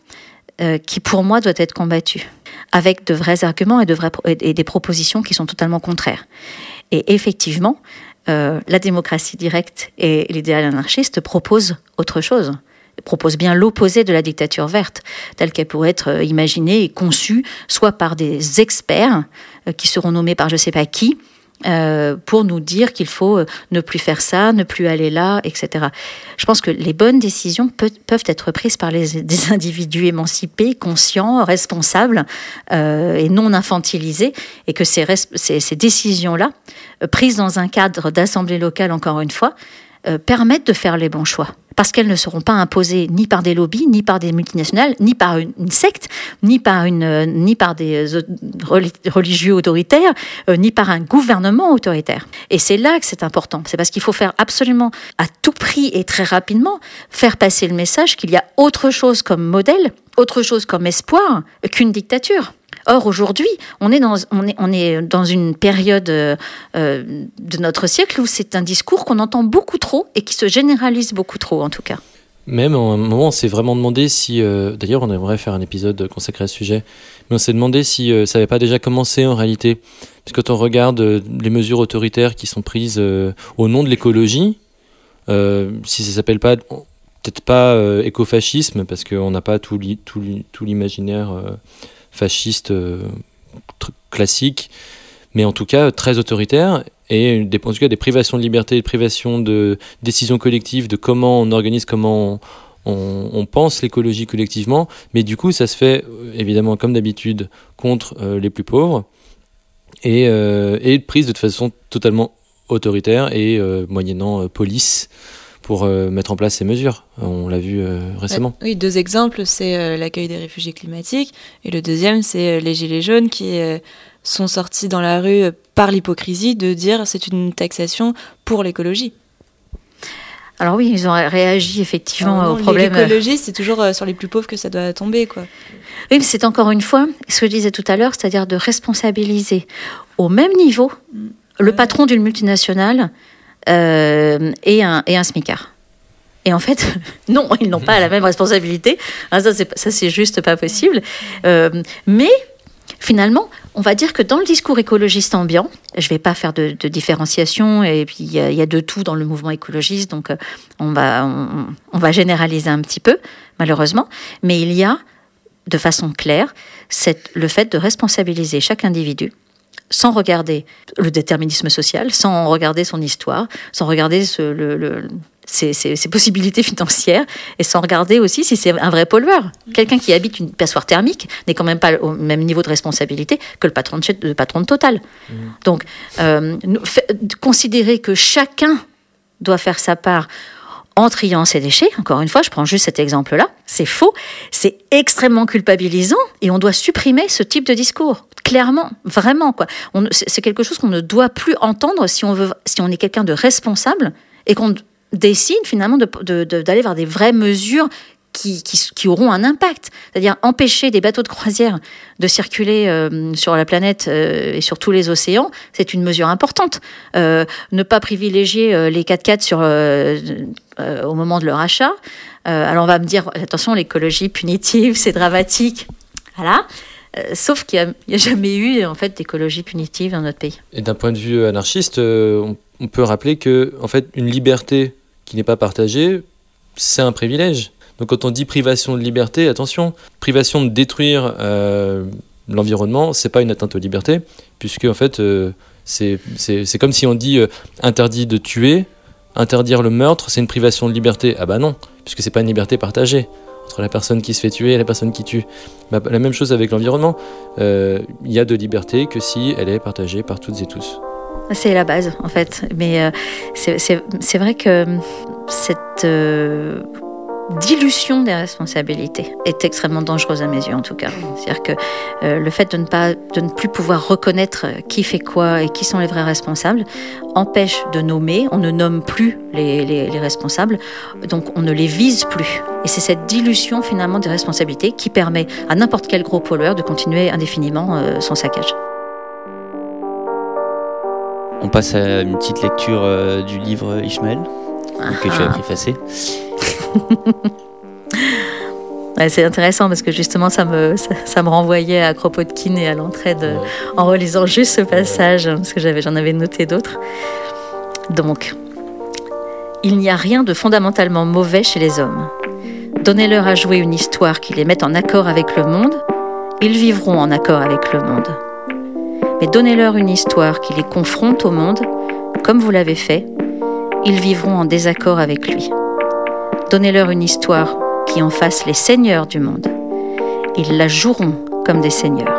[0.60, 2.28] euh, qui pour moi doit être combattu
[2.72, 6.26] avec de vrais arguments et, de vrais, et des propositions qui sont totalement contraires.
[6.90, 7.80] Et effectivement,
[8.26, 12.52] la démocratie directe et l'idéal anarchiste proposent autre chose
[13.04, 15.02] propose bien l'opposé de la dictature verte,
[15.36, 19.24] telle qu'elle pourrait être euh, imaginée et conçue, soit par des experts
[19.68, 21.18] euh, qui seront nommés par je ne sais pas qui,
[21.66, 23.40] euh, pour nous dire qu'il faut
[23.72, 25.86] ne plus faire ça, ne plus aller là, etc.
[26.36, 32.26] Je pense que les bonnes décisions peuvent être prises par des individus émancipés, conscients, responsables
[32.70, 34.32] et non infantilisés,
[34.68, 35.04] et que ces,
[35.34, 36.52] ces, ces décisions-là,
[37.10, 39.54] prises dans un cadre d'assemblée locale, encore une fois,
[40.06, 41.48] euh, permettent de faire les bons choix.
[41.76, 45.14] Parce qu'elles ne seront pas imposées ni par des lobbies, ni par des multinationales, ni
[45.14, 46.08] par une, secte,
[46.42, 48.22] ni par, une, euh, ni par des euh,
[48.64, 50.12] reli- religieux autoritaires,
[50.48, 52.26] ni par un gouvernement autoritaire.
[52.50, 53.62] Et c'est là que c'est important.
[53.66, 56.80] C'est parce qu'il faut faire absolument à tout prix et très rapidement
[57.10, 61.42] faire passer le message qu'il y a autre chose comme modèle, autre chose comme espoir
[61.70, 62.54] qu'une dictature.
[62.88, 63.46] Or, aujourd'hui,
[63.80, 66.36] on, est dans- on, est, on est dans une période euh,
[66.74, 67.04] euh,
[67.38, 71.12] de notre siècle où c'est un discours qu'on entend beaucoup trop et qui se généralise
[71.12, 71.98] beaucoup trop, en tout cas.
[72.46, 74.40] Même à un moment, on s'est vraiment demandé si.
[74.40, 76.82] euh, D'ailleurs, on aimerait faire un épisode consacré à ce sujet.
[77.28, 79.74] Mais on s'est demandé si ça n'avait pas déjà commencé en réalité.
[80.24, 80.98] Parce que quand on regarde
[81.42, 82.98] les mesures autoritaires qui sont prises
[83.58, 84.56] au nom de l'écologie,
[85.28, 86.56] si ça s'appelle pas.
[86.56, 91.30] Peut-être pas écofascisme, parce qu'on n'a pas tout l'i- tout l'i- tout l'imaginaire
[92.18, 93.02] fasciste euh,
[94.10, 94.70] classique,
[95.34, 96.84] mais en tout cas très autoritaire.
[97.10, 100.96] Et des, en tout cas des privations de liberté, des privations de décisions collectives, de
[100.96, 102.38] comment on organise, comment
[102.84, 104.88] on, pense l'écologie collectivement.
[105.14, 109.04] Mais du coup, ça se fait euh, évidemment comme d'habitude contre euh, les plus pauvres
[110.02, 112.34] et, euh, prise de façon totalement
[112.68, 115.08] autoritaire et euh, moyennant euh, police
[115.68, 117.04] pour euh, mettre en place ces mesures.
[117.20, 118.56] On l'a vu euh, récemment.
[118.62, 122.72] Oui, deux exemples, c'est euh, l'accueil des réfugiés climatiques et le deuxième, c'est euh, les
[122.72, 123.78] gilets jaunes qui euh,
[124.22, 128.14] sont sortis dans la rue euh, par l'hypocrisie de dire c'est une taxation
[128.46, 129.12] pour l'écologie.
[130.58, 132.94] Alors oui, ils ont réagi effectivement Alors au problème.
[132.94, 135.42] L'écologie, c'est toujours sur les plus pauvres que ça doit tomber, quoi.
[136.10, 138.56] Oui, mais c'est encore une fois ce que je disais tout à l'heure, c'est-à-dire de
[138.56, 139.66] responsabiliser
[140.16, 140.90] au même niveau
[141.60, 143.10] le patron d'une multinationale
[143.68, 145.72] euh, et, un, et un smicard.
[146.44, 146.86] Et en fait,
[147.28, 148.98] non, ils n'ont pas la même responsabilité.
[149.30, 151.02] Ah, ça, c'est, juste pas possible.
[151.44, 152.30] Euh, mais
[153.00, 156.52] finalement, on va dire que dans le discours écologiste ambiant, je ne vais pas faire
[156.52, 160.36] de, différenciation, et puis il y, a- de tout dans le mouvement écologiste, donc euh,
[160.78, 161.28] on va,
[161.92, 163.18] on, va généraliser un petit peu,
[163.58, 164.08] malheureusement,
[164.42, 164.98] mais il y a
[165.66, 166.54] de façon claire
[167.34, 169.32] le fait de responsabiliser chaque individu
[169.90, 170.66] sans regarder
[170.98, 175.08] le déterminisme social, sans regarder son histoire, sans regarder ce- le- le-
[175.46, 177.24] ses, ses- ses possibilités financières,
[177.58, 179.50] et sans regarder aussi si c'est un vrai pollueur.
[179.72, 183.38] Quelqu'un qui habite une passoire thermique n'est quand même pas au même niveau de responsabilité
[183.60, 185.00] que le patron de, chez- le patron de Total.
[185.64, 185.84] Donc,
[186.20, 186.56] euh,
[187.40, 188.78] considérer que chacun
[189.40, 190.28] doit faire sa part
[190.98, 194.12] en triant ses déchets, encore une fois, je prends juste cet exemple-là, c'est faux,
[194.50, 198.26] c'est extrêmement culpabilisant et on doit supprimer ce type de discours.
[198.42, 199.68] Clairement, vraiment, quoi.
[200.10, 203.22] C'est quelque chose qu'on ne doit plus entendre si on, veut, si on est quelqu'un
[203.22, 204.12] de responsable
[204.46, 204.74] et qu'on
[205.12, 207.88] décide finalement d'aller vers des vraies mesures
[208.94, 209.90] qui, auront un impact.
[210.12, 211.78] C'est-à-dire empêcher des bateaux de croisière
[212.18, 216.28] de circuler euh, sur la planète euh, et sur tous les océans, c'est une mesure
[216.28, 216.80] importante.
[217.16, 220.18] Euh, ne pas privilégier les 4x4 sur, euh,
[220.80, 221.92] euh, au moment de leur achat.
[222.44, 225.86] Alors on va me dire, attention, l'écologie punitive, c'est dramatique.
[226.36, 226.66] Voilà.
[227.34, 230.58] Sauf qu'il n'y a, jamais eu en fait d'écologie punitive dans notre pays.
[230.72, 234.94] Et d'un point de vue anarchiste, on, on, peut rappeler que en fait, une liberté
[235.26, 236.22] qui n'est pas partagée,
[236.76, 237.72] c'est un privilège.
[237.98, 242.04] Donc quand on dit privation de liberté, attention, privation de détruire euh,
[242.48, 244.20] l'environnement, c'est pas une atteinte aux libertés,
[244.58, 245.52] puisque en fait, euh,
[245.84, 246.18] c'est
[246.78, 247.46] comme si on dit euh,
[247.82, 248.86] interdit de tuer,
[249.34, 251.36] interdire le meurtre, c'est une privation de liberté.
[251.38, 253.28] Ah bah non, puisque c'est pas une liberté partagée
[253.66, 255.44] entre la personne qui se fait tuer et la personne qui tue.
[255.90, 257.16] Bah, la même chose avec l'environnement.
[257.58, 261.00] Il y a de liberté que si elle est partagée par toutes et tous.
[261.52, 262.64] C'est la base, en fait.
[262.76, 263.10] Mais euh,
[263.54, 264.84] c'est vrai que
[265.48, 266.82] cette euh,
[267.60, 271.08] dilution des responsabilités est extrêmement dangereuse à mes yeux, en tout cas.
[271.36, 271.72] C'est-à-dire que
[272.22, 275.68] euh, le fait de ne, pas, de ne plus pouvoir reconnaître qui fait quoi et
[275.68, 276.84] qui sont les vrais responsables
[277.34, 278.46] empêche de nommer.
[278.52, 280.78] On ne nomme plus les, les, les responsables,
[281.28, 282.62] donc on ne les vise plus.
[282.84, 286.82] Et c'est cette dilution, finalement, des responsabilités qui permet à n'importe quel gros pollueur de
[286.82, 288.74] continuer indéfiniment euh, son saccage.
[291.60, 294.38] On passe à une petite lecture euh, du livre Ishmael,
[295.00, 295.94] ah que tu as préfacé.
[299.18, 302.88] ouais, c'est intéressant parce que justement ça me, ça, ça me renvoyait à Kropotkin et
[302.88, 303.58] à l'entraide ouais.
[303.96, 306.98] en relisant juste ce passage, parce que j'en avais noté d'autres.
[308.10, 308.54] Donc,
[309.82, 312.28] il n'y a rien de fondamentalement mauvais chez les hommes.
[313.04, 315.94] Donnez-leur à jouer une histoire qui les mette en accord avec le monde,
[316.60, 318.28] ils vivront en accord avec le monde.
[319.40, 321.78] Mais donnez-leur une histoire qui les confronte au monde,
[322.42, 323.24] comme vous l'avez fait,
[324.04, 325.70] ils vivront en désaccord avec lui.
[326.70, 327.76] Donnez-leur une histoire
[328.06, 329.66] qui en fasse les seigneurs du monde.
[330.56, 331.34] Ils la joueront
[331.64, 332.36] comme des seigneurs.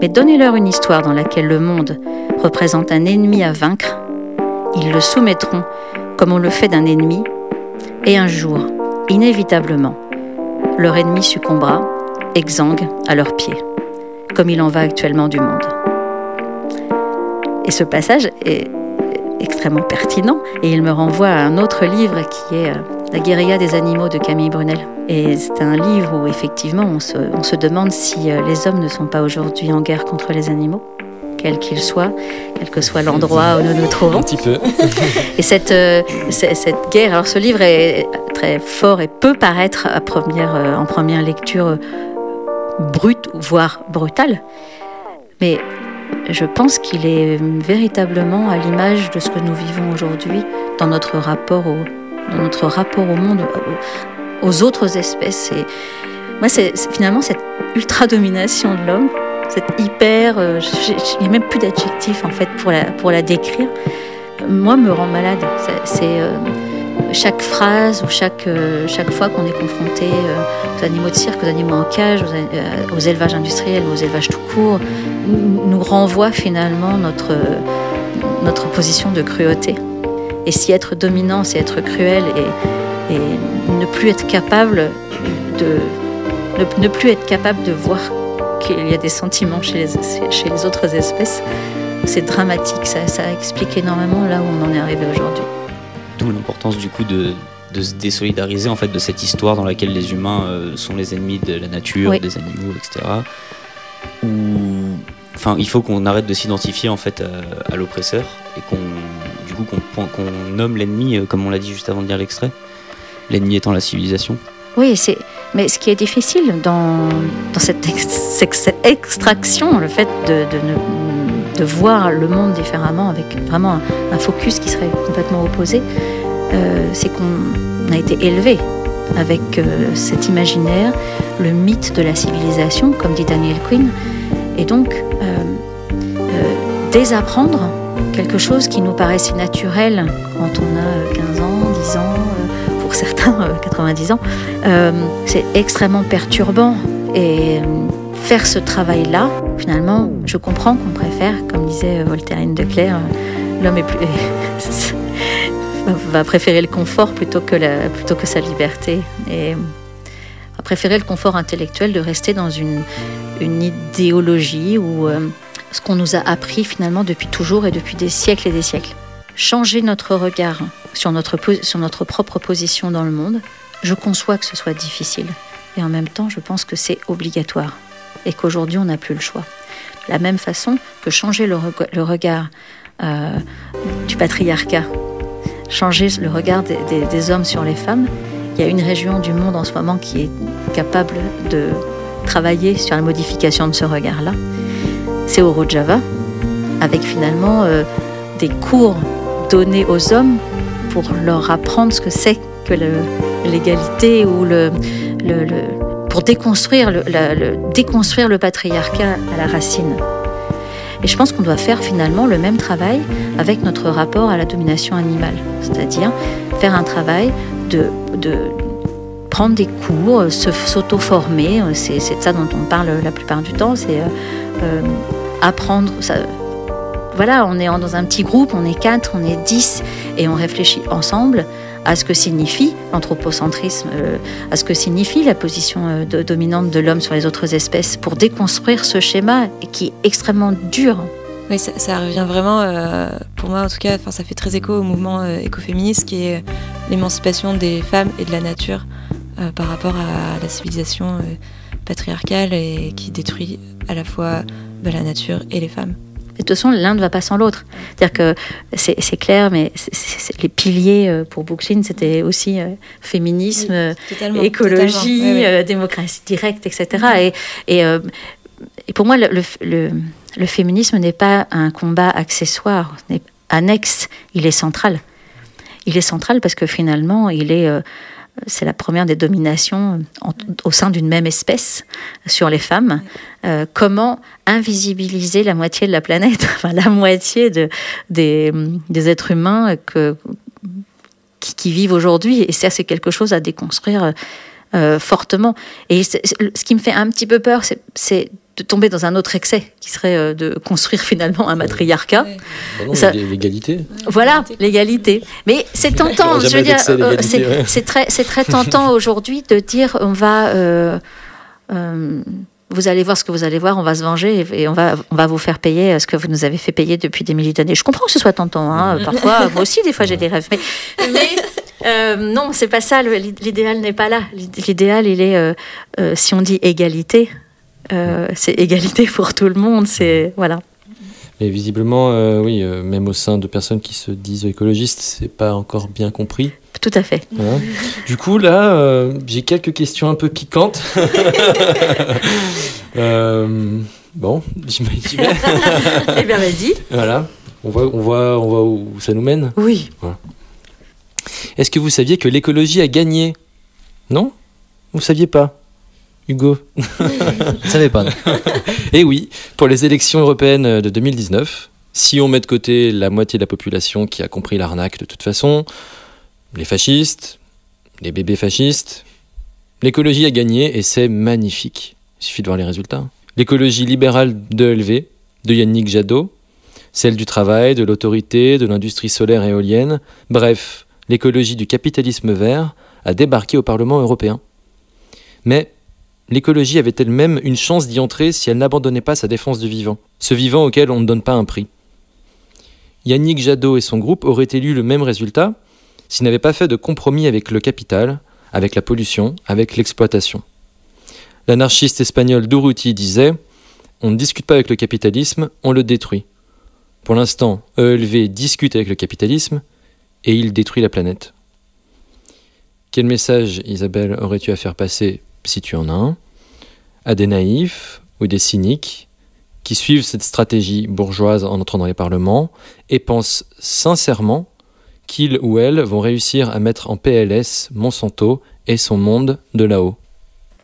[0.00, 1.98] Mais donnez-leur une histoire dans laquelle le monde
[2.42, 3.98] représente un ennemi à vaincre.
[4.74, 5.62] Ils le soumettront
[6.16, 7.22] comme on le fait d'un ennemi,
[8.04, 8.58] et un jour,
[9.08, 9.94] inévitablement,
[10.78, 11.82] leur ennemi succombera,
[12.34, 13.56] exsangue à leurs pieds,
[14.34, 15.64] comme il en va actuellement du monde.
[17.64, 18.70] Et ce passage est
[19.40, 22.74] extrêmement pertinent et il me renvoie à un autre livre qui est euh,
[23.12, 24.78] La guérilla des animaux de Camille Brunel.
[25.08, 28.80] Et c'est un livre où effectivement on se, on se demande si euh, les hommes
[28.80, 30.82] ne sont pas aujourd'hui en guerre contre les animaux
[31.36, 32.10] quel qu'il soit,
[32.58, 34.18] quel que soit l'endroit où nous nous trouvons.
[34.18, 34.58] Un petit peu.
[35.38, 40.00] Et cette, euh, cette guerre, alors ce livre est très fort et peut paraître à
[40.00, 41.76] première, euh, en première lecture euh,
[42.92, 44.42] brute, voire brutale,
[45.40, 45.58] mais
[46.28, 50.42] je pense qu'il est véritablement à l'image de ce que nous vivons aujourd'hui
[50.78, 51.76] dans notre rapport au,
[52.30, 53.40] dans notre rapport au monde,
[54.42, 55.52] aux, autres espèces.
[55.52, 55.64] Et
[56.40, 57.40] moi, c'est finalement cette
[57.74, 59.08] ultra-domination de l'homme,
[59.48, 60.38] cette hyper...
[60.38, 63.68] euh, Il n'y a même plus d'adjectif en fait pour la, pour la décrire.
[64.48, 65.44] Moi, me rend malade.
[65.84, 66.20] C'est...
[67.12, 71.42] chaque phrase ou chaque, euh, chaque fois qu'on est confronté euh, aux animaux de cirque,
[71.42, 74.78] aux animaux en cage, aux, euh, élevages industriels, aux élevages tout court,
[75.26, 77.32] nous renvoie finalement notre,
[78.44, 79.74] notre position de cruauté.
[80.44, 83.18] Et si être dominant, c'est être cruel et,
[83.70, 84.90] ne plus être capable
[85.58, 85.78] de
[86.80, 87.98] ne, plus être capable de voir
[88.60, 89.86] qu'il y a des sentiments chez les,
[90.30, 91.42] chez les autres espèces,
[92.04, 92.84] c'est dramatique.
[92.84, 95.44] Ça explique énormément là où on en est arrivé aujourd'hui.
[96.18, 97.32] D'où l'importance du coup de,
[97.74, 101.14] de se désolidariser en fait de cette histoire dans laquelle les humains euh, sont les
[101.14, 102.20] ennemis de la nature, Oui.
[102.20, 103.04] des animaux, etc.
[104.22, 104.28] Où,
[105.34, 108.24] enfin, il faut qu'on arrête de s'identifier en fait à, à l'oppresseur
[108.56, 108.78] et qu'on,
[109.46, 112.18] du coup, qu'on qu'on nomme l'ennemi, euh, comme on l'a dit juste avant de lire
[112.18, 112.50] l'extrait.
[113.30, 114.36] L'ennemi étant la civilisation.
[114.76, 115.18] Oui, c'est.
[115.54, 117.08] Mais ce qui est difficile dans,
[117.52, 121.15] dans cette, ex- cette extraction, le fait de, de, ne-
[121.56, 123.78] de voir le monde différemment, avec vraiment
[124.12, 125.82] un, focus qui serait complètement opposé,
[126.52, 128.58] euh, c'est qu'on a été élevé
[129.16, 130.92] avec euh, cet imaginaire,
[131.40, 133.90] le mythe de la civilisation, comme dit Daniel Quinn,
[134.58, 134.94] et donc
[136.18, 137.68] euh, désapprendre
[138.12, 140.06] quelque chose qui nous paraît si naturel
[140.38, 144.18] quand on a euh, 15 ans, 10 ans, pour certains euh, 90 ans,
[145.26, 146.74] c'est extrêmement perturbant.
[147.14, 147.60] Et
[148.26, 153.80] faire ce travail-là, finalement, je comprends qu'on préfère, comme disait Voltairine de Clercq, euh, l'homme
[156.10, 159.00] va préférer le confort plutôt que, plutôt que sa liberté.
[159.30, 162.82] Et va préférer le confort intellectuel de rester dans une,
[163.40, 165.28] une idéologie où euh,
[165.70, 168.96] ce qu'on nous a appris finalement depuis toujours et depuis des siècles et des siècles.
[169.36, 170.58] Changer notre regard
[170.94, 173.40] sur notre, sur notre propre position dans le monde,
[173.84, 175.28] je conçois que ce soit difficile.
[175.76, 177.76] Et en même temps, je pense que c'est obligatoire
[178.26, 179.42] et qu'aujourd'hui, on n'a plus le choix.
[180.06, 182.48] De la même façon que changer le, reg- le regard
[183.02, 183.30] euh,
[184.08, 184.82] du patriarcat,
[185.70, 188.06] changer le regard des, hommes sur les femmes,
[188.54, 190.30] il y a une région du monde en ce moment qui est
[190.74, 191.14] capable
[191.50, 191.68] de
[192.26, 194.32] travailler sur la modification de ce regard-là.
[195.26, 196.00] C'est au Rojava,
[196.80, 197.82] avec finalement euh,
[198.38, 198.96] des cours
[199.50, 200.38] donnés aux hommes
[200.90, 202.74] pour leur apprendre ce que c'est que
[203.44, 204.70] l'égalité ou le-
[206.16, 209.96] pour déconstruire le, patriarcat à la racine.
[211.04, 213.02] Et je pense qu'on doit faire finalement le même travail
[213.36, 216.10] avec notre rapport à la domination animale, c'est-à-dire
[216.58, 217.30] faire un travail
[217.68, 217.90] de,
[219.28, 223.76] prendre des cours, s'auto-former, euh, c'est de ça dont on parle la plupart du temps,
[223.76, 224.06] c'est euh,
[224.62, 224.80] euh,
[225.42, 225.92] apprendre.
[226.00, 226.14] Ça,
[227.14, 229.82] voilà, on est dans un petit groupe, on est quatre, on est dix,
[230.16, 231.44] et on réfléchit ensemble
[231.86, 234.18] à ce que signifie l'anthropocentrisme, euh,
[234.50, 238.16] à ce que signifie la position euh, dominante de l'homme sur les autres espèces, pour
[238.16, 240.98] déconstruire ce schéma qui est extrêmement dur.
[241.48, 244.82] Oui, ça, revient vraiment, euh, pour moi en tout cas, ça fait très écho au
[244.82, 246.44] mouvement écoféministe qui est
[246.90, 248.84] l'émancipation des femmes et de la nature
[249.54, 251.18] par rapport à la civilisation
[251.84, 254.42] patriarcale et qui détruit à la fois
[254.82, 255.94] bah, la nature et les femmes.
[256.38, 257.64] Et de toute façon, l'un ne va pas sans l'autre.
[257.96, 258.34] C'est-à-dire que
[258.76, 259.72] c'est clair, mais
[260.42, 262.68] les piliers euh, pour Bookchin, c'était aussi euh,
[263.00, 265.42] féminisme, euh, Totalement, écologie, totalement.
[265.44, 266.88] Euh, démocratie directe, etc.
[267.18, 267.32] Et,
[267.78, 268.00] et, euh,
[268.88, 269.90] et pour moi, le, le, le-
[270.38, 275.00] le féminisme n'est pas un combat accessoire, n'est annexe, il est central.
[275.86, 277.70] Il est central parce que finalement, il est,
[278.46, 280.32] c'est la première des dominations en-
[280.64, 281.84] au sein d'une même espèce
[282.26, 283.02] sur les femmes.
[283.44, 287.68] Euh, comment invisibiliser la moitié de la planète, enfin, la moitié de,
[288.10, 288.52] des,
[288.90, 290.16] des êtres humains que,
[291.40, 292.42] qui, qui vivent aujourd'hui?
[292.42, 294.12] Et ça, c'est quelque chose à déconstruire
[294.74, 295.54] euh, fortement.
[295.88, 297.62] Et ce qui me fait un petit peu peur,
[297.94, 302.24] c'est de tomber dans un autre excès qui serait euh, de construire finalement un matriarcat.
[302.78, 303.80] Bah non, L'égalité.
[304.06, 305.22] Voilà, l'égalité.
[305.46, 307.64] Mais c'est tentant, je veux dire, euh, c'est ouais.
[307.66, 310.98] c'est très, c'est très tentant aujourd'hui de dire on va, euh,
[311.72, 312.22] euh,
[312.70, 314.96] vous allez voir ce que vous allez voir, on va se venger et, on va,
[315.10, 317.52] on va vous faire payer ce que vous nous avez fait payer depuis des milliers
[317.52, 317.74] d'années.
[317.74, 320.48] Je comprends que ce soit tentant, hein, parfois, moi aussi, des fois, j'ai des rêves,
[320.50, 320.58] mais,
[321.12, 321.28] mais
[321.84, 323.02] euh, non, c'est pas ça.
[323.02, 324.22] L'idéal n'est pas là.
[324.32, 325.54] L'idéal, il est, euh,
[326.00, 327.30] euh, si on dit égalité,
[327.92, 329.86] euh, c'est égalité pour tout le monde.
[329.86, 330.60] C'est voilà.
[331.40, 335.28] Mais visiblement, euh, oui, euh, même au sein de personnes qui se disent écologistes, c'est
[335.28, 336.50] pas encore bien compris.
[336.80, 337.26] Tout à fait.
[337.38, 337.60] hein.
[338.06, 340.82] Du coup, là, j'ai quelques questions un peu piquantes.
[344.14, 344.92] Bon, j'y vais.
[345.08, 345.28] j'y vais.
[346.18, 346.72] Eh bien, vas-y.
[346.90, 347.28] voilà.
[347.62, 349.52] On voit, on, voit, on voit où ça nous mène.
[349.58, 349.90] Oui.
[351.58, 353.34] Est-ce que vous saviez que l'écologie a gagné?
[354.08, 354.32] Non?
[354.94, 355.58] Vous saviez pas?
[356.28, 358.04] Hugo Je savais pas.
[358.92, 363.38] Eh oui, pour les élections européennes de 2019, si on met de côté la moitié
[363.38, 365.64] de la population qui a compris l'arnaque de toute façon,
[366.56, 367.38] les fascistes,
[368.00, 369.04] les bébés fascistes,
[369.82, 371.96] l'écologie a gagné et c'est magnifique.
[372.20, 373.04] Il suffit de voir les résultats.
[373.36, 375.04] L'écologie libérale de ELV,
[375.44, 376.32] de Yannick Jadot,
[376.92, 380.00] celle du travail, de l'autorité, de l'industrie solaire et éolienne,
[380.30, 382.74] bref, l'écologie du capitalisme vert
[383.04, 384.40] a débarqué au Parlement européen.
[385.44, 385.72] Mais
[386.28, 389.98] l'écologie avait-elle même une chance d'y entrer si elle n'abandonnait pas sa défense du vivant,
[390.18, 391.66] ce vivant auquel on ne donne pas un prix
[393.04, 395.54] Yannick Jadot et son groupe auraient élu le même résultat
[396.08, 398.20] s'ils n'avaient pas fait de compromis avec le capital,
[398.52, 400.42] avec la pollution, avec l'exploitation.
[401.48, 403.32] L'anarchiste espagnol Durruti disait
[404.02, 406.24] On ne discute pas avec le capitalisme, on le détruit.
[407.04, 409.62] Pour l'instant, ELV discute avec le capitalisme
[410.24, 411.32] et il détruit la planète.
[412.90, 416.16] Quel message, Isabelle, aurais-tu à faire passer, si tu en as un,
[417.04, 419.08] à des naïfs ou des cyniques
[419.64, 422.50] qui suivent cette stratégie bourgeoise en entrant dans les parlements
[422.88, 424.48] et pensent sincèrement
[425.06, 429.96] qu'ils ou elles vont réussir à mettre en PLS Monsanto et son monde de là-haut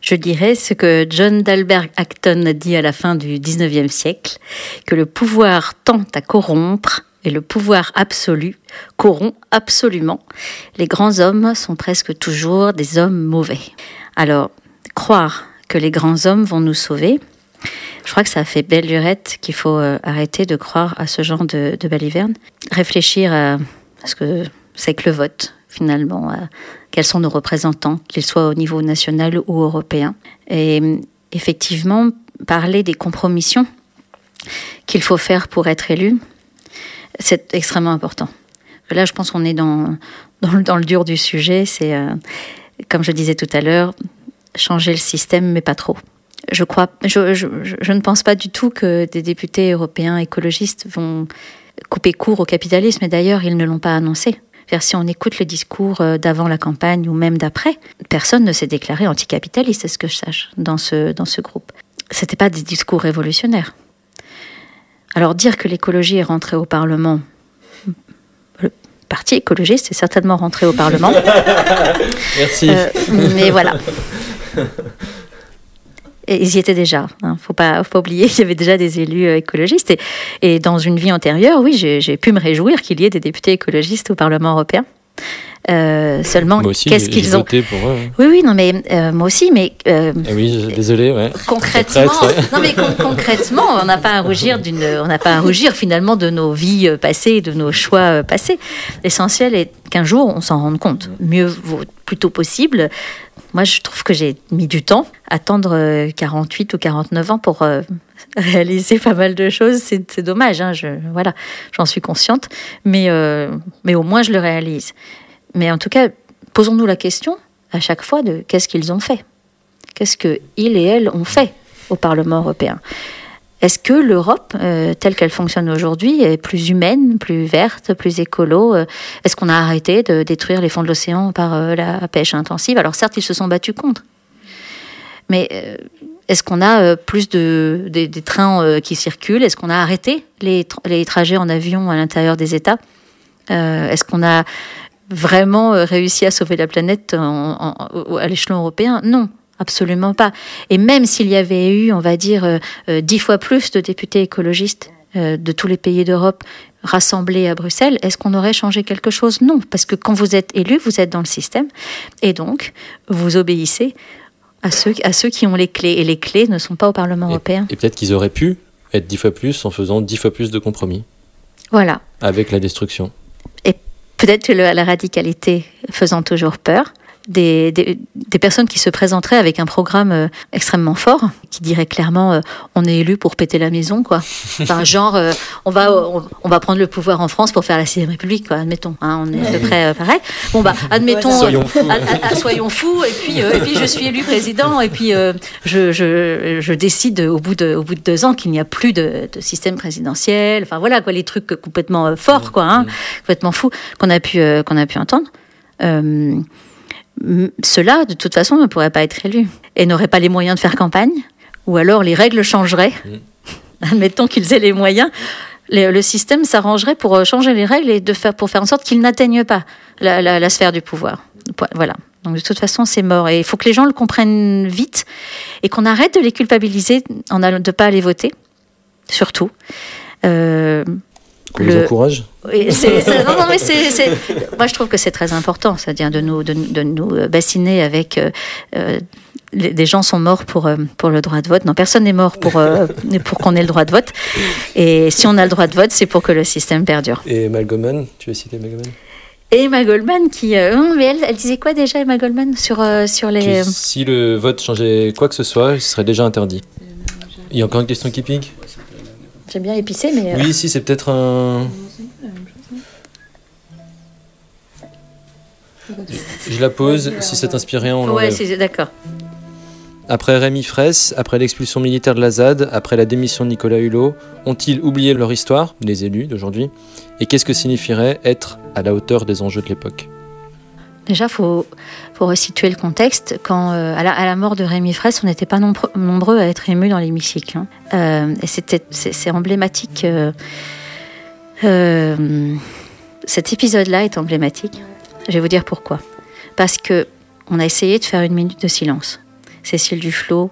[0.01, 4.37] Je dirais ce que John Dalberg Acton a dit à la fin du 19e siècle,
[4.85, 8.57] que le pouvoir tend à corrompre et le pouvoir absolu
[8.97, 10.19] corrompt absolument.
[10.77, 13.59] Les grands hommes sont presque toujours des hommes mauvais.
[14.15, 14.51] Alors,
[14.93, 17.19] croire que les grands hommes vont nous sauver,
[18.05, 21.21] je crois que ça fait belle lurette qu'il faut euh, arrêter de croire à ce
[21.23, 22.33] genre de, de baliverne.
[22.71, 23.57] Réfléchir à
[24.05, 24.43] ce que
[24.75, 26.49] c'est que le vote, finalement, à
[26.91, 30.15] quels sont nos représentants, qu'ils soient au niveau national ou européen.
[30.49, 30.81] Et
[31.31, 32.09] effectivement,
[32.45, 33.65] parler des compromissions
[34.85, 36.17] qu'il faut faire pour être élu,
[37.19, 38.27] c'est extrêmement important.
[38.91, 39.97] Là, je pense qu'on est dans,
[40.41, 41.65] dans, le- dans le dur du sujet.
[41.65, 42.09] C'est, euh,
[42.89, 43.93] comme je disais tout à l'heure,
[44.55, 45.97] changer le système, mais pas trop.
[46.51, 51.27] Je, crois, je, je, ne pense pas du tout que des députés européens écologistes vont
[51.89, 54.39] couper court au capitalisme, et d'ailleurs, ils ne l'ont pas annoncé.
[54.79, 57.77] Si on écoute le discours euh, d'avant la campagne ou même d'après,
[58.09, 61.71] personne ne s'est déclaré anticapitaliste, à ce que je sache, dans ce, dans ce groupe.
[62.09, 63.75] C'était pas des discours révolutionnaires.
[65.15, 67.19] Alors dire que l'écologie est rentrée au Parlement,
[68.59, 68.71] le
[69.09, 71.11] parti écologiste est certainement rentré au Parlement.
[72.37, 72.69] Merci.
[72.69, 72.87] Euh,
[73.35, 73.75] mais voilà.
[76.27, 77.07] Et ils y étaient déjà.
[77.21, 77.35] Hein.
[77.41, 79.91] Faut pas, faut pas oublier qu'il y avait déjà des élus euh, écologistes.
[79.91, 79.99] Et,
[80.41, 83.51] et dans une vie antérieure, oui, j'ai pu me réjouir qu'il y ait des députés
[83.51, 84.85] écologistes au Parlement européen.
[85.69, 87.95] Euh, seulement, qu'est-ce qu'ils ont voté pour eux.
[87.97, 88.11] hein.
[88.19, 91.31] Oui, oui, non, mais euh, moi aussi, mais euh, Eh oui, désolé, ouais.
[91.47, 92.01] concrètement,
[92.51, 95.71] non mais con- concrètement, on n'a pas à rougir d'une, on n'a pas à rougir
[95.73, 98.59] finalement de nos vies passées, de nos choix passés.
[99.05, 101.09] L'essentiel est qu'un jour on s'en rende compte.
[101.21, 102.89] Mieux vaut plus tôt possible.
[103.53, 107.61] Moi, je trouve que j'ai mis du temps, attendre euh, 48 ou 49 ans pour
[107.61, 107.81] euh,
[108.37, 109.77] réaliser pas mal de choses.
[109.77, 111.33] C'est c'est dommage, hein, je, voilà,
[111.71, 112.49] j'en suis consciente,
[112.83, 114.93] mais euh, mais au moins je le réalise.
[115.53, 116.09] Mais en tout cas,
[116.53, 117.37] posons-nous la question
[117.71, 119.23] à chaque fois de qu'est-ce qu'ils ont fait?
[119.93, 121.53] Qu'est-ce que ils et elles ont fait
[121.89, 122.79] au Parlement européen?
[123.63, 128.75] Est-ce que l'Europe, euh, telle qu'elle fonctionne aujourd'hui, est plus humaine, plus verte, plus écolo
[128.75, 128.85] euh,
[129.23, 132.77] Est-ce qu'on a arrêté de détruire les fonds de l'océan par euh, la pêche intensive?
[132.77, 134.03] Alors certes, ils se sont battus contre.
[135.29, 135.47] Mais
[136.27, 137.89] est-ce qu'on a plus de,
[138.25, 139.41] trains qui circulent?
[139.41, 142.77] Est-ce qu'on a arrêté les, tra- les trajets en avion à l'intérieur des États?
[143.47, 144.43] Est-ce qu'on a
[145.09, 148.99] vraiment réussi à sauver la planète à l'échelon européen?
[149.05, 149.29] Non,
[149.59, 150.31] absolument pas.
[150.69, 152.57] Et même s'il y avait eu, on va dire, euh,
[152.89, 156.43] euh, dix fois plus de députés écologistes euh, de tous les pays d'Europe
[156.83, 159.41] rassemblés à Bruxelles, est-ce qu'on aurait changé quelque chose?
[159.41, 161.67] Non, parce que quand vous êtes élu, vous êtes dans le système,
[162.21, 162.73] et donc
[163.07, 163.95] vous obéissez
[164.63, 165.93] à ceux, à ceux qui ont les clés.
[165.93, 167.67] Et les clés ne sont pas au Parlement européen.
[167.69, 168.57] Et peut-être qu'ils auraient pu
[168.93, 171.03] être dix fois plus en faisant dix fois plus de compromis
[171.71, 172.01] Voilà.
[172.21, 173.11] avec la destruction.
[173.65, 173.75] Et
[174.17, 176.93] peut-être que la radicalité faisant toujours peur,
[177.27, 181.85] des, des, des personnes qui se présenteraient avec un programme euh, extrêmement fort, qui dirait
[181.85, 182.41] clairement euh,
[182.75, 184.21] on est élu pour péter la maison, quoi.
[184.61, 185.31] Enfin, genre, euh,
[185.65, 188.47] on, va, on, on va prendre le pouvoir en France pour faire la sixième République,
[188.47, 188.95] quoi, admettons.
[189.01, 190.19] hein, on est à peu près pareil.
[190.51, 191.31] Bon, bah, admettons.
[191.31, 191.87] Soyons fous.
[192.35, 195.11] soyons fous, et puis, et puis je suis élu président, et puis
[195.65, 198.65] je, je, je décide au bout de, au bout de deux ans qu'il n'y a
[198.65, 200.63] plus de, de système présidentiel.
[200.63, 202.85] Enfin voilà, quoi, les trucs complètement forts, quoi, hein,
[203.19, 205.27] complètement fous qu'on a pu, qu'on a pu entendre.
[205.81, 206.39] Euh,
[207.63, 210.59] Ceux-là, de toute façon, ne pourraient pas être élus et n'auraient pas les moyens de
[210.59, 211.11] faire campagne,
[211.67, 212.93] ou alors les règles changeraient.
[213.81, 215.09] Admettons qu'ils aient les moyens.
[215.69, 218.65] Le, le système s'arrangerait pour euh, changer les règles et de faire, pour faire en
[218.65, 219.65] sorte qu'ils n'atteignent pas
[219.99, 221.23] la, la- la sphère du pouvoir.
[221.55, 221.93] Po- Voilà.
[222.23, 223.27] Donc de toute façon, c'est mort.
[223.29, 225.05] Et il faut que les gens le comprennent vite
[225.61, 228.31] et qu'on arrête de les culpabiliser en allant, de pas aller voter,
[229.09, 229.49] surtout.
[230.25, 230.83] Euh,
[231.59, 234.09] On les encourage oui, c'est- c'est- non, non, mais c'est, c'est-
[234.57, 237.81] moi je trouve que c'est très important, c'est-à-dire de nous, de, de nous euh, bassiner
[237.83, 238.17] avec.
[238.17, 238.31] euh,
[238.75, 238.99] euh,
[239.53, 241.63] les- des gens sont morts pour, euh, pour le droit de vote.
[241.65, 242.87] Non, personne n'est mort pour, euh,
[243.23, 244.07] pour qu'on ait le droit de vote.
[244.75, 247.21] Et si on a le droit de vote, c'est pour que le système perdure.
[247.27, 248.91] Et Emma Goldman, tu veux citer Emma Goldman?
[249.51, 250.55] Et Emma Goldman, qui.
[250.57, 253.45] euh, mais elle, elle disait quoi déjà, Emma Goldman, sur, euh, sur les.
[253.45, 256.61] Que si le vote changeait quoi que ce soit, ce serait déjà interdit.
[257.51, 258.51] Il y a encore une question qui pique?
[259.53, 260.33] J'aime bien épicé, mais.
[260.33, 261.67] euh, Oui, si, c'est peut-être un.
[266.49, 268.33] Je la pose, si ça t'inspire rien, on ouais, l'enlève.
[268.33, 268.87] c'est, d'accord.
[270.09, 274.15] Après Rémi Fraisse, après l'expulsion militaire de la ZAD, après la démission de Nicolas Hulot,
[274.47, 276.71] ont-ils oublié leur histoire, les élus d'aujourd'hui?
[277.19, 280.09] Et qu'est-ce que signifierait être à la hauteur des enjeux de l'époque?
[281.07, 281.65] Déjà, faut
[282.13, 283.39] faut resituer le contexte.
[283.43, 286.69] Quand euh, à, la, mort de Rémi Fraisse, on n'était pas nombr- nombreux à être
[286.69, 287.57] émus dans l'hémicycle.
[287.57, 287.67] hein.
[287.93, 290.05] Euh, et c'était c'est emblématique.
[290.05, 290.31] euh,
[293.25, 294.81] cet épisode-là est emblématique.
[295.27, 295.99] Je vais vous dire pourquoi.
[296.55, 297.07] Parce que
[297.49, 299.19] on a essayé de faire une minute de silence.
[299.63, 300.51] Cécile Duflot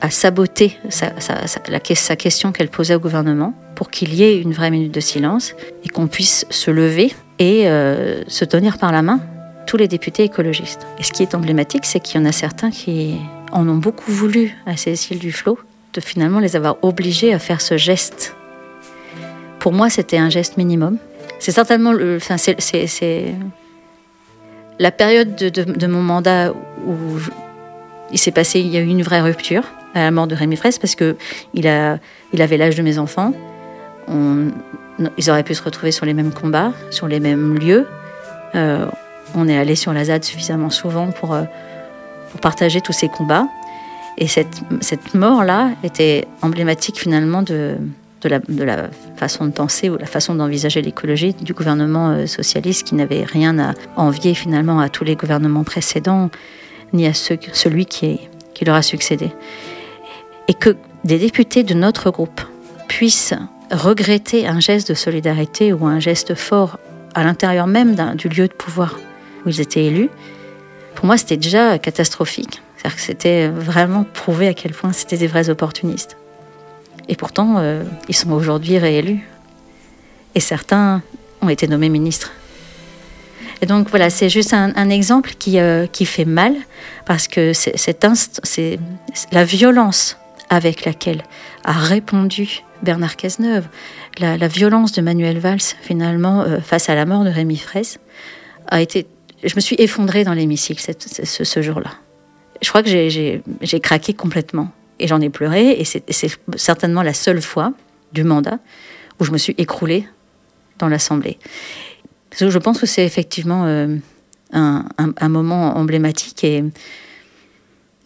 [0.00, 4.92] a saboté sa, question qu'elle posait au gouvernement pour qu'il y ait une vraie minute
[4.92, 5.54] de silence
[5.84, 9.20] et qu'on puisse se lever et se tenir par la main
[9.70, 10.84] tous les députés écologistes.
[10.98, 13.14] Et ce qui est emblématique, c'est qu'il y en a certains qui
[13.52, 15.60] en ont beaucoup voulu à Cécile Duflot
[15.94, 18.34] de finalement les avoir obligés à faire ce geste.
[19.60, 20.98] Pour moi, c'était un geste minimum.
[21.38, 23.34] C'est certainement le, enfin, c'est,
[24.80, 26.52] la période de, mon mandat
[26.84, 26.96] où
[28.10, 29.62] il s'est passé, il y a eu une vraie rupture
[29.94, 31.16] à la mort de Rémi Fraisse parce que
[31.54, 32.00] il a,
[32.32, 33.32] il avait l'âge de mes enfants.
[34.08, 37.86] Ils auraient pu se retrouver sur les mêmes combats, sur les mêmes lieux.
[38.56, 38.86] Euh,
[39.34, 41.42] on est allé sur la ZAD suffisamment souvent pour, euh,
[42.30, 43.46] pour partager tous ces combats.
[44.18, 47.76] Et cette, cette mort-là était emblématique finalement de,
[48.22, 52.94] de, la, façon de penser ou la façon d'envisager l'écologie du gouvernement euh, socialiste qui
[52.94, 56.30] n'avait rien à envier finalement à tous les gouvernements précédents,
[56.92, 58.20] ni à celui qui,
[58.54, 59.30] qui leur a succédé.
[60.48, 62.42] Et que des députés de notre groupe
[62.88, 63.34] puissent
[63.70, 66.78] regretter un geste de solidarité ou un geste fort
[67.14, 68.98] à l'intérieur même du lieu de pouvoir
[69.44, 70.10] où ils étaient élus,
[70.94, 72.62] pour moi, c'était déjà catastrophique.
[72.76, 76.16] C'est-à-dire que c'était vraiment prouvé à quel point c'était des vrais opportunistes.
[77.08, 79.26] Et pourtant, euh, ils sont aujourd'hui réélus.
[80.34, 81.02] Et certains
[81.42, 82.32] ont été nommés ministres.
[83.62, 86.54] Et donc voilà, c'est juste un, exemple qui, euh, qui fait mal,
[87.04, 88.78] parce que c'est
[89.32, 90.16] la violence
[90.48, 91.22] avec laquelle
[91.64, 93.66] a répondu Bernard Cazeneuve,
[94.18, 97.98] la, la violence de Manuel Valls, finalement, euh, face à la mort de Rémi Fraisse,
[98.68, 99.06] a été.
[99.42, 101.90] Je me suis effondrée dans l'hémicycle ce, jour-là.
[102.62, 103.42] Je crois que j'ai-
[103.80, 104.70] craqué complètement.
[104.98, 106.04] Et j'en ai pleuré, et c'est
[106.56, 107.72] certainement la seule fois
[108.12, 108.58] du mandat
[109.18, 110.06] où je me suis écroulée
[110.78, 111.38] dans l'Assemblée.
[112.38, 113.96] Je pense que c'est effectivement euh,
[114.52, 116.62] un, un- un moment emblématique et,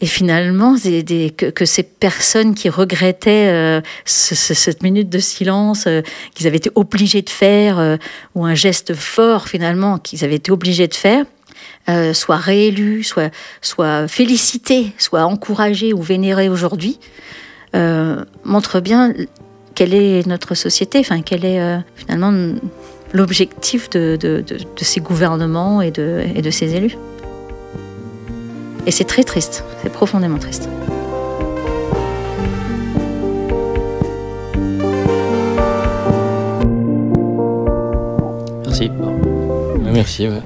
[0.00, 6.02] et finalement que, ces personnes qui regrettaient euh, ce- ce- cette minute de silence euh,
[6.34, 7.96] qu'ils avaient été obligés de faire euh,
[8.34, 11.24] ou un geste fort finalement qu'ils avaient été obligés de faire
[12.14, 13.28] soient réélus, soient,
[13.60, 16.98] soient félicités, soient encouragés ou vénérés aujourd'hui,
[17.74, 19.12] montre bien
[19.74, 21.60] quelle est notre société, enfin quel est
[21.94, 22.54] finalement
[23.12, 24.42] l'objectif de,
[24.78, 26.96] ces gouvernements et de ces élus.
[28.86, 30.68] Et c'est très triste, c'est profondément triste.
[38.64, 38.90] Merci.
[39.92, 40.42] Merci, ouais.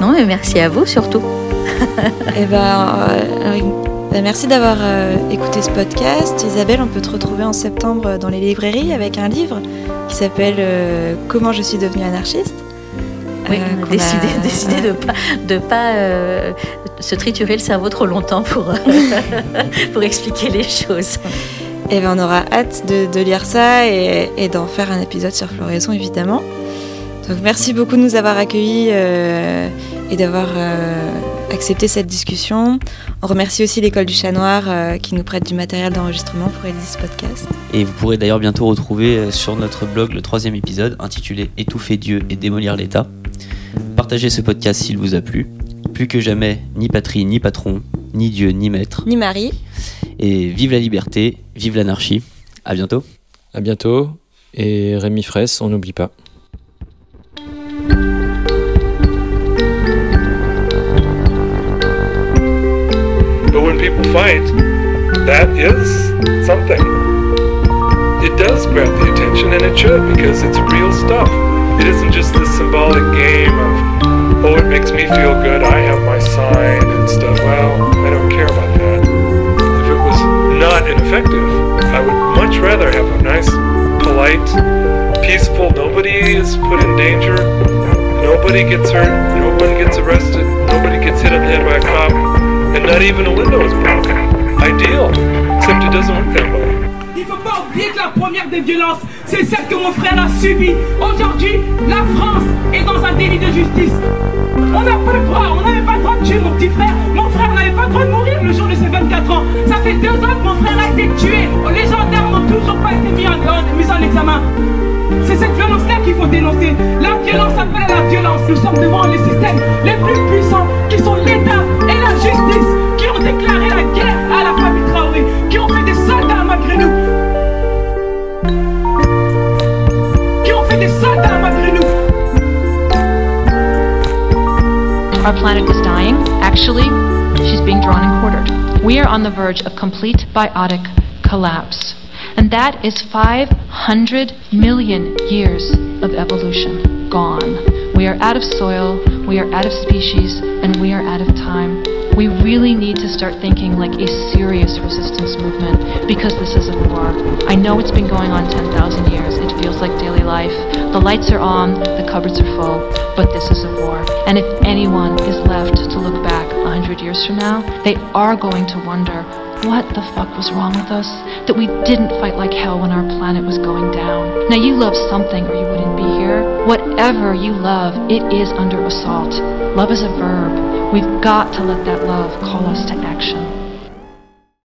[0.00, 1.22] Non, mais merci à vous surtout.
[2.36, 3.60] Eh ben, euh,
[4.10, 6.44] ben, merci d'avoir euh, écouté ce podcast.
[6.46, 9.60] Isabelle, on peut te retrouver en septembre dans les librairies avec un livre
[10.08, 12.54] qui s'appelle euh, Comment je suis devenue anarchiste.
[13.50, 15.12] Oui, Euh, on a qu'on décidé, a- décidé de pas,
[15.48, 16.52] de pas euh,
[17.00, 18.64] se triturer le cerveau trop longtemps pour,
[19.92, 21.18] pour expliquer les choses.
[21.90, 25.32] Et ben, on aura hâte de, de lire ça et, et d'en faire un épisode
[25.32, 26.42] sur Floraison, évidemment.
[27.28, 29.68] Donc, merci beaucoup de nous avoir accueillis euh,
[30.10, 31.08] et d'avoir euh,
[31.52, 32.78] accepté cette discussion.
[33.22, 36.62] On remercie aussi l'école du Chat Noir euh, qui nous prête du matériel d'enregistrement pour
[36.62, 37.46] réaliser ce podcast.
[37.74, 42.22] Et vous pourrez d'ailleurs bientôt retrouver sur notre blog le troisième épisode intitulé Étouffer Dieu
[42.30, 43.06] et démolir l'État.
[43.96, 45.46] Partagez ce podcast s'il vous a plu.
[45.94, 47.82] Plus que jamais, ni patrie, ni patron,
[48.14, 49.04] ni Dieu, ni maître.
[49.06, 49.52] Ni Marie.
[50.18, 52.22] Et vive la liberté, vive l'anarchie.
[52.64, 53.04] À bientôt.
[53.54, 54.10] À bientôt.
[54.54, 56.10] Et Rémi Fraisse, on n'oublie pas.
[63.50, 64.42] But when people fight,
[65.26, 66.80] that is something.
[68.24, 71.28] It does grab the attention, and it should because it's real stuff.
[71.80, 76.00] It isn't just this symbolic game of, oh, it makes me feel good, I have
[76.02, 77.38] my sign and stuff.
[77.38, 79.00] Well, I don't care about that.
[79.02, 80.20] If it was
[80.60, 81.48] not ineffective,
[81.92, 83.50] I would much rather have a nice,
[84.02, 84.46] polite,
[85.24, 87.36] peaceful, nobody is put in danger,
[88.22, 91.80] nobody gets hurt, no one gets arrested, nobody gets hit on the head by a
[91.80, 92.12] cop,
[92.74, 94.16] and not even a window is broken.
[94.62, 95.10] Ideal,
[95.58, 96.61] except it doesn't work that way.
[98.22, 100.76] Première des violences, c'est celle que mon frère a subie.
[101.00, 101.58] Aujourd'hui,
[101.88, 103.94] la France est dans un délit de justice.
[104.56, 106.94] On n'a pas le droit, on n'avait pas le droit de tuer mon petit frère.
[107.12, 109.42] Mon frère n'avait pas le droit de mourir le jour de ses 24 ans.
[109.66, 111.48] Ça fait deux ans que mon frère a été tué.
[111.74, 113.36] Les gendarmes n'ont toujours pas été mis en,
[113.76, 114.40] mis en examen.
[115.24, 116.76] C'est cette violence-là qu'il faut dénoncer.
[117.00, 118.40] La violence appelle à la violence.
[118.48, 121.58] Nous sommes devant les systèmes les plus puissants qui sont l'État
[121.90, 125.81] et la justice qui ont déclaré la guerre à la famille Traoré, qui ont fait
[135.22, 136.18] Our planet is dying.
[136.42, 136.90] Actually,
[137.46, 138.82] she's being drawn and quartered.
[138.82, 140.82] We are on the verge of complete biotic
[141.22, 141.94] collapse.
[142.34, 143.54] And that is 500
[144.50, 145.62] million years
[146.02, 147.94] of evolution gone.
[147.94, 151.28] We are out of soil, we are out of species, and we are out of
[151.38, 151.82] time.
[152.16, 156.76] We really need to start thinking like a serious resistance movement because this is a
[156.90, 157.08] war.
[157.48, 159.38] I know it's been going on 10,000 years.
[159.38, 160.52] It feels like daily life.
[160.92, 162.84] The lights are on, the cupboards are full,
[163.16, 164.04] but this is a war.
[164.28, 168.66] And if anyone is left to look back 100 years from now, they are going
[168.68, 169.24] to wonder
[169.62, 171.06] what the fuck was wrong with us?
[171.46, 174.50] That we didn't fight like hell when our planet was going down.
[174.50, 176.42] Now, you love something or you wouldn't be here.
[176.66, 179.21] Whatever you love, it is under assault.
[179.76, 180.92] Love is a verb.
[180.92, 183.51] We've got to let that love call us to action.